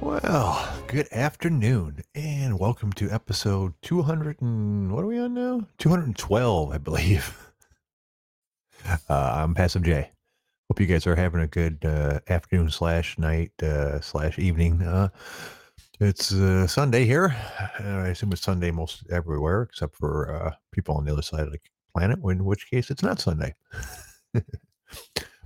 Well, 0.00 0.66
good 0.86 1.08
afternoon, 1.12 2.02
and 2.14 2.58
welcome 2.58 2.90
to 2.94 3.10
episode 3.10 3.74
200 3.82 4.40
and 4.40 4.90
what 4.90 5.04
are 5.04 5.06
we 5.06 5.18
on 5.18 5.34
now? 5.34 5.66
212, 5.78 6.72
I 6.72 6.78
believe. 6.78 7.36
Uh, 9.10 9.42
I'm 9.44 9.54
Passive 9.54 9.82
J. 9.82 10.10
Hope 10.70 10.80
you 10.80 10.86
guys 10.86 11.06
are 11.06 11.14
having 11.14 11.42
a 11.42 11.46
good 11.46 11.84
uh, 11.84 12.20
afternoon 12.30 12.70
slash 12.70 13.18
night 13.18 13.52
uh, 13.62 14.00
slash 14.00 14.38
evening. 14.38 14.80
Uh, 14.80 15.10
it's 16.00 16.32
uh, 16.32 16.66
Sunday 16.66 17.04
here. 17.04 17.36
I 17.78 18.08
assume 18.08 18.32
it's 18.32 18.40
Sunday 18.40 18.70
most 18.70 19.04
everywhere, 19.10 19.64
except 19.64 19.96
for 19.96 20.34
uh, 20.34 20.54
people 20.72 20.96
on 20.96 21.04
the 21.04 21.12
other 21.12 21.20
side 21.20 21.40
of 21.46 21.52
the 21.52 21.58
planet, 21.94 22.20
in 22.24 22.46
which 22.46 22.70
case 22.70 22.90
it's 22.90 23.02
not 23.02 23.20
Sunday. 23.20 23.54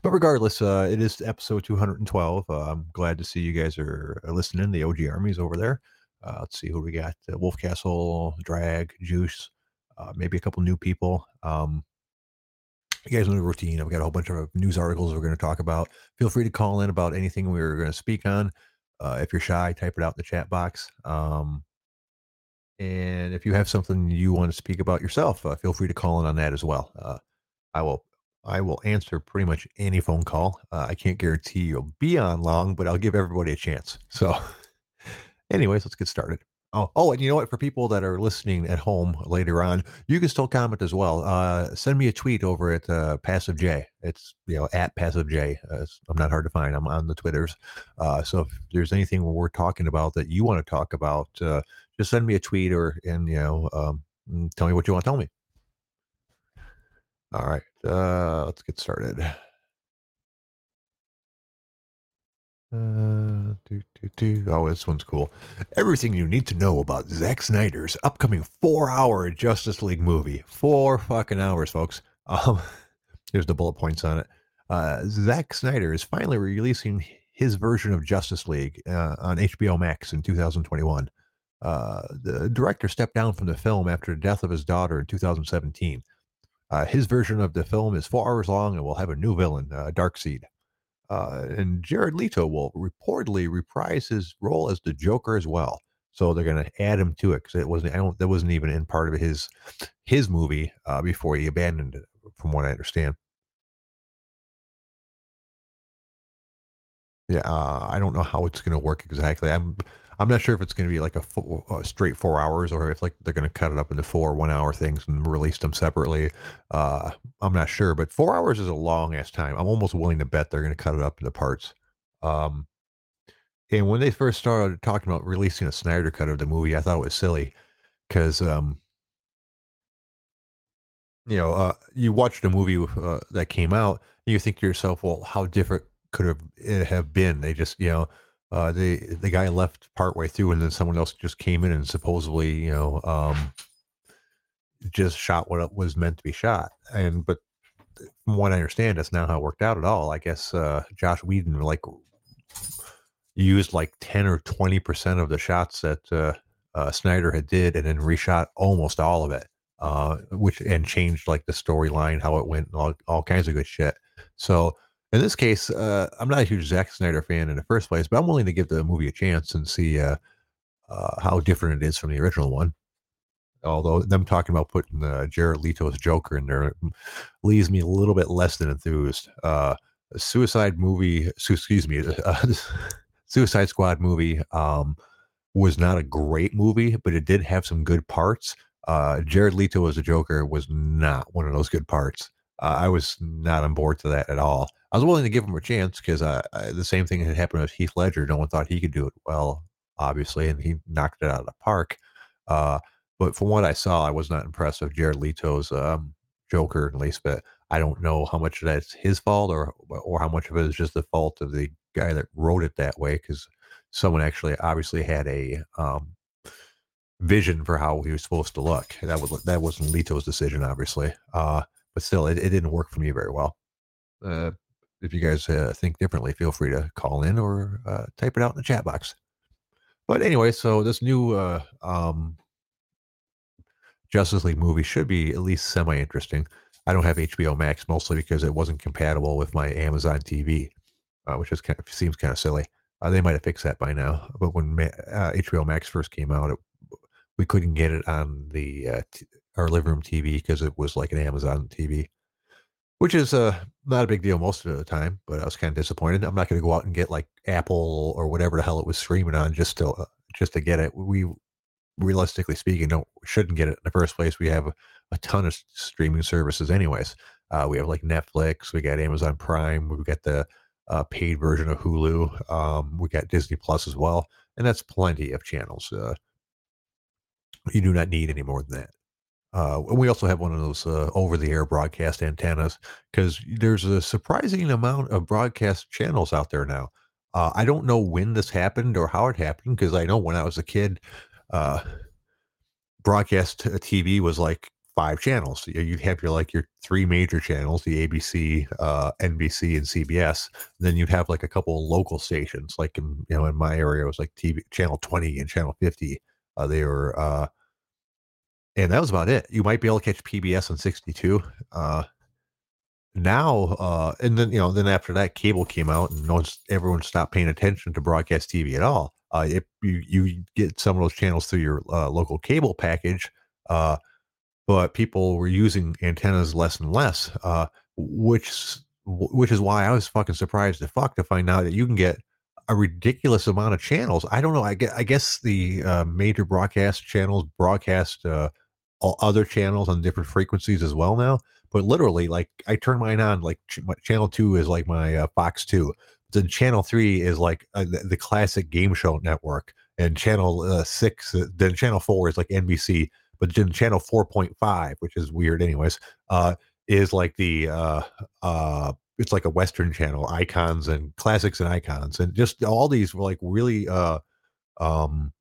But 0.05 0.13
regardless, 0.13 0.61
uh, 0.61 0.87
it 0.93 1.01
is 1.01 1.23
episode 1.23 1.65
212. 1.65 2.45
Uh, 2.51 2.61
I'm 2.71 2.85
glad 2.93 3.17
to 3.17 3.25
see 3.25 3.41
you 3.41 3.55
guys 3.55 3.79
are 3.79 4.21
listening. 4.25 4.71
The 4.71 4.85
OG 4.85 4.99
Army's 5.11 5.39
over 5.39 5.57
there. 5.57 5.81
Uh, 6.23 6.37
let's 6.41 6.61
see 6.61 6.69
who 6.69 6.83
we 6.83 6.93
got: 6.93 7.15
uh, 7.33 7.39
Wolf 7.39 7.57
Castle, 7.57 8.35
Drag, 8.45 8.93
Juice, 9.01 9.49
uh, 9.97 10.13
maybe 10.15 10.37
a 10.37 10.41
couple 10.41 10.63
new 10.63 10.77
people. 10.77 11.27
Um, 11.43 11.83
you 13.07 13.17
guys 13.17 13.29
know 13.29 13.35
the 13.35 13.41
routine. 13.41 13.81
I've 13.81 13.89
got 13.89 14.01
a 14.01 14.03
whole 14.03 14.11
bunch 14.11 14.29
of 14.29 14.51
news 14.55 14.77
articles 14.77 15.15
we're 15.15 15.23
going 15.23 15.33
to 15.33 15.41
talk 15.41 15.59
about. 15.59 15.89
Feel 16.19 16.29
free 16.29 16.45
to 16.45 16.51
call 16.51 16.83
in 16.83 16.91
about 16.91 17.15
anything 17.15 17.51
we 17.51 17.63
are 17.63 17.75
going 17.75 17.91
to 17.91 17.93
speak 17.95 18.27
on. 18.27 18.51
Uh, 19.01 19.21
if 19.23 19.33
you're 19.33 19.41
shy, 19.41 19.73
type 19.73 19.95
it 19.97 20.05
out 20.05 20.13
in 20.13 20.19
the 20.19 20.23
chat 20.23 20.51
box. 20.51 20.87
Um, 21.07 21.65
and 22.79 23.33
if 23.33 23.47
you 23.47 23.55
have 23.55 23.71
something 23.71 24.11
you 24.11 24.35
want 24.35 24.53
to 24.53 24.57
speak 24.57 24.81
about 24.81 25.01
yourself, 25.01 25.47
uh, 25.47 25.57
feel 25.57 25.73
free 25.73 25.89
to 25.89 25.95
call 25.95 26.21
in 26.21 26.27
on 26.27 26.37
that 26.37 26.53
as 26.53 26.63
well. 26.63 26.93
Uh, 26.99 27.17
I 27.73 27.81
will 27.81 28.05
I 28.45 28.61
will 28.61 28.81
answer 28.85 29.21
pretty 29.21 29.47
much 29.47 29.67
any 29.79 30.01
phone 30.01 30.23
call. 30.23 30.61
Uh, 30.73 30.87
I 30.89 30.95
can't 30.95 31.19
guarantee 31.19 31.61
you'll 31.61 31.93
be 31.99 32.19
on 32.19 32.43
long, 32.43 32.75
but 32.75 32.87
I'll 32.87 32.99
give 32.99 33.15
everybody 33.15 33.53
a 33.53 33.57
chance. 33.57 33.99
So, 34.11 34.37
anyways, 35.51 35.85
let's 35.85 35.97
get 35.97 36.09
started. 36.09 36.39
Oh, 36.73 36.91
oh, 36.97 37.13
and 37.13 37.21
you 37.21 37.29
know 37.29 37.37
what? 37.37 37.49
For 37.49 37.57
people 37.57 37.87
that 37.89 38.03
are 38.03 38.19
listening 38.19 38.67
at 38.67 38.81
home 38.81 39.17
later 39.27 39.63
on, 39.63 39.85
you 40.09 40.19
can 40.19 40.29
still 40.29 40.49
comment 40.49 40.83
as 40.83 40.93
well. 40.93 41.23
Uh, 41.23 41.73
send 41.75 41.99
me 41.99 42.09
a 42.09 42.13
tweet 42.13 42.43
over 42.43 42.73
at 42.73 42.91
uh, 42.91 43.17
Passive 43.19 43.57
J. 43.57 43.87
It's 44.03 44.35
you 44.47 44.57
know 44.57 44.69
at 44.73 44.95
Passive 44.97 45.29
J. 45.29 45.59
Uh, 45.71 45.87
I'm 46.09 46.17
not 46.17 46.31
hard 46.31 46.45
to 46.45 46.51
find. 46.51 46.75
I'm 46.75 46.89
on 46.89 47.07
the 47.07 47.15
Twitters. 47.15 47.55
Uh, 47.99 48.25
so 48.25 48.41
if 48.41 48.49
there's 48.73 48.93
anything 48.93 49.23
we're 49.23 49.51
talking 49.51 49.87
about 49.87 50.15
that 50.15 50.29
you 50.29 50.45
want 50.45 50.65
to 50.65 50.69
talk 50.69 50.93
about, 50.93 51.29
uh, 51.41 51.63
just 51.97 52.11
send 52.11 52.27
me 52.27 52.35
a 52.35 52.41
tweet 52.41 52.73
or 52.73 52.99
and 53.05 53.29
you 53.29 53.37
know 53.37 53.69
um, 53.73 54.03
tell 54.57 54.67
me 54.67 54.73
what 54.73 54.89
you 54.89 54.95
want 54.95 55.05
to 55.05 55.11
tell 55.11 55.17
me. 55.17 55.29
All 57.35 57.47
right, 57.47 57.63
uh, 57.85 58.45
let's 58.45 58.63
get 58.63 58.79
started. 58.79 59.19
Uh, 62.73 63.55
do, 63.69 63.83
do, 64.01 64.11
do. 64.17 64.45
Oh, 64.47 64.69
this 64.69 64.87
one's 64.87 65.03
cool. 65.03 65.33
Everything 65.77 66.15
you 66.15 66.29
need 66.29 66.47
to 66.47 66.55
know 66.55 66.79
about 66.79 67.09
Zack 67.09 67.43
Snyder's 67.43 67.97
upcoming 68.05 68.45
four-hour 68.63 69.31
Justice 69.31 69.83
League 69.83 70.01
movie. 70.01 70.45
Four 70.47 70.97
fucking 70.99 71.41
hours, 71.41 71.71
folks. 71.71 72.03
Um, 72.27 72.59
here's 73.35 73.45
the 73.45 73.55
bullet 73.55 73.75
points 73.75 74.03
on 74.03 74.21
it. 74.21 74.27
Uh, 74.71 75.03
Zack 75.05 75.53
Snyder 75.53 75.93
is 75.93 76.03
finally 76.03 76.39
releasing 76.39 77.05
his 77.33 77.57
version 77.57 77.93
of 77.93 78.03
Justice 78.03 78.49
League 78.49 78.81
uh, 78.89 79.17
on 79.19 79.37
HBO 79.37 79.79
Max 79.79 80.15
in 80.15 80.23
2021. 80.23 81.11
Uh, 81.61 82.03
the 82.23 82.49
director 82.49 82.89
stepped 82.89 83.13
down 83.13 83.35
from 83.35 83.47
the 83.47 83.57
film 83.57 83.89
after 83.89 84.15
the 84.15 84.21
death 84.21 84.43
of 84.43 84.49
his 84.49 84.65
daughter 84.65 85.01
in 85.01 85.05
2017. 85.05 86.03
Uh, 86.71 86.85
his 86.85 87.07
version 87.07 87.41
of 87.41 87.53
the 87.53 87.65
film 87.65 87.95
is 87.95 88.07
four 88.07 88.29
hours 88.29 88.49
long 88.49 88.75
and 88.75 88.85
will 88.85 88.95
have 88.95 89.11
a 89.11 89.17
new 89.17 89.37
villain, 89.37 89.69
uh, 89.73 89.91
Darkseid. 89.95 90.43
Uh, 91.11 91.47
and 91.57 91.83
Jared 91.85 92.15
Leto 92.15 92.47
will 92.47 92.73
reportedly 92.73 93.51
reprise 93.51 94.09
his 94.09 94.35
role 94.41 94.71
as 94.71 94.81
the 94.85 94.95
Joker 94.95 95.37
as 95.37 95.47
well. 95.47 95.81
So 96.13 96.33
they're 96.33 96.45
going 96.45 96.65
to 96.65 96.83
add 96.83 96.99
him 97.01 97.15
to 97.19 97.33
it 97.33 97.43
because 97.45 97.61
it 97.61 97.69
wasn't. 97.69 97.95
I 97.95 97.99
don't. 97.99 98.19
That 98.19 98.29
wasn't 98.29 98.53
even 98.53 98.71
in 98.71 98.87
part 98.87 99.13
of 99.13 99.21
his 99.21 99.49
his 100.07 100.29
movie 100.29 100.73
uh, 100.87 101.03
before 101.03 101.37
he 101.37 101.47
abandoned 101.47 101.95
it, 101.97 102.05
from 102.39 102.53
what 102.53 102.65
I 102.65 102.71
understand. 102.71 103.17
Yeah, 107.29 107.41
uh, 107.45 107.87
I 107.91 107.99
don't 107.99 108.15
know 108.15 108.23
how 108.23 108.45
it's 108.47 108.61
going 108.61 108.73
to 108.73 108.79
work 108.79 109.05
exactly. 109.07 109.51
I'm 109.51 109.77
I'm 110.19 110.29
not 110.29 110.41
sure 110.41 110.55
if 110.55 110.61
it's 110.61 110.73
going 110.73 110.89
to 110.89 110.93
be 110.93 111.01
like 111.01 111.17
a, 111.17 111.23
full, 111.23 111.65
a 111.71 111.85
straight 111.85 112.17
four 112.17 112.41
hours 112.41 112.73
or 112.73 112.91
if 112.91 113.03
like 113.03 113.15
they're 113.23 113.35
going 113.35 113.49
to 113.49 113.51
cut 113.51 113.73
it 113.73 113.79
up 113.79 113.91
into 113.91 114.03
four 114.03 114.35
one 114.35 114.51
hour 114.51 114.73
things 114.73 115.07
and 115.09 115.27
release 115.27 115.59
them 115.59 115.73
separately. 115.73 116.31
Uh, 116.71 117.11
I'm 117.41 117.53
not 117.53 117.69
sure, 117.69 117.95
but 117.95 118.13
four 118.13 118.37
hours 118.37 118.61
is 118.61 118.69
a 118.69 118.75
long 118.75 119.15
ass 119.15 119.31
time. 119.31 119.57
I'm 119.57 119.67
almost 119.67 119.95
willing 119.95 120.19
to 120.19 120.25
bet 120.25 120.51
they're 120.51 120.63
going 120.63 120.73
to 120.73 120.77
cut 120.77 120.95
it 120.95 121.03
up 121.03 121.21
into 121.21 121.31
parts. 121.31 121.75
Um, 122.23 122.67
and 123.71 123.89
when 123.89 124.01
they 124.01 124.11
first 124.11 124.39
started 124.39 124.83
talking 124.83 125.13
about 125.13 125.27
releasing 125.27 125.67
a 125.67 125.73
Snyder 125.73 126.11
cut 126.11 126.29
of 126.29 126.39
the 126.39 126.47
movie, 126.47 126.77
I 126.77 126.81
thought 126.81 126.99
it 126.99 127.05
was 127.05 127.15
silly 127.15 127.55
because, 128.09 128.41
um, 128.41 128.79
you 131.27 131.37
know, 131.37 131.53
uh, 131.55 131.73
you 131.95 132.13
watched 132.13 132.45
a 132.45 132.51
movie 132.51 132.77
uh, 133.01 133.21
that 133.31 133.47
came 133.47 133.73
out, 133.73 134.01
and 134.27 134.33
you 134.33 134.39
think 134.39 134.59
to 134.59 134.67
yourself, 134.67 135.03
well, 135.03 135.23
how 135.25 135.47
different 135.47 135.85
could 136.13 136.27
have 136.27 136.41
it 136.57 136.87
have 136.87 137.13
been? 137.13 137.41
They 137.41 137.55
just, 137.55 137.81
you 137.81 137.89
know, 137.89 138.09
uh, 138.53 138.73
the 138.73 139.17
the 139.21 139.31
guy 139.31 139.49
left 139.49 139.89
partway 139.95 140.29
through, 140.29 140.53
and 140.53 140.63
then 140.63 140.71
someone 140.71 140.99
else 140.99 141.13
just 141.13 141.39
came 141.39 141.65
in 141.65 141.73
and 141.73 141.89
supposedly, 141.89 142.53
you 142.53 142.71
know, 142.71 143.01
um, 143.05 143.53
just 144.91 145.19
shot 145.19 145.51
what 145.51 145.75
was 145.75 145.97
meant 145.97 146.19
to 146.19 146.23
be 146.23 146.33
shot. 146.33 146.73
And 146.93 147.25
but 147.25 147.39
from 148.25 148.37
what 148.37 148.53
I 148.53 148.57
understand, 148.57 148.99
that's 148.99 149.13
not 149.13 149.29
how 149.29 149.39
it 149.39 149.43
worked 149.43 149.63
out 149.63 149.79
at 149.79 149.85
all. 149.85 150.13
I 150.13 150.19
guess 150.19 150.55
uh, 150.55 150.85
Joss 150.97 151.23
Whedon 151.25 151.61
like 151.61 151.81
used 153.35 153.73
like 153.73 153.93
ten 154.01 154.27
or 154.27 154.39
twenty 154.41 154.79
percent 154.79 155.21
of 155.21 155.29
the 155.29 155.39
shots 155.39 155.81
that 155.81 156.13
uh, 156.13 156.35
uh, 156.75 156.91
Snyder 156.91 157.33
had 157.33 157.47
did, 157.47 157.77
and 157.77 157.87
then 157.87 157.99
reshot 157.99 158.47
almost 158.57 159.01
all 159.01 159.25
of 159.25 159.33
it, 159.33 159.47
uh, 159.81 160.19
which 160.33 160.61
and 160.61 160.87
changed 160.87 161.29
like 161.29 161.47
the 161.47 161.53
storyline, 161.53 162.23
how 162.23 162.37
it 162.39 162.47
went, 162.47 162.69
all 162.75 162.95
all 163.09 163.23
kinds 163.23 163.49
of 163.49 163.55
good 163.55 163.67
shit. 163.67 163.97
So 164.37 164.77
in 165.15 165.21
this 165.21 165.37
case, 165.37 165.71
uh, 165.71 166.09
I'm 166.19 166.29
not 166.29 166.41
a 166.41 166.45
huge 166.45 166.65
Zack 166.65 166.91
Snyder 166.91 167.23
fan 167.23 167.49
in 167.49 167.55
the 167.55 167.63
first 167.63 167.89
place, 167.89 168.09
but 168.09 168.19
I'm 168.19 168.27
willing 168.27 168.47
to 168.47 168.53
give 168.53 168.67
the 168.67 168.83
movie 168.83 169.07
a 169.07 169.13
chance 169.13 169.55
and 169.55 169.67
see 169.67 170.01
uh, 170.01 170.17
uh, 170.89 171.21
how 171.23 171.39
different 171.39 171.81
it 171.81 171.87
is 171.87 171.97
from 171.97 172.11
the 172.11 172.19
original 172.19 172.51
one. 172.51 172.75
Although 173.63 174.01
them 174.01 174.25
talking 174.25 174.53
about 174.53 174.71
putting 174.71 175.05
uh, 175.05 175.29
Jared 175.29 175.63
Leto's 175.63 175.97
Joker 175.99 176.37
in 176.37 176.47
there 176.47 176.73
leaves 177.45 177.71
me 177.71 177.79
a 177.79 177.87
little 177.87 178.15
bit 178.15 178.29
less 178.29 178.57
than 178.57 178.71
enthused. 178.71 179.29
Uh, 179.45 179.77
Suicide 180.17 180.81
movie, 180.81 181.29
excuse 181.29 181.87
me, 181.87 182.03
uh, 182.27 182.47
Suicide 183.27 183.69
Squad 183.69 184.01
movie 184.01 184.41
um, 184.51 184.97
was 185.55 185.79
not 185.79 185.97
a 185.97 186.03
great 186.03 186.55
movie, 186.55 186.97
but 186.97 187.15
it 187.15 187.25
did 187.25 187.41
have 187.43 187.65
some 187.65 187.85
good 187.85 188.07
parts. 188.09 188.57
Jared 189.25 189.55
Leto 189.55 189.87
as 189.87 189.97
a 189.97 190.03
Joker 190.03 190.45
was 190.45 190.67
not 190.69 191.33
one 191.33 191.47
of 191.47 191.53
those 191.53 191.69
good 191.69 191.87
parts. 191.87 192.33
I 192.59 192.89
was 192.89 193.17
not 193.21 193.63
on 193.63 193.75
board 193.75 194.01
to 194.01 194.09
that 194.09 194.29
at 194.29 194.41
all. 194.41 194.69
I 194.95 194.97
was 194.97 195.05
willing 195.05 195.25
to 195.25 195.29
give 195.29 195.43
him 195.43 195.57
a 195.57 195.61
chance 195.61 196.01
because 196.01 196.21
the 196.21 196.85
same 196.85 197.05
thing 197.05 197.25
had 197.25 197.35
happened 197.35 197.63
with 197.63 197.73
Heath 197.73 197.91
Ledger. 197.97 198.27
No 198.27 198.37
one 198.37 198.47
thought 198.47 198.69
he 198.69 198.81
could 198.81 198.93
do 198.93 199.09
it 199.09 199.13
well, 199.27 199.65
obviously, 199.99 200.47
and 200.49 200.63
he 200.63 200.77
knocked 200.87 201.21
it 201.21 201.29
out 201.29 201.41
of 201.41 201.47
the 201.47 201.53
park. 201.61 201.99
Uh, 202.47 202.79
but 203.19 203.35
from 203.35 203.49
what 203.49 203.65
I 203.65 203.73
saw, 203.73 204.07
I 204.07 204.13
was 204.13 204.31
not 204.31 204.45
impressed 204.45 204.83
with 204.83 204.95
Jared 204.95 205.17
Leto's 205.17 205.73
um, 205.73 206.15
Joker, 206.49 206.93
at 206.95 207.01
least. 207.01 207.23
But 207.25 207.43
I 207.71 207.81
don't 207.81 208.01
know 208.03 208.25
how 208.27 208.39
much 208.39 208.63
of 208.63 208.67
that's 208.67 208.93
his 208.93 209.19
fault 209.19 209.51
or 209.51 209.75
or 209.89 210.21
how 210.21 210.29
much 210.29 210.49
of 210.49 210.57
it 210.59 210.67
is 210.67 210.77
just 210.77 210.95
the 210.95 211.03
fault 211.03 211.41
of 211.41 211.51
the 211.51 211.69
guy 211.97 212.13
that 212.13 212.27
wrote 212.37 212.63
it 212.63 212.77
that 212.77 212.97
way. 212.97 213.15
Because 213.15 213.49
someone 213.91 214.23
actually 214.23 214.57
obviously 214.59 215.03
had 215.03 215.27
a 215.27 215.61
um, 215.77 216.15
vision 217.19 217.65
for 217.65 217.79
how 217.79 218.01
he 218.03 218.13
was 218.13 218.23
supposed 218.23 218.55
to 218.55 218.61
look. 218.61 218.95
That 219.03 219.21
was 219.21 219.43
that 219.43 219.61
wasn't 219.61 219.91
Leto's 219.91 220.25
decision, 220.25 220.63
obviously. 220.63 221.13
Uh, 221.33 221.63
but 221.95 222.05
still, 222.05 222.29
it, 222.29 222.39
it 222.39 222.51
didn't 222.51 222.71
work 222.71 222.91
for 222.91 223.01
me 223.01 223.11
very 223.11 223.33
well. 223.33 223.57
Uh, 224.25 224.53
if 225.05 225.13
you 225.13 225.21
guys 225.21 225.49
uh, 225.49 225.73
think 225.77 225.99
differently, 225.99 226.33
feel 226.33 226.51
free 226.51 226.71
to 226.71 226.91
call 226.97 227.23
in 227.23 227.39
or 227.39 227.81
uh, 227.87 228.07
type 228.17 228.37
it 228.37 228.43
out 228.43 228.53
in 228.53 228.57
the 228.57 228.63
chat 228.63 228.85
box. 228.85 229.15
But 230.09 230.23
anyway, 230.23 230.53
so 230.53 230.83
this 230.83 231.03
new 231.03 231.35
uh, 231.35 231.63
um, 231.83 232.37
Justice 234.11 234.45
League 234.45 234.59
movie 234.59 234.83
should 234.83 235.07
be 235.07 235.31
at 235.31 235.41
least 235.41 235.67
semi 235.67 235.99
interesting. 235.99 236.47
I 236.87 236.93
don't 236.93 237.05
have 237.05 237.17
HBO 237.17 237.57
Max 237.57 237.89
mostly 237.89 238.17
because 238.17 238.45
it 238.45 238.55
wasn't 238.55 238.83
compatible 238.83 239.37
with 239.37 239.55
my 239.55 239.73
Amazon 239.73 240.21
TV, 240.21 240.69
uh, 241.27 241.37
which 241.37 241.53
is 241.53 241.61
kind 241.61 241.79
of, 241.79 241.89
seems 241.93 242.17
kind 242.17 242.33
of 242.33 242.39
silly. 242.39 242.65
Uh, 243.01 243.11
they 243.11 243.21
might 243.21 243.33
have 243.33 243.43
fixed 243.43 243.65
that 243.65 243.79
by 243.79 243.93
now. 243.93 244.29
But 244.39 244.55
when 244.55 244.75
Ma- 244.75 245.31
HBO 245.33 245.63
uh, 245.63 245.65
Max 245.65 245.89
first 245.89 246.11
came 246.11 246.31
out, 246.31 246.51
it, 246.51 246.59
we 247.39 247.47
couldn't 247.47 247.75
get 247.75 247.91
it 247.91 248.07
on 248.07 248.49
the 248.51 249.03
t- 249.13 249.27
our 249.57 249.69
living 249.69 249.93
room 249.93 250.03
TV 250.03 250.35
because 250.35 250.63
it 250.63 250.77
was 250.77 250.97
like 250.97 251.13
an 251.13 251.19
Amazon 251.19 251.69
TV, 251.69 252.09
which 252.99 253.15
is 253.15 253.35
uh, 253.35 253.59
not 253.87 254.05
a 254.05 254.09
big 254.09 254.23
deal 254.23 254.39
most 254.39 254.65
of 254.65 254.77
the 254.77 254.85
time. 254.85 255.21
But 255.27 255.41
I 255.41 255.45
was 255.45 255.57
kind 255.57 255.71
of 255.71 255.77
disappointed. 255.77 256.25
I'm 256.25 256.35
not 256.35 256.49
going 256.49 256.61
to 256.61 256.67
go 256.67 256.73
out 256.73 256.85
and 256.85 256.95
get 256.95 257.11
like 257.11 257.27
Apple 257.47 258.15
or 258.17 258.29
whatever 258.29 258.57
the 258.57 258.63
hell 258.63 258.81
it 258.81 258.87
was 258.87 258.99
streaming 258.99 259.35
on 259.35 259.53
just 259.53 259.77
to 259.79 259.89
uh, 259.91 260.05
just 260.35 260.53
to 260.55 260.61
get 260.61 260.81
it. 260.81 260.95
We 260.95 261.27
realistically 261.99 262.57
speaking 262.57 262.89
don't 262.89 263.07
shouldn't 263.25 263.57
get 263.57 263.69
it 263.69 263.73
in 263.73 263.85
the 263.85 263.91
first 263.91 264.17
place. 264.17 264.39
We 264.39 264.49
have 264.49 264.67
a, 264.67 264.75
a 265.13 265.19
ton 265.19 265.47
of 265.47 265.57
streaming 265.73 266.23
services, 266.23 266.71
anyways. 266.71 267.17
Uh, 267.51 267.67
we 267.69 267.77
have 267.77 267.87
like 267.87 268.03
Netflix, 268.03 268.73
we 268.73 268.81
got 268.81 268.99
Amazon 268.99 269.37
Prime, 269.37 269.89
we've 269.89 270.05
got 270.05 270.23
the 270.23 270.47
uh, 270.89 271.05
paid 271.05 271.39
version 271.39 271.69
of 271.69 271.79
Hulu, 271.79 272.51
um, 272.51 272.99
we 272.99 273.09
got 273.09 273.29
Disney 273.29 273.57
Plus 273.57 273.87
as 273.87 273.95
well, 273.95 274.27
and 274.57 274.67
that's 274.67 274.83
plenty 274.83 275.31
of 275.31 275.45
channels. 275.45 275.93
Uh, 275.93 276.15
you 277.73 277.81
do 277.81 277.93
not 277.93 278.09
need 278.09 278.31
any 278.31 278.43
more 278.43 278.63
than 278.63 278.81
that. 278.81 278.91
Uh, 279.55 279.81
and 279.89 279.99
we 279.99 280.09
also 280.09 280.27
have 280.27 280.41
one 280.41 280.53
of 280.53 280.61
those 280.61 280.87
uh, 280.87 281.11
over-the-air 281.15 281.65
broadcast 281.65 282.23
antennas 282.23 282.79
because 283.13 283.41
there's 283.47 283.85
a 283.85 284.03
surprising 284.03 284.71
amount 284.71 285.11
of 285.11 285.27
broadcast 285.27 285.91
channels 285.91 286.33
out 286.33 286.51
there 286.51 286.67
now. 286.67 286.89
Uh, 287.35 287.53
I 287.55 287.65
don't 287.65 287.87
know 287.87 287.99
when 287.99 288.35
this 288.35 288.51
happened 288.51 288.97
or 288.97 289.07
how 289.07 289.29
it 289.29 289.37
happened 289.37 289.77
because 289.77 289.95
I 289.95 290.05
know 290.05 290.19
when 290.19 290.37
I 290.37 290.43
was 290.43 290.59
a 290.59 290.63
kid, 290.63 291.01
uh, 291.53 291.81
broadcast 293.03 293.61
TV 293.65 294.21
was 294.21 294.39
like 294.39 294.69
five 294.97 295.21
channels. 295.21 295.65
You'd 295.67 296.01
have 296.01 296.23
your 296.23 296.33
like 296.33 296.53
your 296.53 296.67
three 296.83 297.07
major 297.07 297.41
channels: 297.41 297.83
the 297.83 298.07
ABC, 298.07 298.67
uh, 298.79 299.13
NBC, 299.21 299.77
and 299.77 299.87
CBS. 299.87 300.49
then 300.81 300.97
you'd 300.97 301.09
have 301.09 301.29
like 301.29 301.43
a 301.43 301.49
couple 301.49 301.77
of 301.79 301.91
local 301.91 302.19
stations. 302.19 302.75
Like 302.79 302.99
in 302.99 303.25
you 303.29 303.37
know 303.37 303.47
in 303.47 303.57
my 303.57 303.77
area, 303.77 304.05
it 304.05 304.07
was 304.07 304.19
like 304.19 304.33
TV 304.37 304.61
channel 304.71 304.99
twenty 304.99 305.39
and 305.39 305.49
channel 305.49 305.77
fifty. 305.81 306.21
Uh, 306.57 306.67
they 306.69 306.85
were, 306.85 307.19
uh, 307.19 307.49
and 308.77 308.93
that 308.93 309.01
was 309.01 309.11
about 309.11 309.29
it. 309.29 309.47
You 309.51 309.63
might 309.63 309.81
be 309.81 309.89
able 309.89 310.01
to 310.01 310.13
catch 310.13 310.23
PBS 310.25 310.71
on 310.71 310.77
sixty 310.77 311.13
two. 311.13 311.43
Uh, 311.73 312.05
now, 313.15 313.77
uh, 313.79 314.13
and 314.21 314.37
then 314.37 314.51
you 314.51 314.59
know, 314.59 314.73
then 314.73 314.89
after 314.89 315.13
that, 315.13 315.35
cable 315.35 315.65
came 315.65 315.89
out, 315.89 316.11
and 316.11 316.27
no 316.27 316.35
one's, 316.35 316.59
everyone 316.69 317.03
stopped 317.03 317.33
paying 317.33 317.49
attention 317.49 317.93
to 317.93 318.01
broadcast 318.01 318.51
TV 318.51 318.75
at 318.75 318.83
all. 318.83 319.15
Uh, 319.33 319.47
if 319.49 319.65
you 319.83 320.03
you 320.07 320.45
get 320.57 320.79
some 320.81 320.97
of 320.97 321.03
those 321.03 321.13
channels 321.13 321.47
through 321.47 321.61
your 321.61 321.83
uh, 321.91 322.09
local 322.09 322.39
cable 322.39 322.75
package, 322.75 323.31
uh, 323.71 323.97
but 324.67 324.95
people 324.95 325.37
were 325.37 325.47
using 325.49 325.95
antennas 326.03 326.55
less 326.55 326.81
and 326.81 326.93
less, 326.93 327.31
uh, 327.45 327.67
which 327.97 328.79
which 329.07 329.53
is 329.53 329.61
why 329.61 329.85
I 329.85 329.91
was 329.91 330.09
fucking 330.09 330.35
surprised 330.35 330.81
to 330.81 330.89
fuck 330.89 331.17
to 331.17 331.25
find 331.25 331.51
out 331.51 331.65
that 331.65 331.75
you 331.75 331.87
can 331.87 331.95
get 331.95 332.19
a 332.69 332.75
ridiculous 332.75 333.47
amount 333.47 333.75
of 333.75 333.81
channels. 333.81 334.25
I 334.31 334.41
don't 334.41 334.55
know. 334.55 334.65
I 334.65 334.75
guess, 334.75 334.93
I 334.97 335.03
guess 335.03 335.39
the 335.41 335.83
uh, 335.83 336.05
major 336.05 336.45
broadcast 336.45 337.05
channels 337.05 337.45
broadcast 337.59 338.25
uh, 338.25 338.49
all 339.05 339.17
other 339.21 339.45
channels 339.45 339.89
on 339.89 340.03
different 340.03 340.29
frequencies 340.29 340.83
as 340.83 340.95
well 340.95 341.17
now. 341.17 341.39
But 341.71 341.85
literally, 341.85 342.29
like 342.29 342.49
I 342.67 342.77
turn 342.77 342.99
mine 342.99 343.21
on, 343.21 343.41
like 343.41 343.59
ch- 343.69 343.81
channel 344.03 344.29
two 344.29 344.57
is 344.57 344.69
like 344.69 344.87
my 344.87 345.17
uh, 345.17 345.27
Fox 345.35 345.65
two. 345.65 345.93
Then 346.33 346.49
channel 346.49 346.83
three 346.83 347.21
is 347.21 347.39
like 347.39 347.67
uh, 347.75 347.85
the, 347.85 347.99
the, 348.09 348.17
classic 348.17 348.71
game 348.71 348.95
show 348.95 349.21
network, 349.23 349.73
and 349.99 350.17
channel 350.17 350.63
uh, 350.63 350.85
six, 350.85 351.35
uh, 351.35 351.47
then 351.55 351.75
channel 351.75 352.01
four 352.01 352.29
is 352.29 352.37
like 352.37 352.49
NBC 352.49 353.11
but 353.41 353.55
then 353.55 353.71
channel 353.71 354.01
4.5 354.01 354.95
which 355.01 355.17
is 355.17 355.33
weird 355.33 355.63
anyways 355.63 355.99
uh 356.31 356.55
is 356.89 357.13
like 357.13 357.37
the 357.37 357.69
uh 357.69 358.03
uh 358.43 358.93
it's 359.19 359.33
like 359.33 359.45
a 359.45 359.51
western 359.51 359.93
channel 359.93 360.27
icons 360.29 360.89
and 360.89 361.15
classics 361.17 361.61
and 361.61 361.69
icons 361.69 362.21
and 362.21 362.35
just 362.35 362.63
all 362.65 362.89
these 362.89 363.15
were 363.15 363.23
like 363.23 363.39
really 363.43 363.89
uh 363.89 364.19
um 364.81 365.33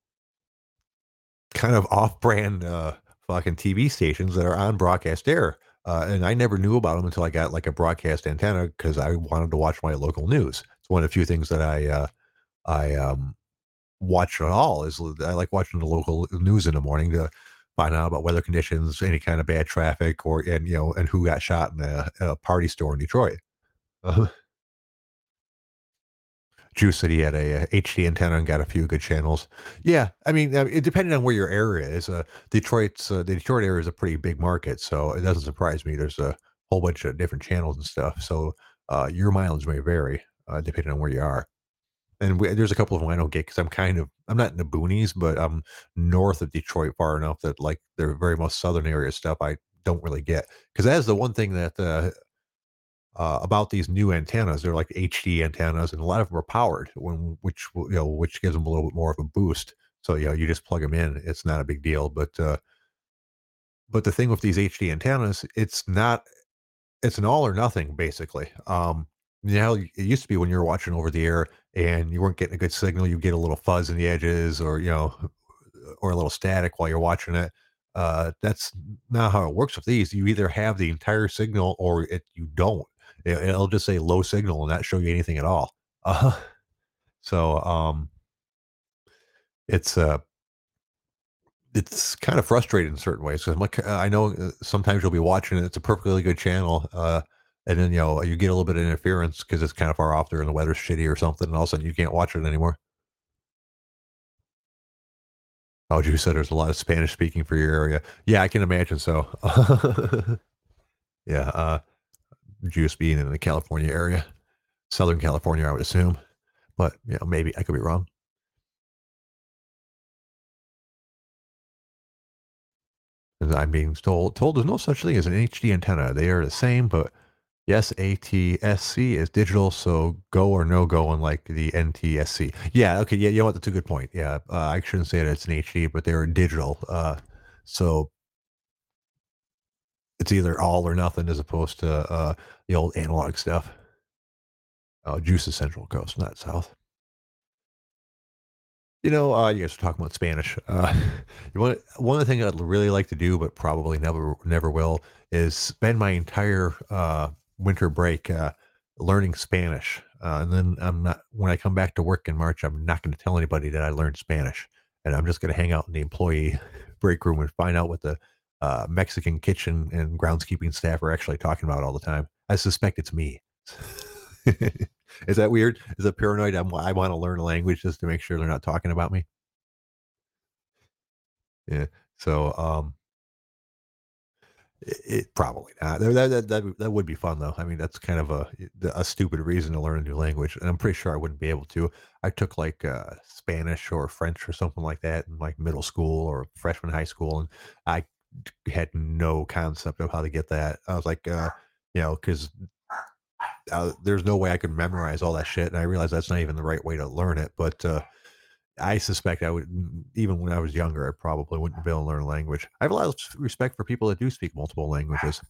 kind 1.54 1.76
of 1.76 1.86
off-brand 1.92 2.64
uh 2.64 2.94
fucking 3.34 3.56
tv 3.56 3.90
stations 3.90 4.36
that 4.36 4.46
are 4.46 4.56
on 4.56 4.78
broadcast 4.78 5.28
air 5.28 5.58
uh, 5.86 6.06
and 6.08 6.26
I 6.26 6.34
never 6.34 6.58
knew 6.58 6.78
about 6.78 6.96
them 6.96 7.06
until 7.06 7.24
I 7.24 7.30
got 7.30 7.52
like 7.52 7.68
a 7.68 7.72
broadcast 7.72 8.26
antenna 8.26 8.68
because 8.68 8.98
I 8.98 9.16
wanted 9.16 9.52
to 9.52 9.58
watch 9.58 9.84
my 9.84 9.94
local 9.94 10.28
news. 10.28 10.64
It's 10.80 10.90
one 10.90 11.04
of 11.04 11.10
the 11.10 11.14
few 11.14 11.26
things 11.26 11.50
that 11.50 11.62
I 11.62 11.88
uh, 11.88 12.08
I 12.66 12.96
um, 12.96 13.36
watch 14.00 14.40
at 14.40 14.48
all. 14.48 14.86
Is 14.86 15.02
I 15.22 15.34
like 15.34 15.52
watching 15.52 15.82
the 15.82 15.86
local 15.86 16.28
news 16.32 16.68
in 16.68 16.76
the 16.76 16.82
morning 16.82 17.12
to 17.12 17.30
find 17.76 17.94
out 17.94 18.08
about 18.08 18.24
weather 18.24 18.42
conditions, 18.42 19.02
any 19.02 19.20
kind 19.20 19.42
of 19.42 19.46
bad 19.46 19.66
traffic, 19.66 20.26
or 20.26 20.40
and 20.42 20.68
you 20.68 20.76
know, 20.76 20.94
and 20.94 21.10
who 21.10 21.26
got 21.26 21.42
shot 21.42 21.74
in 21.74 21.82
a, 21.82 22.10
a 22.22 22.36
party 22.38 22.70
store 22.70 22.94
in 22.94 23.00
Detroit. 23.00 23.40
Uh-huh. 24.04 24.28
Juice 26.76 27.02
he 27.02 27.20
had 27.20 27.36
a, 27.36 27.64
a, 27.64 27.68
HD 27.68 28.08
antenna 28.08 28.38
and 28.38 28.48
got 28.48 28.62
a 28.62 28.66
few 28.66 28.88
good 28.88 29.02
channels. 29.02 29.48
Yeah, 29.84 30.10
I 30.26 30.32
mean, 30.32 30.56
uh, 30.56 30.66
it 30.66 30.84
depending 30.84 31.14
on 31.14 31.24
where 31.24 31.36
your 31.36 31.50
area 31.50 31.88
is. 31.88 32.10
Uh, 32.10 32.24
Detroit's 32.50 33.12
uh, 33.12 33.24
the 33.24 33.36
Detroit 33.36 33.64
area 33.64 33.82
is 33.82 33.88
a 33.88 33.92
pretty 33.92 34.16
big 34.16 34.40
market, 34.40 34.80
so 34.80 35.14
it 35.14 35.22
doesn't 35.22 35.44
surprise 35.44 35.86
me. 35.86 35.96
There's 35.96 36.20
a 36.20 36.36
whole 36.70 36.82
bunch 36.82 37.06
of 37.06 37.18
different 37.18 37.44
channels 37.44 37.78
and 37.78 37.86
stuff. 37.86 38.22
So 38.22 38.54
uh, 38.90 39.10
your 39.12 39.32
mileage 39.32 39.68
may 39.68 39.80
vary 39.80 40.24
uh, 40.48 40.62
depending 40.62 40.94
on 40.94 41.00
where 41.00 41.12
you 41.12 41.22
are 41.22 41.48
and 42.24 42.40
we, 42.40 42.54
there's 42.54 42.72
a 42.72 42.76
couple 42.76 42.96
of 42.96 43.02
them 43.02 43.10
I 43.10 43.16
don't 43.16 43.32
get 43.32 43.46
because 43.46 43.58
I'm 43.58 43.68
kind 43.68 44.00
of 44.00 44.10
I'm 44.28 44.38
not 44.38 44.52
in 44.52 44.58
the 44.58 44.66
boonies, 44.66 45.14
but 45.16 45.38
I'm 45.38 45.64
north 45.96 46.42
of 46.42 46.52
Detroit 46.52 46.94
far 46.98 47.18
enough 47.18 47.40
that 47.42 47.60
like 47.60 47.80
the 47.98 48.16
very 48.16 48.38
most 48.38 48.60
southern 48.60 48.88
area 48.88 49.12
stuff 49.12 49.38
I 49.42 49.58
don't 49.84 50.04
really 50.04 50.22
get 50.22 50.46
because 50.74 50.86
that 50.86 50.98
is 50.98 51.06
the 51.06 51.16
one 51.16 51.34
thing 51.34 51.54
that 51.54 51.78
uh, 53.16 53.40
about 53.42 53.70
these 53.70 53.90
new 53.90 54.12
antennas. 54.12 54.62
They're 54.62 54.76
like 54.76 54.90
HD 54.90 55.44
antennas, 55.44 55.94
and 55.94 56.02
a 56.02 56.06
lot 56.06 56.22
of 56.22 56.30
them 56.30 56.38
are 56.38 56.44
powered, 56.44 56.90
when 56.96 57.38
which 57.42 57.68
you 57.76 57.90
know 57.90 58.08
which 58.08 58.42
gives 58.42 58.54
them 58.56 58.66
a 58.66 58.70
little 58.70 58.90
bit 58.90 58.96
more 58.96 59.12
of 59.12 59.20
a 59.20 59.24
boost. 59.24 59.76
So 60.02 60.16
you 60.16 60.26
know 60.26 60.34
you 60.34 60.48
just 60.48 60.66
plug 60.66 60.82
them 60.82 60.94
in; 60.94 61.22
it's 61.26 61.46
not 61.46 61.62
a 61.62 61.66
big 61.66 61.82
deal. 61.82 62.10
But 62.10 62.40
uh, 62.40 62.58
but 63.90 64.04
the 64.04 64.12
thing 64.12 64.30
with 64.30 64.42
these 64.42 64.58
HD 64.58 64.92
antennas, 64.92 65.46
it's 65.56 65.88
not 65.88 66.24
it's 67.04 67.18
an 67.18 67.26
all 67.26 67.46
or 67.46 67.54
nothing 67.54 67.96
basically. 67.96 68.50
Um, 68.68 69.08
now 69.44 69.74
it 69.76 69.90
used 69.96 70.24
to 70.24 70.28
be 70.28 70.38
when 70.38 70.50
you 70.50 70.58
were 70.58 70.64
watching 70.64 70.94
over 70.94 71.12
the 71.12 71.26
air 71.26 71.48
and 71.76 72.12
you 72.12 72.22
weren't 72.22 72.38
getting 72.38 72.56
a 72.56 72.58
good 72.58 72.74
signal, 72.74 73.08
you 73.08 73.20
get 73.20 73.34
a 73.34 73.38
little 73.38 73.58
fuzz 73.58 73.90
in 73.90 73.98
the 73.98 74.08
edges 74.08 74.62
or, 74.62 74.80
you 74.80 74.90
know, 74.90 75.14
or 76.02 76.12
a 76.12 76.16
little 76.16 76.30
static 76.30 76.80
while 76.80 76.90
you're 76.90 77.00
watching 77.00 77.36
it. 77.36 77.52
Uh, 77.96 78.32
that's 78.42 78.72
not 79.12 79.32
how 79.32 79.48
it 79.48 79.54
works 79.54 79.76
with 79.76 79.86
these. 79.86 80.14
You 80.14 80.26
either 80.28 80.48
have 80.48 80.78
the 80.78 80.90
entire 80.90 81.28
signal 81.28 81.76
or 81.78 82.04
it, 82.06 82.24
you 82.36 82.48
don't. 82.56 82.88
It, 83.26 83.56
will 83.56 83.68
just 83.68 83.86
say 83.86 84.00
low 84.00 84.22
signal 84.22 84.64
and 84.64 84.70
not 84.70 84.86
show 84.86 84.98
you 85.00 85.10
anything 85.10 85.38
at 85.38 85.46
all. 85.46 85.74
Uh, 86.04 86.38
so 87.22 87.60
um, 87.64 88.10
it's 89.68 89.98
uh, 89.98 90.18
it's 91.74 92.16
kind 92.16 92.40
of 92.40 92.46
frustrating 92.46 92.94
in 92.94 92.98
certain 92.98 93.26
ways. 93.26 93.44
Because 93.46 93.60
like, 93.60 93.86
I 93.86 94.10
know 94.10 94.34
uh, 94.34 94.52
sometimes 94.62 95.02
you'll 95.02 95.12
be 95.12 95.20
watching 95.20 95.58
it; 95.58 95.64
it's 95.64 95.78
a 95.78 95.82
perfectly 95.82 96.22
good 96.22 96.38
channel, 96.38 96.90
uh, 96.94 97.22
and 97.66 97.80
then 97.80 97.92
you 97.92 98.00
know 98.00 98.22
you 98.24 98.36
get 98.36 98.48
a 98.48 98.54
little 98.54 98.66
bit 98.66 98.76
of 98.76 98.84
interference 98.84 99.40
because 99.40 99.64
it's 99.64 99.74
kind 99.74 99.90
of 99.90 99.98
far 99.98 100.14
off 100.14 100.30
there 100.30 100.40
and 100.40 100.50
the 100.50 100.54
weather's 100.54 100.78
shitty 100.78 101.10
or 101.12 101.16
something, 101.16 101.48
and 101.48 101.56
all 101.56 101.64
of 101.64 101.70
a 101.70 101.72
sudden 101.72 101.86
you 101.86 101.94
can't 101.94 102.14
watch 102.14 102.36
it 102.36 102.46
anymore. 102.46 102.78
Oh, 105.90 106.02
you 106.02 106.18
said 106.18 106.36
there's 106.36 106.52
a 106.52 106.56
lot 106.56 106.70
of 106.70 106.76
Spanish 106.76 107.14
speaking 107.14 107.44
for 107.44 107.56
your 107.56 107.74
area. 107.74 108.02
Yeah, 108.26 108.42
I 108.42 108.48
can 108.48 108.64
imagine 108.64 108.98
so. 109.00 109.28
yeah, 111.26 111.50
uh, 111.50 111.80
Juice 112.70 112.96
being 112.96 113.20
in 113.20 113.30
the 113.32 113.40
California 113.40 113.92
area, 113.92 114.26
Southern 114.92 115.20
California, 115.20 115.66
I 115.68 115.72
would 115.74 115.82
assume, 115.82 116.18
but 116.78 116.96
you 117.08 117.18
know 117.20 117.28
maybe 117.28 117.56
I 117.58 117.64
could 117.64 117.74
be 117.76 117.82
wrong. 117.82 118.08
I'm 123.42 123.72
being 123.72 123.94
told 123.96 124.36
told 124.36 124.56
there's 124.56 124.66
no 124.66 124.78
such 124.78 125.04
thing 125.04 125.18
as 125.18 125.28
an 125.28 125.34
HD 125.34 125.72
antenna. 125.72 126.14
They 126.14 126.30
are 126.30 126.44
the 126.46 126.52
same, 126.52 126.88
but 126.88 127.12
Yes, 127.68 127.94
ATSC 127.98 129.16
is 129.16 129.32
digital, 129.32 129.72
so 129.72 130.18
go 130.32 130.52
or 130.52 130.68
no 130.68 130.86
go 130.86 131.10
on 131.10 131.22
like 131.22 131.46
the 131.46 131.74
NTSC. 131.74 132.54
Yeah, 132.76 133.00
okay, 133.02 133.18
yeah, 133.18 133.32
you 133.32 133.40
know 133.40 133.48
what? 133.48 133.56
That's 133.56 133.68
a 133.70 133.72
good 133.72 133.88
point. 133.88 134.12
Yeah, 134.14 134.40
uh, 134.52 134.58
I 134.60 134.82
shouldn't 134.82 135.10
say 135.10 135.20
that 135.26 135.32
it's 135.32 135.48
an 135.48 135.54
HD, 135.56 135.88
but 135.88 136.06
they're 136.06 136.28
digital. 136.28 136.80
Uh, 136.88 137.18
so 137.66 138.12
it's 140.20 140.32
either 140.32 140.60
all 140.60 140.88
or 140.88 140.96
nothing 140.96 141.30
as 141.30 141.40
opposed 141.40 141.80
to 141.80 141.92
uh, 142.12 142.34
the 142.68 142.76
old 142.76 142.96
analog 142.96 143.38
stuff. 143.38 143.72
Oh, 145.06 145.20
Juice 145.20 145.48
is 145.48 145.56
Central 145.56 145.86
Coast, 145.88 146.18
not 146.18 146.38
South. 146.38 146.74
You 149.04 149.12
know, 149.12 149.36
uh, 149.36 149.50
you 149.50 149.62
guys 149.62 149.76
are 149.76 149.82
talking 149.82 150.02
about 150.02 150.14
Spanish. 150.14 150.58
Uh, 150.68 150.94
one 151.54 151.76
one 151.98 152.22
of 152.22 152.26
the 152.26 152.32
things 152.32 152.46
I'd 152.46 152.60
really 152.60 152.90
like 152.90 153.08
to 153.08 153.16
do, 153.16 153.38
but 153.38 153.54
probably 153.54 154.00
never 154.00 154.36
never 154.46 154.72
will, 154.72 155.02
is 155.32 155.58
spend 155.58 156.00
my 156.00 156.12
entire 156.12 156.74
uh, 156.90 157.30
winter 157.58 157.90
break 157.90 158.30
uh, 158.30 158.54
learning 158.98 159.34
Spanish. 159.34 160.02
Uh, 160.22 160.40
and 160.44 160.54
then 160.54 160.78
I'm 160.80 161.04
not 161.04 161.20
when 161.32 161.52
I 161.52 161.58
come 161.58 161.76
back 161.76 161.96
to 161.96 162.04
work 162.04 162.30
in 162.30 162.38
March, 162.38 162.64
I'm 162.64 162.86
not 162.86 163.02
going 163.02 163.14
to 163.14 163.22
tell 163.22 163.38
anybody 163.38 163.68
that 163.70 163.84
I 163.84 163.90
learned 163.90 164.16
Spanish, 164.16 164.70
and 165.04 165.14
I'm 165.14 165.26
just 165.26 165.42
going 165.42 165.54
to 165.54 165.60
hang 165.60 165.74
out 165.74 165.88
in 165.88 165.94
the 165.94 166.00
employee 166.00 166.58
break 167.02 167.26
room 167.26 167.42
and 167.42 167.52
find 167.52 167.76
out 167.76 167.90
what 167.90 168.02
the 168.02 168.18
uh, 168.64 168.88
Mexican 168.90 169.40
kitchen 169.40 169.90
and 169.94 170.20
groundskeeping 170.20 170.74
staff 170.74 171.04
are 171.04 171.12
actually 171.12 171.38
talking 171.38 171.70
about 171.70 171.84
all 171.84 171.94
the 171.94 172.00
time. 172.00 172.28
I 172.50 172.56
suspect 172.56 173.00
it's 173.00 173.14
me. 173.14 173.42
Is 175.28 175.38
that 175.38 175.52
weird? 175.52 175.80
Is 176.00 176.06
it 176.06 176.18
paranoid? 176.18 176.56
I'm, 176.56 176.74
I 176.74 176.92
want 176.94 177.12
to 177.12 177.18
learn 177.18 177.40
a 177.40 177.44
language 177.44 177.82
just 177.84 178.00
to 178.02 178.08
make 178.08 178.22
sure 178.22 178.38
they're 178.38 178.48
not 178.48 178.64
talking 178.64 178.92
about 178.92 179.12
me. 179.12 179.26
Yeah. 181.68 181.88
So, 182.18 182.54
um, 182.58 182.96
It, 184.82 184.98
it 185.06 185.36
probably 185.36 185.74
not. 185.82 186.00
That, 186.02 186.30
that, 186.30 186.48
that, 186.50 186.78
that 186.80 186.92
would 186.92 187.06
be 187.06 187.16
fun 187.16 187.40
though. 187.40 187.54
I 187.58 187.64
mean, 187.64 187.78
that's 187.78 187.98
kind 188.00 188.20
of 188.20 188.32
a 188.32 188.52
a 188.96 189.04
stupid 189.06 189.40
reason 189.40 189.74
to 189.74 189.80
learn 189.82 190.00
a 190.00 190.02
new 190.04 190.16
language, 190.16 190.58
and 190.58 190.70
I'm 190.70 190.78
pretty 190.78 190.96
sure 190.96 191.14
I 191.14 191.18
wouldn't 191.18 191.40
be 191.40 191.50
able 191.50 191.66
to. 191.66 191.90
I 192.24 192.30
took 192.30 192.58
like 192.58 192.84
uh, 192.84 193.12
Spanish 193.26 193.92
or 193.92 194.08
French 194.10 194.48
or 194.50 194.54
something 194.54 194.84
like 194.84 195.00
that 195.02 195.28
in 195.28 195.38
like 195.38 195.58
middle 195.60 195.82
school 195.84 196.28
or 196.28 196.48
freshman 196.56 196.92
high 196.94 197.06
school, 197.06 197.40
and 197.40 197.50
I 197.86 198.06
had 198.72 198.90
no 198.94 199.46
concept 199.46 200.00
of 200.00 200.12
how 200.12 200.22
to 200.22 200.30
get 200.30 200.50
that. 200.50 200.80
I 200.88 200.96
was 200.96 201.06
like, 201.06 201.28
uh, 201.28 201.50
you 201.94 202.02
know, 202.02 202.16
because 202.16 202.50
uh, 203.72 203.92
there's 204.04 204.26
no 204.26 204.38
way 204.38 204.52
I 204.52 204.58
could 204.58 204.72
memorize 204.72 205.22
all 205.22 205.34
that 205.34 205.48
shit, 205.48 205.68
and 205.68 205.78
I 205.78 205.84
realized 205.84 206.14
that's 206.14 206.30
not 206.30 206.40
even 206.40 206.56
the 206.56 206.64
right 206.64 206.84
way 206.84 206.98
to 206.98 207.08
learn 207.08 207.38
it. 207.38 207.52
But 207.58 207.84
uh, 207.86 208.02
I 208.80 208.98
suspect 208.98 209.44
I 209.44 209.52
would, 209.52 209.68
even 210.16 210.40
when 210.40 210.52
I 210.52 210.60
was 210.60 210.74
younger, 210.74 211.08
I 211.08 211.12
probably 211.20 211.60
wouldn't 211.60 211.84
be 211.84 211.92
able 211.92 212.02
to 212.02 212.08
learn 212.08 212.24
a 212.24 212.28
language. 212.28 212.68
I 212.82 212.86
have 212.86 212.92
a 212.92 212.96
lot 212.96 213.08
of 213.08 213.16
respect 213.38 213.76
for 213.76 213.84
people 213.84 214.08
that 214.10 214.20
do 214.20 214.30
speak 214.30 214.56
multiple 214.56 214.90
languages. 214.90 215.42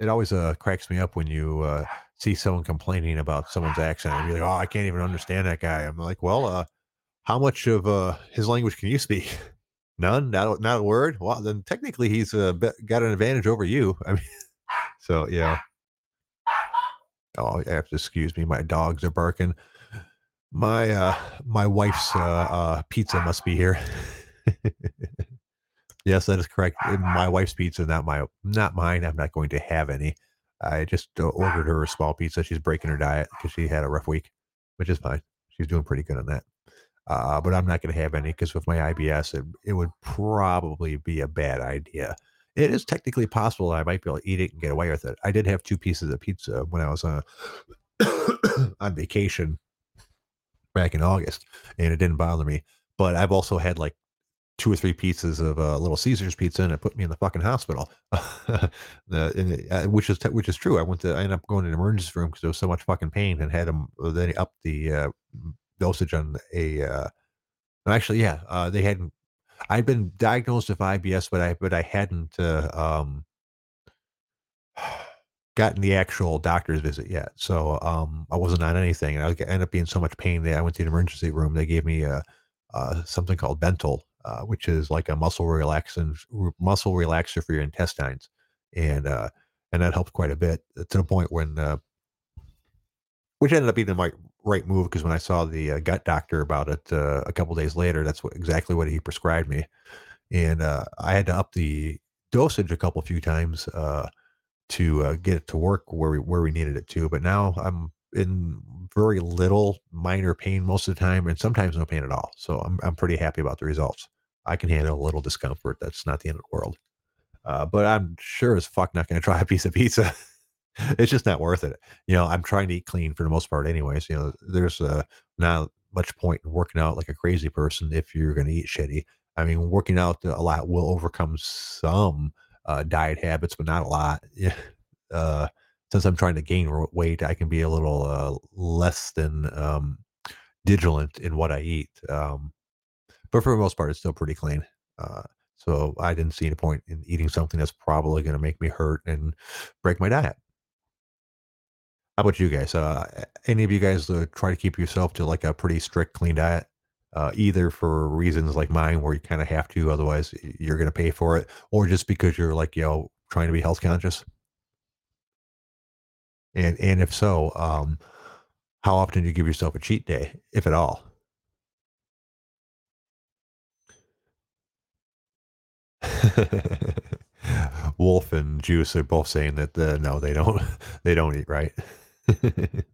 It 0.00 0.08
always 0.08 0.32
uh, 0.32 0.54
cracks 0.54 0.88
me 0.90 0.98
up 0.98 1.16
when 1.16 1.26
you 1.26 1.62
uh, 1.62 1.84
see 2.18 2.34
someone 2.34 2.64
complaining 2.64 3.18
about 3.18 3.50
someone's 3.50 3.78
accent 3.78 4.14
and 4.14 4.28
be 4.28 4.34
like, 4.34 4.42
"Oh, 4.42 4.56
I 4.56 4.66
can't 4.66 4.86
even 4.86 5.00
understand 5.00 5.46
that 5.46 5.60
guy." 5.60 5.82
I'm 5.82 5.98
like, 5.98 6.22
"Well, 6.22 6.46
uh, 6.46 6.64
how 7.24 7.38
much 7.38 7.66
of 7.66 7.86
uh, 7.86 8.16
his 8.30 8.48
language 8.48 8.76
can 8.76 8.88
you 8.88 8.98
speak?" 8.98 9.36
None, 9.98 10.30
not 10.30 10.60
not 10.60 10.80
a 10.80 10.82
word. 10.82 11.16
Well, 11.20 11.40
then 11.40 11.62
technically 11.64 12.08
he's 12.08 12.32
uh, 12.32 12.52
got 12.86 13.02
an 13.02 13.10
advantage 13.10 13.46
over 13.46 13.64
you. 13.64 13.96
I 14.06 14.12
mean, 14.12 14.22
so 15.00 15.28
yeah. 15.28 15.58
Oh, 17.36 17.58
you 17.58 17.70
have 17.72 17.88
to 17.88 17.96
excuse 17.96 18.36
me. 18.36 18.44
My 18.44 18.62
dogs 18.62 19.04
are 19.04 19.10
barking. 19.10 19.54
My 20.52 20.90
uh, 20.90 21.16
my 21.44 21.66
wife's 21.66 22.14
uh, 22.14 22.18
uh, 22.18 22.82
pizza 22.90 23.20
must 23.22 23.44
be 23.44 23.56
here. 23.56 23.78
yes, 26.04 26.26
that 26.26 26.38
is 26.38 26.46
correct. 26.46 26.76
My 27.00 27.28
wife's 27.28 27.54
pizza, 27.54 27.84
not 27.84 28.04
my 28.04 28.24
not 28.44 28.74
mine. 28.74 29.04
I'm 29.04 29.16
not 29.16 29.32
going 29.32 29.50
to 29.50 29.58
have 29.58 29.90
any. 29.90 30.14
I 30.60 30.84
just 30.84 31.08
uh, 31.20 31.24
ordered 31.24 31.66
her 31.66 31.82
a 31.82 31.88
small 31.88 32.14
pizza. 32.14 32.42
She's 32.42 32.58
breaking 32.58 32.90
her 32.90 32.96
diet 32.96 33.28
because 33.30 33.52
she 33.52 33.68
had 33.68 33.84
a 33.84 33.88
rough 33.88 34.08
week, 34.08 34.30
which 34.76 34.88
is 34.88 34.98
fine. 34.98 35.22
She's 35.50 35.66
doing 35.66 35.84
pretty 35.84 36.02
good 36.02 36.16
on 36.16 36.26
that. 36.26 36.44
Uh, 37.08 37.40
but 37.40 37.54
I'm 37.54 37.66
not 37.66 37.80
going 37.80 37.94
to 37.94 38.00
have 38.00 38.14
any 38.14 38.28
because 38.30 38.54
with 38.54 38.66
my 38.66 38.92
IBS, 38.92 39.34
it, 39.34 39.44
it 39.64 39.72
would 39.72 39.90
probably 40.02 40.96
be 40.96 41.20
a 41.20 41.28
bad 41.28 41.60
idea. 41.60 42.14
It 42.54 42.70
is 42.70 42.84
technically 42.84 43.26
possible 43.26 43.72
I 43.72 43.82
might 43.82 44.02
be 44.02 44.10
able 44.10 44.20
to 44.20 44.28
eat 44.28 44.40
it 44.40 44.52
and 44.52 44.60
get 44.60 44.72
away 44.72 44.90
with 44.90 45.04
it. 45.04 45.18
I 45.24 45.32
did 45.32 45.46
have 45.46 45.62
two 45.62 45.78
pieces 45.78 46.10
of 46.10 46.20
pizza 46.20 46.64
when 46.68 46.82
I 46.82 46.90
was 46.90 47.04
uh, 47.04 47.22
on 48.80 48.94
vacation 48.94 49.58
back 50.74 50.94
in 50.94 51.02
August, 51.02 51.46
and 51.78 51.92
it 51.92 51.96
didn't 51.96 52.16
bother 52.16 52.44
me. 52.44 52.62
But 52.98 53.16
I've 53.16 53.32
also 53.32 53.58
had 53.58 53.78
like 53.78 53.94
two 54.58 54.72
or 54.72 54.76
three 54.76 54.92
pieces 54.92 55.40
of 55.40 55.58
uh, 55.58 55.78
Little 55.78 55.96
Caesars 55.96 56.34
pizza, 56.34 56.62
and 56.62 56.72
it 56.72 56.80
put 56.80 56.96
me 56.96 57.04
in 57.04 57.10
the 57.10 57.16
fucking 57.16 57.42
hospital. 57.42 57.90
the, 59.08 59.66
uh, 59.70 59.84
which 59.84 60.10
is 60.10 60.18
which 60.24 60.48
is 60.48 60.56
true. 60.56 60.78
I 60.78 60.82
went 60.82 61.00
to 61.02 61.14
I 61.14 61.18
ended 61.18 61.32
up 61.32 61.46
going 61.46 61.64
to 61.64 61.70
the 61.70 61.76
emergency 61.76 62.10
room 62.14 62.28
because 62.28 62.40
there 62.42 62.50
was 62.50 62.58
so 62.58 62.68
much 62.68 62.82
fucking 62.82 63.10
pain, 63.10 63.40
and 63.40 63.50
had 63.50 63.68
them. 63.68 63.88
They 64.04 64.34
upped 64.34 64.56
the 64.64 64.92
uh, 64.92 65.08
dosage 65.78 66.14
on 66.14 66.36
a. 66.52 66.82
Uh, 66.82 67.08
actually, 67.86 68.20
yeah, 68.20 68.40
uh, 68.48 68.70
they 68.70 68.82
hadn't. 68.82 69.12
I'd 69.68 69.86
been 69.86 70.12
diagnosed 70.16 70.68
with 70.68 70.78
IBS, 70.78 71.28
but 71.30 71.40
I 71.40 71.54
but 71.54 71.72
I 71.72 71.82
hadn't 71.82 72.38
uh, 72.38 72.70
um, 72.72 73.24
gotten 75.56 75.80
the 75.80 75.94
actual 75.94 76.38
doctor's 76.38 76.80
visit 76.80 77.10
yet. 77.10 77.32
So 77.36 77.78
um, 77.82 78.26
I 78.30 78.36
wasn't 78.36 78.62
on 78.62 78.76
anything, 78.76 79.16
and 79.16 79.24
I 79.24 79.28
ended 79.28 79.62
up 79.62 79.70
being 79.70 79.86
so 79.86 80.00
much 80.00 80.16
pain 80.16 80.42
that 80.44 80.56
I 80.56 80.62
went 80.62 80.76
to 80.76 80.82
the 80.82 80.88
emergency 80.88 81.30
room. 81.30 81.54
They 81.54 81.66
gave 81.66 81.84
me 81.84 82.02
a, 82.02 82.22
uh, 82.74 83.02
something 83.04 83.36
called 83.36 83.60
Bentyl, 83.60 84.00
uh, 84.24 84.42
which 84.42 84.68
is 84.68 84.90
like 84.90 85.08
a 85.08 85.16
muscle 85.16 85.46
relaxant 85.46 86.18
muscle 86.60 86.92
relaxer 86.92 87.42
for 87.42 87.54
your 87.54 87.62
intestines, 87.62 88.28
and 88.76 89.06
uh, 89.06 89.30
and 89.72 89.82
that 89.82 89.94
helped 89.94 90.12
quite 90.12 90.30
a 90.30 90.36
bit 90.36 90.62
to 90.76 90.98
the 90.98 91.04
point 91.04 91.32
when 91.32 91.58
uh, 91.58 91.78
which 93.38 93.52
ended 93.52 93.68
up 93.68 93.74
being 93.74 93.86
the 93.86 93.94
right, 94.44 94.66
move 94.66 94.84
because 94.86 95.02
when 95.02 95.12
I 95.12 95.18
saw 95.18 95.44
the 95.44 95.72
uh, 95.72 95.78
gut 95.80 96.04
doctor 96.04 96.40
about 96.40 96.68
it 96.68 96.92
uh, 96.92 97.22
a 97.26 97.32
couple 97.32 97.54
days 97.54 97.76
later, 97.76 98.04
that's 98.04 98.22
what, 98.22 98.34
exactly 98.34 98.74
what 98.74 98.88
he 98.88 99.00
prescribed 99.00 99.48
me, 99.48 99.64
and 100.30 100.62
uh, 100.62 100.84
I 100.98 101.12
had 101.12 101.26
to 101.26 101.34
up 101.34 101.52
the 101.52 101.98
dosage 102.32 102.72
a 102.72 102.76
couple 102.76 103.00
few 103.02 103.20
times 103.20 103.68
uh, 103.68 104.08
to 104.70 105.04
uh, 105.04 105.16
get 105.16 105.36
it 105.36 105.46
to 105.48 105.56
work 105.56 105.92
where 105.92 106.10
we 106.10 106.18
where 106.18 106.42
we 106.42 106.50
needed 106.50 106.76
it 106.76 106.88
to. 106.88 107.08
But 107.08 107.22
now 107.22 107.54
I'm 107.56 107.92
in 108.14 108.60
very 108.94 109.20
little 109.20 109.78
minor 109.92 110.34
pain 110.34 110.64
most 110.64 110.88
of 110.88 110.94
the 110.94 111.00
time, 111.00 111.26
and 111.26 111.38
sometimes 111.38 111.76
no 111.76 111.86
pain 111.86 112.04
at 112.04 112.12
all. 112.12 112.30
So 112.36 112.58
I'm 112.60 112.78
I'm 112.82 112.96
pretty 112.96 113.16
happy 113.16 113.40
about 113.40 113.58
the 113.58 113.66
results. 113.66 114.08
I 114.46 114.56
can 114.56 114.70
handle 114.70 115.00
a 115.00 115.04
little 115.04 115.20
discomfort. 115.20 115.78
That's 115.80 116.06
not 116.06 116.20
the 116.20 116.30
end 116.30 116.38
of 116.38 116.44
the 116.50 116.56
world. 116.56 116.78
Uh, 117.44 117.66
but 117.66 117.86
I'm 117.86 118.16
sure 118.18 118.56
as 118.56 118.66
fuck 118.66 118.94
not 118.94 119.08
going 119.08 119.20
to 119.20 119.24
try 119.24 119.40
a 119.40 119.44
piece 119.44 119.66
of 119.66 119.72
pizza. 119.72 120.14
It's 120.98 121.10
just 121.10 121.26
not 121.26 121.40
worth 121.40 121.64
it. 121.64 121.78
You 122.06 122.14
know, 122.14 122.26
I'm 122.26 122.42
trying 122.42 122.68
to 122.68 122.74
eat 122.74 122.86
clean 122.86 123.14
for 123.14 123.22
the 123.22 123.30
most 123.30 123.50
part, 123.50 123.66
anyways. 123.66 124.08
You 124.08 124.16
know, 124.16 124.32
there's 124.48 124.80
uh, 124.80 125.02
not 125.38 125.70
much 125.94 126.16
point 126.16 126.40
in 126.44 126.50
working 126.50 126.80
out 126.80 126.96
like 126.96 127.08
a 127.08 127.14
crazy 127.14 127.48
person 127.48 127.90
if 127.92 128.14
you're 128.14 128.34
going 128.34 128.46
to 128.46 128.52
eat 128.52 128.66
shitty. 128.66 129.04
I 129.36 129.44
mean, 129.44 129.70
working 129.70 129.98
out 129.98 130.18
a 130.24 130.42
lot 130.42 130.68
will 130.68 130.90
overcome 130.90 131.36
some 131.38 132.32
uh, 132.66 132.82
diet 132.82 133.22
habits, 133.22 133.54
but 133.54 133.66
not 133.66 133.84
a 133.84 133.88
lot. 133.88 134.22
Uh, 135.10 135.48
since 135.90 136.04
I'm 136.04 136.16
trying 136.16 136.34
to 136.34 136.42
gain 136.42 136.70
weight, 136.92 137.22
I 137.22 137.32
can 137.32 137.48
be 137.48 137.62
a 137.62 137.68
little 137.70 138.04
uh, 138.04 138.36
less 138.52 139.10
than 139.12 139.48
um, 139.54 139.96
vigilant 140.66 141.18
in 141.18 141.34
what 141.34 141.50
I 141.50 141.60
eat. 141.60 141.88
Um, 142.10 142.52
but 143.32 143.42
for 143.42 143.52
the 143.54 143.62
most 143.62 143.78
part, 143.78 143.88
it's 143.88 143.98
still 143.98 144.12
pretty 144.12 144.34
clean. 144.34 144.66
Uh, 144.98 145.22
so 145.56 145.94
I 145.98 146.12
didn't 146.12 146.34
see 146.34 146.44
any 146.46 146.56
point 146.56 146.82
in 146.88 147.02
eating 147.06 147.30
something 147.30 147.58
that's 147.58 147.72
probably 147.72 148.22
going 148.22 148.36
to 148.36 148.42
make 148.42 148.60
me 148.60 148.68
hurt 148.68 149.00
and 149.06 149.34
break 149.82 149.98
my 149.98 150.10
diet. 150.10 150.36
How 152.18 152.22
about 152.22 152.40
you 152.40 152.48
guys? 152.48 152.74
Uh, 152.74 153.06
any 153.46 153.62
of 153.62 153.70
you 153.70 153.78
guys 153.78 154.10
uh, 154.10 154.26
try 154.34 154.50
to 154.50 154.56
keep 154.56 154.76
yourself 154.76 155.12
to 155.12 155.24
like 155.24 155.44
a 155.44 155.54
pretty 155.54 155.78
strict, 155.78 156.14
clean 156.14 156.34
diet? 156.34 156.66
Uh, 157.12 157.30
either 157.34 157.70
for 157.70 158.08
reasons 158.08 158.56
like 158.56 158.70
mine, 158.70 159.00
where 159.02 159.14
you 159.14 159.20
kind 159.20 159.40
of 159.40 159.46
have 159.46 159.68
to, 159.68 159.92
otherwise 159.92 160.34
you're 160.58 160.76
going 160.76 160.88
to 160.88 160.92
pay 160.92 161.12
for 161.12 161.36
it, 161.36 161.48
or 161.70 161.86
just 161.86 162.08
because 162.08 162.36
you're 162.36 162.54
like 162.56 162.74
you 162.74 162.82
know 162.82 163.12
trying 163.30 163.46
to 163.46 163.52
be 163.52 163.60
health 163.60 163.80
conscious. 163.80 164.24
And 166.54 166.78
and 166.80 167.00
if 167.00 167.14
so, 167.14 167.52
um, 167.56 167.98
how 168.82 168.96
often 168.96 169.22
do 169.22 169.28
you 169.28 169.34
give 169.34 169.46
yourself 169.46 169.74
a 169.74 169.78
cheat 169.80 170.06
day, 170.06 170.34
if 170.52 170.66
at 170.66 170.74
all? 170.74 171.04
Wolf 177.98 178.32
and 178.32 178.62
Juice 178.62 178.94
are 178.96 179.02
both 179.02 179.26
saying 179.28 179.54
that 179.56 179.76
uh, 179.78 179.98
no, 179.98 180.20
they 180.20 180.32
don't. 180.32 180.60
They 181.04 181.14
don't 181.14 181.36
eat 181.36 181.48
right. 181.48 181.72